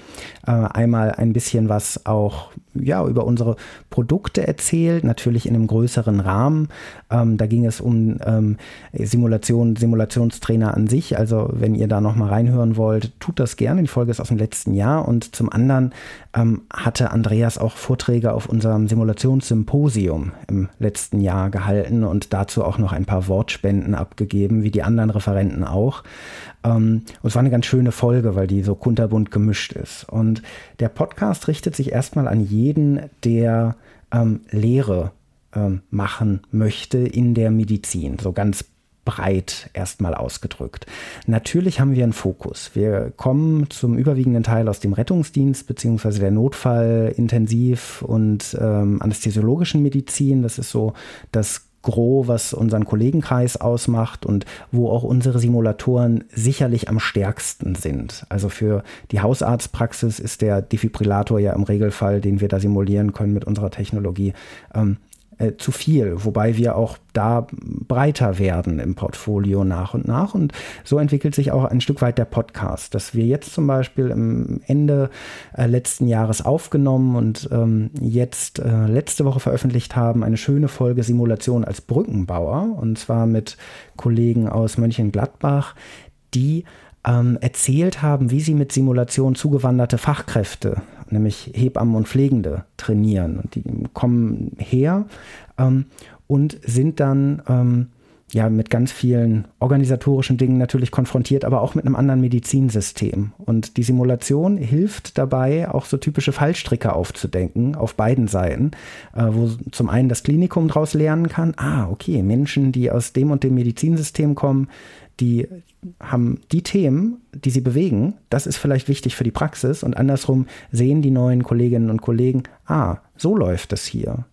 äh, 0.48 0.52
einmal 0.52 1.12
ein 1.12 1.32
bisschen 1.32 1.70
was 1.70 2.08
auch 2.08 2.50
ja, 2.76 3.06
über 3.06 3.26
unsere 3.26 3.56
Produkte 3.90 4.48
erzählt, 4.48 5.04
natürlich 5.04 5.48
in 5.48 5.56
einem 5.56 5.68
größeren 5.68 6.20
Rahmen. 6.20 6.70
Ähm, 7.10 7.38
da 7.38 7.46
ging 7.46 7.66
es 7.66 7.82
um 7.82 8.18
ähm, 8.26 8.58
Simulation, 8.94 9.76
Simulationstrainer 9.76 10.74
an 10.74 10.88
sich. 10.88 11.18
Also 11.18 11.50
wenn 11.52 11.76
ihr 11.76 11.88
da 11.88 12.02
nochmal 12.02 12.30
reinhören 12.30 12.76
wollt, 12.78 13.20
tut 13.20 13.40
das 13.40 13.58
gerne. 13.58 13.82
Die 13.82 13.88
Folge 13.88 14.12
ist 14.12 14.20
aus 14.20 14.30
dem 14.30 14.38
letzten 14.38 14.74
Jahr. 14.74 15.08
Und 15.08 15.36
zum 15.36 15.52
anderen 15.52 15.94
ähm, 16.36 16.64
hatte 16.72 17.12
Andreas 17.12 17.58
auch 17.58 17.78
Vorträge 17.78 18.34
auf 18.34 18.48
unserem 18.48 18.88
Simulationssymposium 18.88 20.32
im 20.48 20.70
letzten 20.80 21.22
Jahr 21.22 21.50
gehalten 21.50 22.04
und 22.04 22.34
dazu 22.34 22.64
auch 22.64 22.78
noch 22.78 22.92
ein 22.92 23.06
paar 23.06 23.28
Wortspenden 23.28 23.94
abgegeben, 23.94 24.64
wie 24.64 24.72
die 24.72 24.84
anderen 24.84 25.12
Referenten 25.12 25.64
auch. 25.64 26.04
Ähm, 26.64 27.04
und 27.22 27.28
es 27.28 27.36
war 27.36 27.42
eine 27.42 27.52
ganz 27.52 27.66
schöne 27.66 27.92
Folge, 27.92 28.36
weil 28.36 28.48
die 28.48 28.64
so 28.64 28.76
kunterbunt 28.76 29.32
gemischt 29.32 29.74
ist. 29.74 30.10
Und 30.10 30.42
der 30.80 30.90
Podcast 30.90 31.48
richtet 31.48 31.76
sich 31.76 31.92
erstmal 31.92 32.28
an 32.28 32.42
jeden, 32.42 33.02
der 33.24 33.76
ähm, 34.12 34.42
Lehre 34.50 35.12
ähm, 35.56 35.82
machen 35.92 36.42
möchte 36.52 36.98
in 36.98 37.36
der 37.36 37.52
Medizin, 37.52 38.18
so 38.18 38.32
ganz 38.32 38.66
breit 39.06 39.70
erstmal 39.74 40.16
ausgedrückt. 40.16 40.86
Natürlich 41.28 41.80
haben 41.80 41.93
wir 41.93 42.04
einen 42.04 42.14
Fokus. 42.14 42.72
Wir 42.74 43.12
kommen 43.16 43.70
zum 43.70 43.97
überwiegenden 43.97 44.43
Teil 44.43 44.68
aus 44.70 44.80
dem 44.80 44.93
Rettungsdienst 44.93 45.68
beziehungsweise 45.68 46.20
der 46.20 46.32
Notfall, 46.32 47.14
Intensiv- 47.16 48.01
und 48.01 48.58
ähm, 48.60 49.01
anästhesiologischen 49.01 49.84
Medizin. 49.84 50.41
Das 50.43 50.58
ist 50.58 50.70
so 50.70 50.93
das 51.32 51.68
Gros, 51.84 52.30
was 52.30 52.54
unseren 52.54 52.86
Kollegenkreis 52.86 53.58
ausmacht 53.58 54.26
und 54.26 54.45
wo 54.72 54.89
auch 54.89 55.04
unsere 55.04 55.38
Simulatoren 55.38 56.24
sicherlich 56.34 56.88
am 56.88 56.99
stärksten 56.99 57.76
sind. 57.76 58.26
Also 58.30 58.47
für 58.47 58.84
die 59.12 59.20
Hausarztpraxis 59.20 60.20
ist 60.20 60.41
der 60.41 60.62
Defibrillator 60.62 61.39
ja 61.39 61.51
im 61.54 61.64
Regelfall, 61.64 62.22
den 62.22 62.39
wir 62.39 62.47
da 62.47 62.62
simulieren 62.62 63.12
können 63.12 63.34
mit 63.34 63.43
unserer 63.43 63.70
Technologie, 63.70 64.34
ähm, 64.74 64.97
äh, 65.38 65.54
zu 65.58 65.72
viel, 65.72 66.24
wobei 66.24 66.58
wir 66.58 66.76
auch 66.76 66.98
da 67.14 67.48
breiter 67.54 68.40
werden 68.40 68.80
im 68.80 68.96
Portfolio 68.96 69.64
nach 69.64 69.94
und 69.94 70.08
nach. 70.08 70.34
Und 70.34 70.54
so 70.84 70.98
entwickelt 70.98 71.36
sich 71.36 71.52
auch 71.52 71.66
ein 71.66 71.82
Stück 71.82 72.02
weit 72.02 72.18
der 72.18 72.26
Podcast, 72.26 72.96
dass 72.96 73.14
wir 73.14 73.26
jetzt 73.26 73.54
zum 73.54 73.68
Beispiel 73.68 74.10
im 74.10 74.62
Ende 74.66 75.10
äh, 75.56 75.68
letzten 75.68 76.08
Jahres 76.08 76.44
aufgenommen 76.44 77.16
und 77.16 77.50
ähm, 77.52 77.92
jetzt 78.00 78.60
äh, 78.60 78.88
letzte 78.88 79.26
Woche 79.26 79.40
veröffentlicht 79.40 79.96
haben, 79.96 80.24
eine 80.24 80.38
schöne 80.38 80.68
Folge 80.68 81.04
Simulation 81.04 81.64
als 81.64 81.82
Brückenbauer, 81.82 82.78
und 82.80 82.98
zwar 82.98 83.26
mit 83.26 83.58
Kollegen 83.96 84.48
aus 84.48 84.78
Mönchengladbach, 84.78 85.76
die 86.34 86.66
ähm, 87.06 87.38
erzählt 87.42 88.02
haben, 88.02 88.32
wie 88.32 88.40
sie 88.40 88.54
mit 88.54 88.72
Simulation 88.72 89.36
zugewanderte 89.36 89.98
Fachkräfte 89.98 90.82
nämlich 91.14 91.51
Hebammen 91.53 91.95
und 91.95 92.07
Pflegende 92.07 92.66
trainieren. 92.78 93.39
Und 93.39 93.55
die 93.55 93.64
kommen 93.93 94.51
her 94.57 95.05
ähm, 95.57 95.86
und 96.28 96.57
sind 96.64 96.99
dann 96.99 97.41
ähm, 97.47 97.88
ja 98.32 98.49
mit 98.49 98.70
ganz 98.70 98.91
vielen 98.91 99.45
organisatorischen 99.59 100.38
Dingen 100.38 100.57
natürlich 100.57 100.91
konfrontiert, 100.91 101.45
aber 101.45 101.61
auch 101.61 101.76
mit 101.76 101.86
einem 101.86 101.95
anderen 101.95 102.22
Medizinsystem. 102.22 103.32
Und 103.38 103.78
die 103.78 103.84
Simulation 103.84 104.57
hilft 104.57 105.18
dabei, 105.18 105.70
auch 105.70 105.86
so 105.86 105.97
typische 105.97 106.32
Fallstricke 106.32 106.93
aufzudenken 106.93 107.76
auf 107.76 107.95
beiden 107.95 108.28
Seiten, 108.28 108.72
äh, 109.16 109.26
wo 109.30 109.49
zum 109.72 109.89
einen 109.89 110.09
das 110.09 110.24
Klinikum 110.24 110.68
daraus 110.68 110.93
lernen 110.93 111.30
kann, 111.30 111.53
ah, 111.57 111.88
okay, 111.89 112.22
Menschen, 112.24 112.72
die 112.72 112.91
aus 112.91 113.14
dem 113.14 113.32
und 113.32 113.43
dem 113.43 113.55
Medizinsystem 113.55 114.36
kommen, 114.36 114.68
die 115.20 115.47
haben 116.00 116.40
die 116.52 116.64
Themen, 116.64 117.22
die 117.34 117.50
sie 117.50 117.62
bewegen, 117.62 118.16
das 118.30 118.48
ist 118.48 118.58
vielleicht 118.58 118.88
wichtig 118.88 119.16
für 119.16 119.24
die 119.24 119.32
Praxis 119.32 119.84
und 119.84 119.98
andersrum 119.98 120.48
sehen 120.72 121.02
die 121.02 121.12
neuen 121.12 121.44
Kolleginnen 121.44 121.90
und 121.90 122.02
Kollegen, 122.02 122.44
ah, 122.66 122.98
so 123.16 123.36
läuft 123.36 123.74
es 123.74 123.86
hier. 123.86 124.26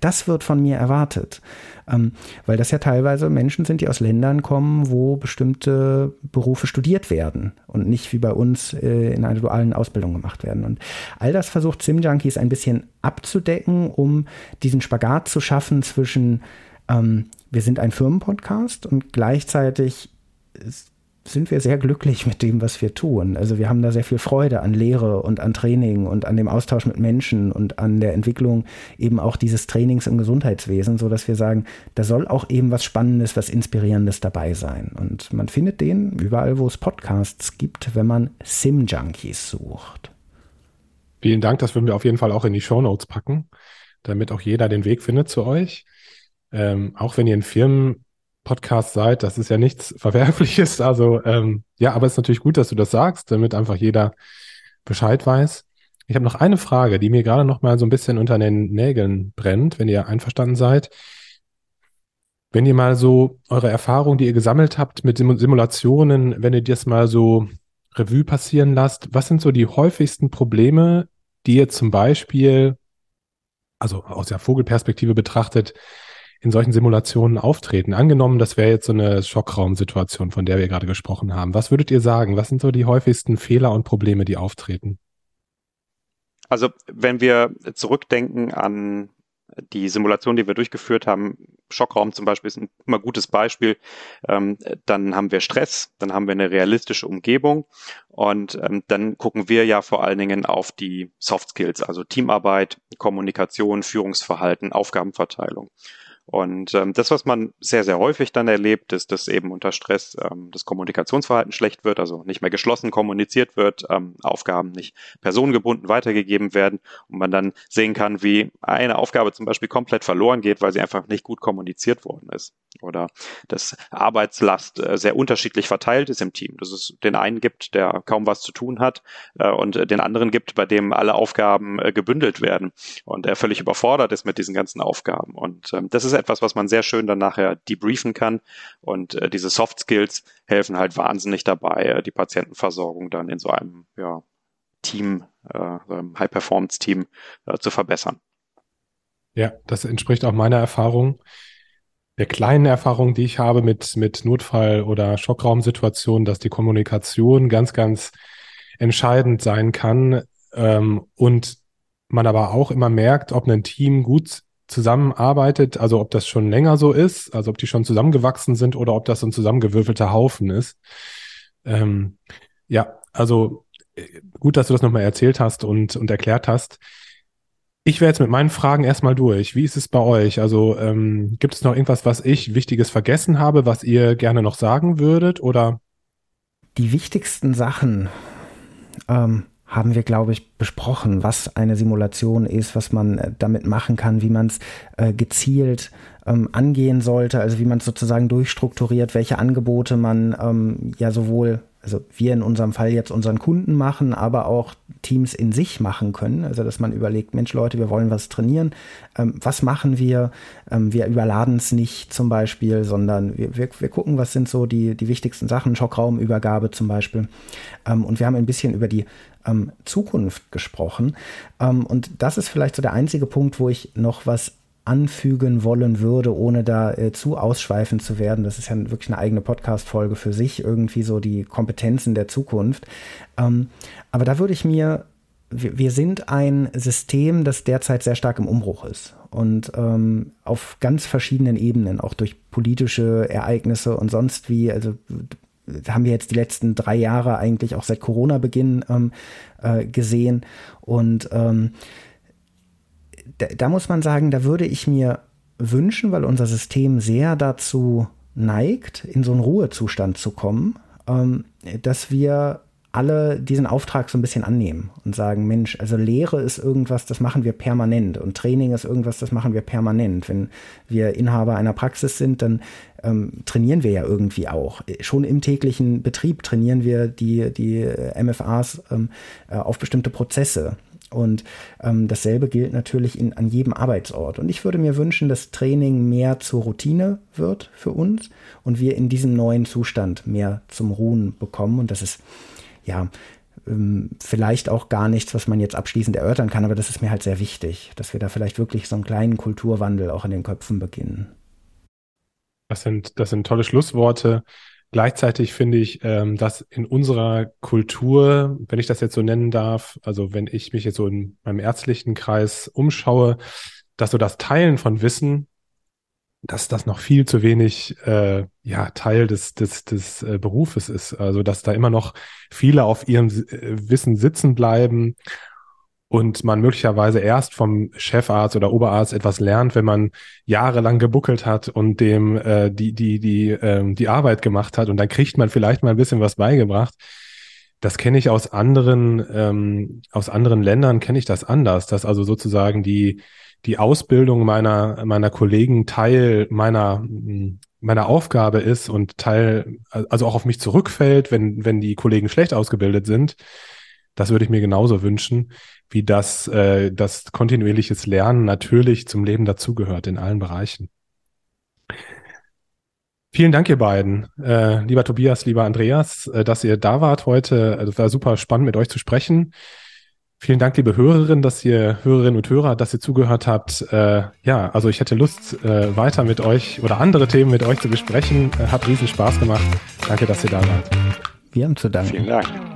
Das 0.00 0.28
wird 0.28 0.44
von 0.44 0.62
mir 0.62 0.76
erwartet. 0.76 1.40
Ähm, 1.88 2.12
weil 2.44 2.56
das 2.56 2.70
ja 2.70 2.78
teilweise 2.78 3.30
Menschen 3.30 3.64
sind, 3.64 3.80
die 3.80 3.88
aus 3.88 4.00
Ländern 4.00 4.42
kommen, 4.42 4.90
wo 4.90 5.16
bestimmte 5.16 6.12
Berufe 6.22 6.66
studiert 6.66 7.10
werden 7.10 7.52
und 7.66 7.88
nicht 7.88 8.12
wie 8.12 8.18
bei 8.18 8.32
uns 8.32 8.74
äh, 8.74 9.14
in 9.14 9.24
einer 9.24 9.40
dualen 9.40 9.72
Ausbildung 9.72 10.12
gemacht 10.12 10.42
werden. 10.44 10.64
Und 10.64 10.80
all 11.18 11.32
das 11.32 11.48
versucht 11.48 11.82
SimJunkies 11.82 12.38
ein 12.38 12.48
bisschen 12.48 12.88
abzudecken, 13.02 13.90
um 13.90 14.26
diesen 14.62 14.80
Spagat 14.80 15.28
zu 15.28 15.40
schaffen 15.40 15.82
zwischen 15.82 16.42
ähm, 16.88 17.26
wir 17.50 17.62
sind 17.62 17.78
ein 17.78 17.90
Firmenpodcast 17.90 18.86
und 18.86 19.12
gleichzeitig 19.12 20.10
sind 21.28 21.50
wir 21.50 21.60
sehr 21.60 21.78
glücklich 21.78 22.26
mit 22.26 22.42
dem, 22.42 22.60
was 22.60 22.80
wir 22.82 22.94
tun. 22.94 23.36
Also 23.36 23.58
wir 23.58 23.68
haben 23.68 23.82
da 23.82 23.90
sehr 23.92 24.04
viel 24.04 24.18
Freude 24.18 24.60
an 24.60 24.74
Lehre 24.74 25.22
und 25.22 25.40
an 25.40 25.54
Training 25.54 26.06
und 26.06 26.24
an 26.24 26.36
dem 26.36 26.48
Austausch 26.48 26.86
mit 26.86 26.98
Menschen 26.98 27.52
und 27.52 27.78
an 27.78 28.00
der 28.00 28.14
Entwicklung 28.14 28.64
eben 28.98 29.18
auch 29.18 29.36
dieses 29.36 29.66
Trainings 29.66 30.06
im 30.06 30.18
Gesundheitswesen, 30.18 30.98
so 30.98 31.08
dass 31.08 31.28
wir 31.28 31.34
sagen, 31.34 31.64
da 31.94 32.04
soll 32.04 32.28
auch 32.28 32.48
eben 32.48 32.70
was 32.70 32.84
Spannendes, 32.84 33.36
was 33.36 33.48
Inspirierendes 33.48 34.20
dabei 34.20 34.54
sein. 34.54 34.92
Und 34.98 35.32
man 35.32 35.48
findet 35.48 35.80
den 35.80 36.12
überall, 36.12 36.58
wo 36.58 36.66
es 36.66 36.78
Podcasts 36.78 37.58
gibt, 37.58 37.94
wenn 37.94 38.06
man 38.06 38.30
Sim-Junkies 38.44 39.50
sucht. 39.50 40.12
Vielen 41.22 41.40
Dank, 41.40 41.58
das 41.58 41.74
würden 41.74 41.86
wir 41.86 41.96
auf 41.96 42.04
jeden 42.04 42.18
Fall 42.18 42.32
auch 42.32 42.44
in 42.44 42.52
die 42.52 42.60
Show 42.60 42.80
Notes 42.80 43.06
packen, 43.06 43.48
damit 44.02 44.30
auch 44.30 44.40
jeder 44.40 44.68
den 44.68 44.84
Weg 44.84 45.02
findet 45.02 45.28
zu 45.28 45.44
euch. 45.44 45.84
Ähm, 46.52 46.92
auch 46.96 47.16
wenn 47.16 47.26
ihr 47.26 47.34
in 47.34 47.42
Firmen 47.42 48.05
Podcast 48.46 48.94
seid. 48.94 49.22
Das 49.22 49.36
ist 49.36 49.50
ja 49.50 49.58
nichts 49.58 49.94
Verwerfliches. 49.98 50.80
Also 50.80 51.22
ähm, 51.24 51.64
ja, 51.78 51.92
aber 51.92 52.06
es 52.06 52.14
ist 52.14 52.18
natürlich 52.18 52.40
gut, 52.40 52.56
dass 52.56 52.68
du 52.68 52.74
das 52.74 52.90
sagst, 52.90 53.30
damit 53.30 53.54
einfach 53.54 53.74
jeder 53.74 54.14
Bescheid 54.84 55.26
weiß. 55.26 55.64
Ich 56.06 56.14
habe 56.14 56.24
noch 56.24 56.36
eine 56.36 56.56
Frage, 56.56 56.98
die 56.98 57.10
mir 57.10 57.24
gerade 57.24 57.44
noch 57.44 57.62
mal 57.62 57.78
so 57.78 57.84
ein 57.84 57.90
bisschen 57.90 58.16
unter 58.16 58.38
den 58.38 58.70
Nägeln 58.70 59.32
brennt, 59.34 59.78
wenn 59.78 59.88
ihr 59.88 60.06
einverstanden 60.06 60.54
seid. 60.54 60.88
Wenn 62.52 62.64
ihr 62.64 62.74
mal 62.74 62.94
so 62.94 63.40
eure 63.48 63.68
Erfahrungen, 63.68 64.16
die 64.16 64.26
ihr 64.26 64.32
gesammelt 64.32 64.78
habt 64.78 65.04
mit 65.04 65.18
Simulationen, 65.18 66.40
wenn 66.40 66.52
ihr 66.52 66.62
das 66.62 66.86
mal 66.86 67.08
so 67.08 67.48
Revue 67.96 68.24
passieren 68.24 68.74
lasst, 68.74 69.08
was 69.12 69.26
sind 69.26 69.40
so 69.40 69.50
die 69.50 69.66
häufigsten 69.66 70.30
Probleme, 70.30 71.08
die 71.46 71.56
ihr 71.56 71.68
zum 71.68 71.90
Beispiel, 71.90 72.78
also 73.80 74.04
aus 74.04 74.28
der 74.28 74.38
Vogelperspektive 74.38 75.14
betrachtet, 75.14 75.74
in 76.40 76.50
solchen 76.50 76.72
Simulationen 76.72 77.38
auftreten? 77.38 77.94
Angenommen, 77.94 78.38
das 78.38 78.56
wäre 78.56 78.70
jetzt 78.70 78.86
so 78.86 78.92
eine 78.92 79.22
Schockraumsituation, 79.22 80.30
von 80.30 80.46
der 80.46 80.58
wir 80.58 80.68
gerade 80.68 80.86
gesprochen 80.86 81.34
haben. 81.34 81.54
Was 81.54 81.70
würdet 81.70 81.90
ihr 81.90 82.00
sagen? 82.00 82.36
Was 82.36 82.48
sind 82.48 82.60
so 82.60 82.70
die 82.70 82.84
häufigsten 82.84 83.36
Fehler 83.36 83.72
und 83.72 83.84
Probleme, 83.84 84.24
die 84.24 84.36
auftreten? 84.36 84.98
Also, 86.48 86.68
wenn 86.86 87.20
wir 87.20 87.54
zurückdenken 87.74 88.54
an 88.54 89.10
die 89.72 89.88
Simulation, 89.88 90.36
die 90.36 90.46
wir 90.46 90.54
durchgeführt 90.54 91.06
haben, 91.06 91.38
Schockraum 91.70 92.12
zum 92.12 92.24
Beispiel 92.24 92.48
ist 92.48 92.58
ein 92.58 92.68
immer 92.86 92.98
gutes 92.98 93.26
Beispiel. 93.26 93.76
Ähm, 94.28 94.58
dann 94.84 95.14
haben 95.14 95.30
wir 95.30 95.40
Stress, 95.40 95.94
dann 95.98 96.12
haben 96.12 96.26
wir 96.26 96.32
eine 96.32 96.50
realistische 96.50 97.06
Umgebung 97.06 97.66
und 98.08 98.58
ähm, 98.62 98.82
dann 98.88 99.18
gucken 99.18 99.48
wir 99.48 99.64
ja 99.64 99.82
vor 99.82 100.04
allen 100.04 100.18
Dingen 100.18 100.46
auf 100.46 100.72
die 100.72 101.12
Soft 101.18 101.50
Skills, 101.50 101.82
also 101.82 102.04
Teamarbeit, 102.04 102.80
Kommunikation, 102.98 103.82
Führungsverhalten, 103.82 104.72
Aufgabenverteilung. 104.72 105.70
Und 106.26 106.74
ähm, 106.74 106.92
das, 106.92 107.12
was 107.12 107.24
man 107.24 107.54
sehr, 107.60 107.84
sehr 107.84 107.98
häufig 107.98 108.32
dann 108.32 108.48
erlebt, 108.48 108.92
ist, 108.92 109.12
dass 109.12 109.28
eben 109.28 109.52
unter 109.52 109.70
Stress 109.70 110.16
ähm, 110.20 110.50
das 110.50 110.64
Kommunikationsverhalten 110.64 111.52
schlecht 111.52 111.84
wird, 111.84 112.00
also 112.00 112.24
nicht 112.24 112.42
mehr 112.42 112.50
geschlossen 112.50 112.90
kommuniziert 112.90 113.56
wird, 113.56 113.84
ähm, 113.90 114.16
Aufgaben 114.24 114.72
nicht 114.72 114.96
personengebunden 115.20 115.88
weitergegeben 115.88 116.52
werden 116.52 116.80
und 117.08 117.18
man 117.18 117.30
dann 117.30 117.52
sehen 117.68 117.94
kann, 117.94 118.22
wie 118.24 118.50
eine 118.60 118.98
Aufgabe 118.98 119.32
zum 119.32 119.46
Beispiel 119.46 119.68
komplett 119.68 120.04
verloren 120.04 120.40
geht, 120.40 120.60
weil 120.60 120.72
sie 120.72 120.80
einfach 120.80 121.06
nicht 121.06 121.22
gut 121.22 121.40
kommuniziert 121.40 122.04
worden 122.04 122.28
ist. 122.32 122.54
Oder 122.82 123.06
dass 123.46 123.76
Arbeitslast 123.90 124.80
äh, 124.80 124.98
sehr 124.98 125.16
unterschiedlich 125.16 125.68
verteilt 125.68 126.10
ist 126.10 126.20
im 126.20 126.32
Team. 126.32 126.56
Dass 126.58 126.72
es 126.72 126.96
den 127.04 127.14
einen 127.14 127.40
gibt, 127.40 127.74
der 127.74 128.02
kaum 128.04 128.26
was 128.26 128.40
zu 128.40 128.50
tun 128.50 128.80
hat 128.80 129.02
äh, 129.38 129.48
und 129.48 129.90
den 129.90 130.00
anderen 130.00 130.32
gibt, 130.32 130.56
bei 130.56 130.66
dem 130.66 130.92
alle 130.92 131.14
Aufgaben 131.14 131.78
äh, 131.78 131.92
gebündelt 131.92 132.40
werden 132.40 132.72
und 133.04 133.26
er 133.26 133.36
völlig 133.36 133.60
überfordert 133.60 134.10
ist 134.10 134.26
mit 134.26 134.38
diesen 134.38 134.54
ganzen 134.54 134.80
Aufgaben. 134.80 135.32
Und 135.34 135.72
ähm, 135.72 135.88
das 135.88 136.04
ist 136.04 136.15
etwas, 136.16 136.42
was 136.42 136.54
man 136.54 136.68
sehr 136.68 136.82
schön 136.82 137.06
dann 137.06 137.18
nachher 137.18 137.56
debriefen 137.56 138.14
kann. 138.14 138.40
Und 138.80 139.14
äh, 139.14 139.30
diese 139.30 139.50
Soft 139.50 139.80
Skills 139.80 140.24
helfen 140.46 140.76
halt 140.76 140.96
wahnsinnig 140.96 141.44
dabei, 141.44 141.82
äh, 141.82 142.02
die 142.02 142.10
Patientenversorgung 142.10 143.10
dann 143.10 143.28
in 143.28 143.38
so 143.38 143.50
einem 143.50 143.86
ja, 143.96 144.22
Team, 144.82 145.24
äh, 145.48 145.78
High-Performance-Team 146.18 147.06
äh, 147.46 147.58
zu 147.58 147.70
verbessern. 147.70 148.20
Ja, 149.34 149.52
das 149.66 149.84
entspricht 149.84 150.24
auch 150.24 150.32
meiner 150.32 150.58
Erfahrung. 150.58 151.22
Der 152.18 152.26
kleinen 152.26 152.64
Erfahrung, 152.64 153.12
die 153.12 153.24
ich 153.24 153.38
habe 153.38 153.60
mit, 153.60 153.96
mit 153.96 154.24
Notfall- 154.24 154.82
oder 154.82 155.18
Schockraumsituationen, 155.18 156.24
dass 156.24 156.38
die 156.38 156.48
Kommunikation 156.48 157.50
ganz, 157.50 157.74
ganz 157.74 158.12
entscheidend 158.78 159.42
sein 159.42 159.72
kann 159.72 160.22
ähm, 160.54 161.06
und 161.14 161.58
man 162.08 162.26
aber 162.26 162.52
auch 162.52 162.70
immer 162.70 162.88
merkt, 162.88 163.32
ob 163.32 163.48
ein 163.48 163.62
Team 163.62 164.02
gut 164.02 164.42
zusammenarbeitet, 164.68 165.78
also 165.78 166.00
ob 166.00 166.10
das 166.10 166.26
schon 166.26 166.50
länger 166.50 166.76
so 166.76 166.92
ist, 166.92 167.34
also 167.34 167.50
ob 167.50 167.58
die 167.58 167.66
schon 167.66 167.84
zusammengewachsen 167.84 168.54
sind 168.56 168.76
oder 168.76 168.94
ob 168.94 169.04
das 169.04 169.22
ein 169.22 169.32
zusammengewürfelter 169.32 170.12
Haufen 170.12 170.50
ist. 170.50 170.78
Ähm, 171.64 172.18
ja, 172.68 172.98
also 173.12 173.64
äh, 173.94 174.20
gut, 174.38 174.56
dass 174.56 174.68
du 174.68 174.74
das 174.74 174.82
nochmal 174.82 175.02
erzählt 175.02 175.40
hast 175.40 175.64
und, 175.64 175.96
und 175.96 176.10
erklärt 176.10 176.48
hast. 176.48 176.78
Ich 177.84 178.00
wäre 178.00 178.10
jetzt 178.10 178.18
mit 178.18 178.30
meinen 178.30 178.50
Fragen 178.50 178.82
erstmal 178.82 179.14
durch. 179.14 179.54
Wie 179.54 179.62
ist 179.62 179.76
es 179.76 179.86
bei 179.86 180.00
euch? 180.00 180.40
Also 180.40 180.76
ähm, 180.76 181.36
gibt 181.38 181.54
es 181.54 181.62
noch 181.62 181.72
irgendwas, 181.72 182.04
was 182.04 182.20
ich 182.20 182.54
Wichtiges 182.54 182.90
vergessen 182.90 183.38
habe, 183.38 183.64
was 183.64 183.84
ihr 183.84 184.16
gerne 184.16 184.42
noch 184.42 184.56
sagen 184.56 184.98
würdet? 184.98 185.40
Oder? 185.40 185.80
Die 186.78 186.90
wichtigsten 186.90 187.54
Sachen. 187.54 188.08
Ähm, 189.06 189.44
haben 189.76 189.94
wir, 189.94 190.02
glaube 190.02 190.32
ich, 190.32 190.56
besprochen, 190.56 191.22
was 191.22 191.54
eine 191.54 191.76
Simulation 191.76 192.46
ist, 192.46 192.74
was 192.74 192.92
man 192.92 193.18
äh, 193.18 193.30
damit 193.38 193.66
machen 193.66 193.96
kann, 193.96 194.22
wie 194.22 194.30
man 194.30 194.46
es 194.46 194.58
äh, 194.96 195.12
gezielt 195.12 195.90
ähm, 196.26 196.48
angehen 196.52 197.02
sollte, 197.02 197.40
also 197.40 197.58
wie 197.58 197.66
man 197.66 197.78
es 197.78 197.84
sozusagen 197.84 198.28
durchstrukturiert, 198.28 199.14
welche 199.14 199.38
Angebote 199.38 199.96
man 199.96 200.34
ähm, 200.40 200.92
ja 200.98 201.10
sowohl 201.10 201.60
also 201.86 202.04
wir 202.16 202.32
in 202.32 202.42
unserem 202.42 202.72
Fall 202.72 202.90
jetzt 202.90 203.12
unseren 203.12 203.38
Kunden 203.38 203.74
machen, 203.74 204.12
aber 204.12 204.46
auch 204.46 204.74
Teams 205.02 205.34
in 205.34 205.52
sich 205.52 205.78
machen 205.78 206.12
können. 206.12 206.44
Also 206.44 206.64
dass 206.64 206.80
man 206.80 206.92
überlegt, 206.92 207.32
Mensch 207.32 207.52
Leute, 207.52 207.78
wir 207.78 207.88
wollen 207.88 208.10
was 208.10 208.28
trainieren. 208.28 208.72
Ähm, 209.16 209.34
was 209.40 209.62
machen 209.62 209.96
wir? 209.96 210.32
Ähm, 210.68 210.92
wir 210.92 211.06
überladen 211.06 211.58
es 211.58 211.70
nicht 211.70 212.12
zum 212.12 212.28
Beispiel, 212.28 212.82
sondern 212.82 213.38
wir, 213.38 213.56
wir, 213.56 213.68
wir, 213.78 213.88
gucken, 213.88 214.18
was 214.18 214.32
sind 214.32 214.48
so 214.48 214.66
die, 214.66 214.96
die 214.96 215.06
wichtigsten 215.06 215.46
Sachen, 215.46 215.76
Schockraumübergabe 215.76 216.72
zum 216.72 216.88
Beispiel. 216.88 217.28
Ähm, 217.86 218.04
und 218.04 218.18
wir 218.18 218.26
haben 218.26 218.34
ein 218.34 218.46
bisschen 218.46 218.74
über 218.74 218.88
die 218.88 219.04
ähm, 219.46 219.70
Zukunft 219.84 220.50
gesprochen. 220.50 221.16
Ähm, 221.60 221.86
und 221.86 222.10
das 222.18 222.36
ist 222.36 222.48
vielleicht 222.48 222.74
so 222.74 222.82
der 222.82 222.94
einzige 222.94 223.26
Punkt, 223.26 223.60
wo 223.60 223.68
ich 223.68 223.92
noch 223.94 224.26
was 224.26 224.54
anfügen 224.86 225.64
wollen 225.64 226.00
würde, 226.00 226.34
ohne 226.34 226.62
da 226.62 226.92
äh, 226.92 227.12
zu 227.12 227.36
ausschweifend 227.36 228.02
zu 228.02 228.18
werden. 228.18 228.44
Das 228.44 228.58
ist 228.58 228.68
ja 228.68 228.76
wirklich 228.90 229.08
eine 229.08 229.18
eigene 229.18 229.40
Podcast-Folge 229.40 230.14
für 230.14 230.32
sich, 230.32 230.62
irgendwie 230.62 231.02
so 231.02 231.18
die 231.18 231.44
Kompetenzen 231.44 232.14
der 232.14 232.28
Zukunft. 232.28 232.86
Ähm, 233.36 233.68
aber 234.12 234.24
da 234.24 234.38
würde 234.38 234.52
ich 234.52 234.64
mir, 234.64 235.04
wir, 235.50 235.76
wir, 235.76 235.90
sind 235.90 236.28
ein 236.28 236.68
System, 236.74 237.42
das 237.42 237.64
derzeit 237.64 238.04
sehr 238.04 238.14
stark 238.14 238.38
im 238.38 238.46
Umbruch 238.46 238.84
ist 238.84 239.16
und 239.30 239.72
ähm, 239.76 240.32
auf 240.44 240.76
ganz 240.78 241.04
verschiedenen 241.04 241.56
Ebenen, 241.56 242.00
auch 242.00 242.14
durch 242.14 242.36
politische 242.50 243.28
Ereignisse 243.28 243.96
und 243.96 244.10
sonst 244.10 244.48
wie, 244.48 244.70
also 244.70 244.94
haben 245.88 246.04
wir 246.04 246.12
jetzt 246.12 246.30
die 246.30 246.36
letzten 246.36 246.76
drei 246.76 246.94
Jahre 246.94 247.38
eigentlich 247.38 247.74
auch 247.74 247.82
seit 247.82 248.00
Corona-Beginn 248.00 248.84
ähm, 248.88 249.12
äh, 249.60 249.84
gesehen 249.84 250.46
und 250.80 251.28
ähm, 251.32 251.72
da, 253.38 253.46
da 253.46 253.68
muss 253.68 253.88
man 253.88 254.02
sagen, 254.02 254.30
da 254.30 254.44
würde 254.44 254.66
ich 254.66 254.86
mir 254.86 255.20
wünschen, 255.58 256.12
weil 256.12 256.24
unser 256.24 256.46
System 256.46 257.00
sehr 257.00 257.36
dazu 257.36 258.08
neigt, 258.34 259.04
in 259.04 259.24
so 259.24 259.32
einen 259.32 259.40
Ruhezustand 259.40 260.18
zu 260.18 260.30
kommen, 260.30 260.78
ähm, 261.08 261.44
dass 261.82 262.10
wir 262.10 262.60
alle 262.96 263.38
diesen 263.38 263.66
Auftrag 263.66 264.08
so 264.08 264.16
ein 264.16 264.22
bisschen 264.22 264.42
annehmen 264.42 264.90
und 265.04 265.14
sagen, 265.14 265.46
Mensch, 265.46 265.76
also 265.78 265.98
Lehre 265.98 266.40
ist 266.40 266.56
irgendwas, 266.56 267.04
das 267.04 267.20
machen 267.20 267.44
wir 267.44 267.52
permanent 267.52 268.16
und 268.16 268.34
Training 268.34 268.72
ist 268.72 268.84
irgendwas, 268.84 269.18
das 269.18 269.32
machen 269.32 269.52
wir 269.52 269.60
permanent. 269.60 270.30
Wenn 270.30 270.48
wir 270.88 271.14
Inhaber 271.14 271.56
einer 271.56 271.74
Praxis 271.74 272.16
sind, 272.16 272.40
dann 272.40 272.62
ähm, 273.02 273.42
trainieren 273.44 273.82
wir 273.82 273.90
ja 273.90 274.02
irgendwie 274.02 274.48
auch. 274.48 274.80
Schon 275.00 275.24
im 275.24 275.42
täglichen 275.42 276.02
Betrieb 276.02 276.42
trainieren 276.42 276.84
wir 276.84 277.06
die, 277.06 277.52
die 277.52 277.86
MFAs 278.18 278.82
ähm, 278.90 279.10
äh, 279.50 279.56
auf 279.56 279.78
bestimmte 279.78 280.08
Prozesse. 280.08 280.78
Und 281.10 281.44
ähm, 281.80 282.08
dasselbe 282.08 282.48
gilt 282.48 282.72
natürlich 282.72 283.18
in, 283.18 283.32
an 283.34 283.48
jedem 283.48 283.72
Arbeitsort. 283.72 284.38
Und 284.38 284.48
ich 284.48 284.64
würde 284.64 284.78
mir 284.78 284.96
wünschen, 284.96 285.28
dass 285.28 285.50
Training 285.50 286.08
mehr 286.08 286.40
zur 286.40 286.64
Routine 286.64 287.18
wird 287.34 287.70
für 287.74 287.92
uns 287.92 288.30
und 288.64 288.80
wir 288.80 288.96
in 288.96 289.08
diesem 289.08 289.34
neuen 289.34 289.66
Zustand 289.66 290.26
mehr 290.26 290.62
zum 290.68 290.90
Ruhen 290.90 291.36
bekommen. 291.38 291.78
Und 291.78 291.90
das 291.90 292.02
ist 292.02 292.20
ja 292.84 293.08
ähm, 293.66 294.10
vielleicht 294.20 294.68
auch 294.68 294.88
gar 294.88 295.08
nichts, 295.08 295.34
was 295.34 295.48
man 295.48 295.60
jetzt 295.60 295.74
abschließend 295.74 296.16
erörtern 296.16 296.50
kann, 296.50 296.64
aber 296.64 296.74
das 296.74 296.90
ist 296.90 297.02
mir 297.02 297.10
halt 297.10 297.22
sehr 297.22 297.38
wichtig, 297.38 297.92
dass 297.96 298.12
wir 298.12 298.20
da 298.20 298.28
vielleicht 298.28 298.58
wirklich 298.58 298.88
so 298.88 298.96
einen 298.96 299.04
kleinen 299.04 299.36
Kulturwandel 299.36 300.10
auch 300.10 300.24
in 300.24 300.30
den 300.30 300.42
Köpfen 300.42 300.78
beginnen. 300.78 301.32
Das 302.68 302.82
sind, 302.82 303.18
das 303.18 303.30
sind 303.30 303.46
tolle 303.46 303.64
Schlussworte. 303.64 304.42
Gleichzeitig 304.92 305.52
finde 305.52 305.78
ich, 305.78 306.00
ähm, 306.04 306.36
dass 306.36 306.60
in 306.62 306.86
unserer 306.86 307.46
Kultur, 307.60 308.56
wenn 308.68 308.78
ich 308.78 308.86
das 308.86 309.00
jetzt 309.00 309.14
so 309.14 309.22
nennen 309.22 309.50
darf, 309.50 309.98
also 310.02 310.32
wenn 310.32 310.46
ich 310.46 310.72
mich 310.72 310.84
jetzt 310.84 310.96
so 310.96 311.06
in 311.06 311.36
meinem 311.44 311.58
ärztlichen 311.58 312.14
Kreis 312.14 312.68
umschaue, 312.68 313.36
dass 313.96 314.12
so 314.12 314.18
das 314.18 314.38
Teilen 314.38 314.78
von 314.78 315.02
Wissen, 315.02 315.48
dass 316.42 316.68
das 316.68 316.86
noch 316.86 317.00
viel 317.00 317.24
zu 317.24 317.42
wenig 317.42 317.96
äh, 318.06 318.46
ja 318.62 318.90
Teil 318.90 319.26
des 319.26 319.54
des 319.54 319.84
des 319.84 320.22
äh, 320.22 320.38
Berufes 320.38 320.88
ist. 320.88 321.14
Also 321.14 321.42
dass 321.42 321.62
da 321.62 321.72
immer 321.72 321.90
noch 321.90 322.14
viele 322.52 322.84
auf 322.84 323.08
ihrem 323.08 323.28
äh, 323.28 323.88
Wissen 323.90 324.16
sitzen 324.16 324.54
bleiben 324.54 325.16
und 326.08 326.44
man 326.44 326.60
möglicherweise 326.60 327.18
erst 327.18 327.52
vom 327.54 327.90
Chefarzt 327.96 328.54
oder 328.56 328.72
Oberarzt 328.72 329.12
etwas 329.12 329.40
lernt, 329.40 329.74
wenn 329.74 329.84
man 329.84 330.10
jahrelang 330.44 330.98
gebuckelt 330.98 331.46
hat 331.46 331.68
und 331.68 332.00
dem 332.00 332.36
äh, 332.36 332.70
die 332.70 332.92
die 332.92 333.18
die 333.18 333.50
ähm, 333.50 333.94
die 333.94 334.08
Arbeit 334.08 334.40
gemacht 334.42 334.78
hat 334.78 334.88
und 334.88 334.98
dann 334.98 335.08
kriegt 335.08 335.36
man 335.36 335.48
vielleicht 335.48 335.82
mal 335.82 335.90
ein 335.90 335.96
bisschen 335.96 336.20
was 336.20 336.36
beigebracht. 336.36 336.94
Das 337.80 337.98
kenne 337.98 338.18
ich 338.18 338.30
aus 338.30 338.52
anderen 338.52 339.24
ähm, 339.32 340.02
aus 340.12 340.28
anderen 340.28 340.62
Ländern 340.62 341.00
kenne 341.00 341.18
ich 341.18 341.24
das 341.24 341.44
anders, 341.44 341.86
dass 341.86 342.04
also 342.04 342.22
sozusagen 342.22 342.82
die 342.82 343.22
die 343.64 343.78
Ausbildung 343.78 344.44
meiner 344.44 345.04
meiner 345.04 345.30
Kollegen 345.30 345.86
Teil 345.86 346.46
meiner 346.50 347.04
meiner 347.80 348.06
Aufgabe 348.06 348.60
ist 348.60 348.88
und 348.88 349.18
Teil 349.18 349.78
also 349.90 350.26
auch 350.26 350.36
auf 350.36 350.44
mich 350.44 350.60
zurückfällt, 350.60 351.32
wenn 351.32 351.64
wenn 351.64 351.80
die 351.80 351.96
Kollegen 351.96 352.28
schlecht 352.28 352.54
ausgebildet 352.54 353.06
sind. 353.06 353.36
Das 354.14 354.30
würde 354.30 354.44
ich 354.44 354.50
mir 354.50 354.60
genauso 354.60 355.02
wünschen 355.02 355.50
wie 355.90 356.02
das, 356.02 356.48
äh, 356.48 356.92
das 356.92 357.32
kontinuierliches 357.32 358.06
Lernen 358.06 358.44
natürlich 358.44 359.08
zum 359.08 359.24
Leben 359.24 359.44
dazugehört 359.44 360.06
in 360.06 360.18
allen 360.18 360.38
Bereichen. 360.38 360.88
Vielen 363.32 363.52
Dank, 363.52 363.68
ihr 363.68 363.76
beiden. 363.76 364.28
Äh, 364.42 364.82
lieber 364.84 365.04
Tobias, 365.04 365.44
lieber 365.44 365.64
Andreas, 365.64 366.26
äh, 366.28 366.42
dass 366.42 366.64
ihr 366.64 366.78
da 366.78 367.00
wart 367.00 367.26
heute. 367.26 367.76
Also, 367.78 367.92
es 367.92 367.98
war 367.98 368.08
super 368.08 368.36
spannend, 368.36 368.64
mit 368.66 368.76
euch 368.76 368.88
zu 368.88 368.98
sprechen. 368.98 369.52
Vielen 370.38 370.58
Dank, 370.58 370.76
liebe 370.76 370.96
Hörerinnen, 370.96 371.42
dass 371.42 371.64
ihr 371.64 371.98
Hörerinnen 372.02 372.36
und 372.36 372.48
Hörer, 372.48 372.76
dass 372.76 372.92
ihr 372.92 373.00
zugehört 373.00 373.46
habt. 373.46 373.82
Äh, 373.90 374.24
ja, 374.42 374.70
also 374.70 374.88
ich 374.88 375.00
hätte 375.00 375.14
Lust, 375.14 375.62
äh, 375.64 375.96
weiter 375.96 376.24
mit 376.24 376.40
euch 376.40 376.82
oder 376.82 377.00
andere 377.00 377.26
Themen 377.26 377.50
mit 377.50 377.62
euch 377.62 377.80
zu 377.80 377.88
besprechen. 377.88 378.50
Äh, 378.58 378.66
hat 378.68 378.86
riesen 378.86 379.08
Spaß 379.08 379.40
gemacht. 379.40 379.66
Danke, 380.06 380.26
dass 380.26 380.44
ihr 380.44 380.50
da 380.50 380.60
wart. 380.60 380.90
Wir 381.52 381.64
haben 381.64 381.76
zu 381.76 381.88
danken. 381.88 382.10
Vielen 382.10 382.26
Dank. 382.26 382.75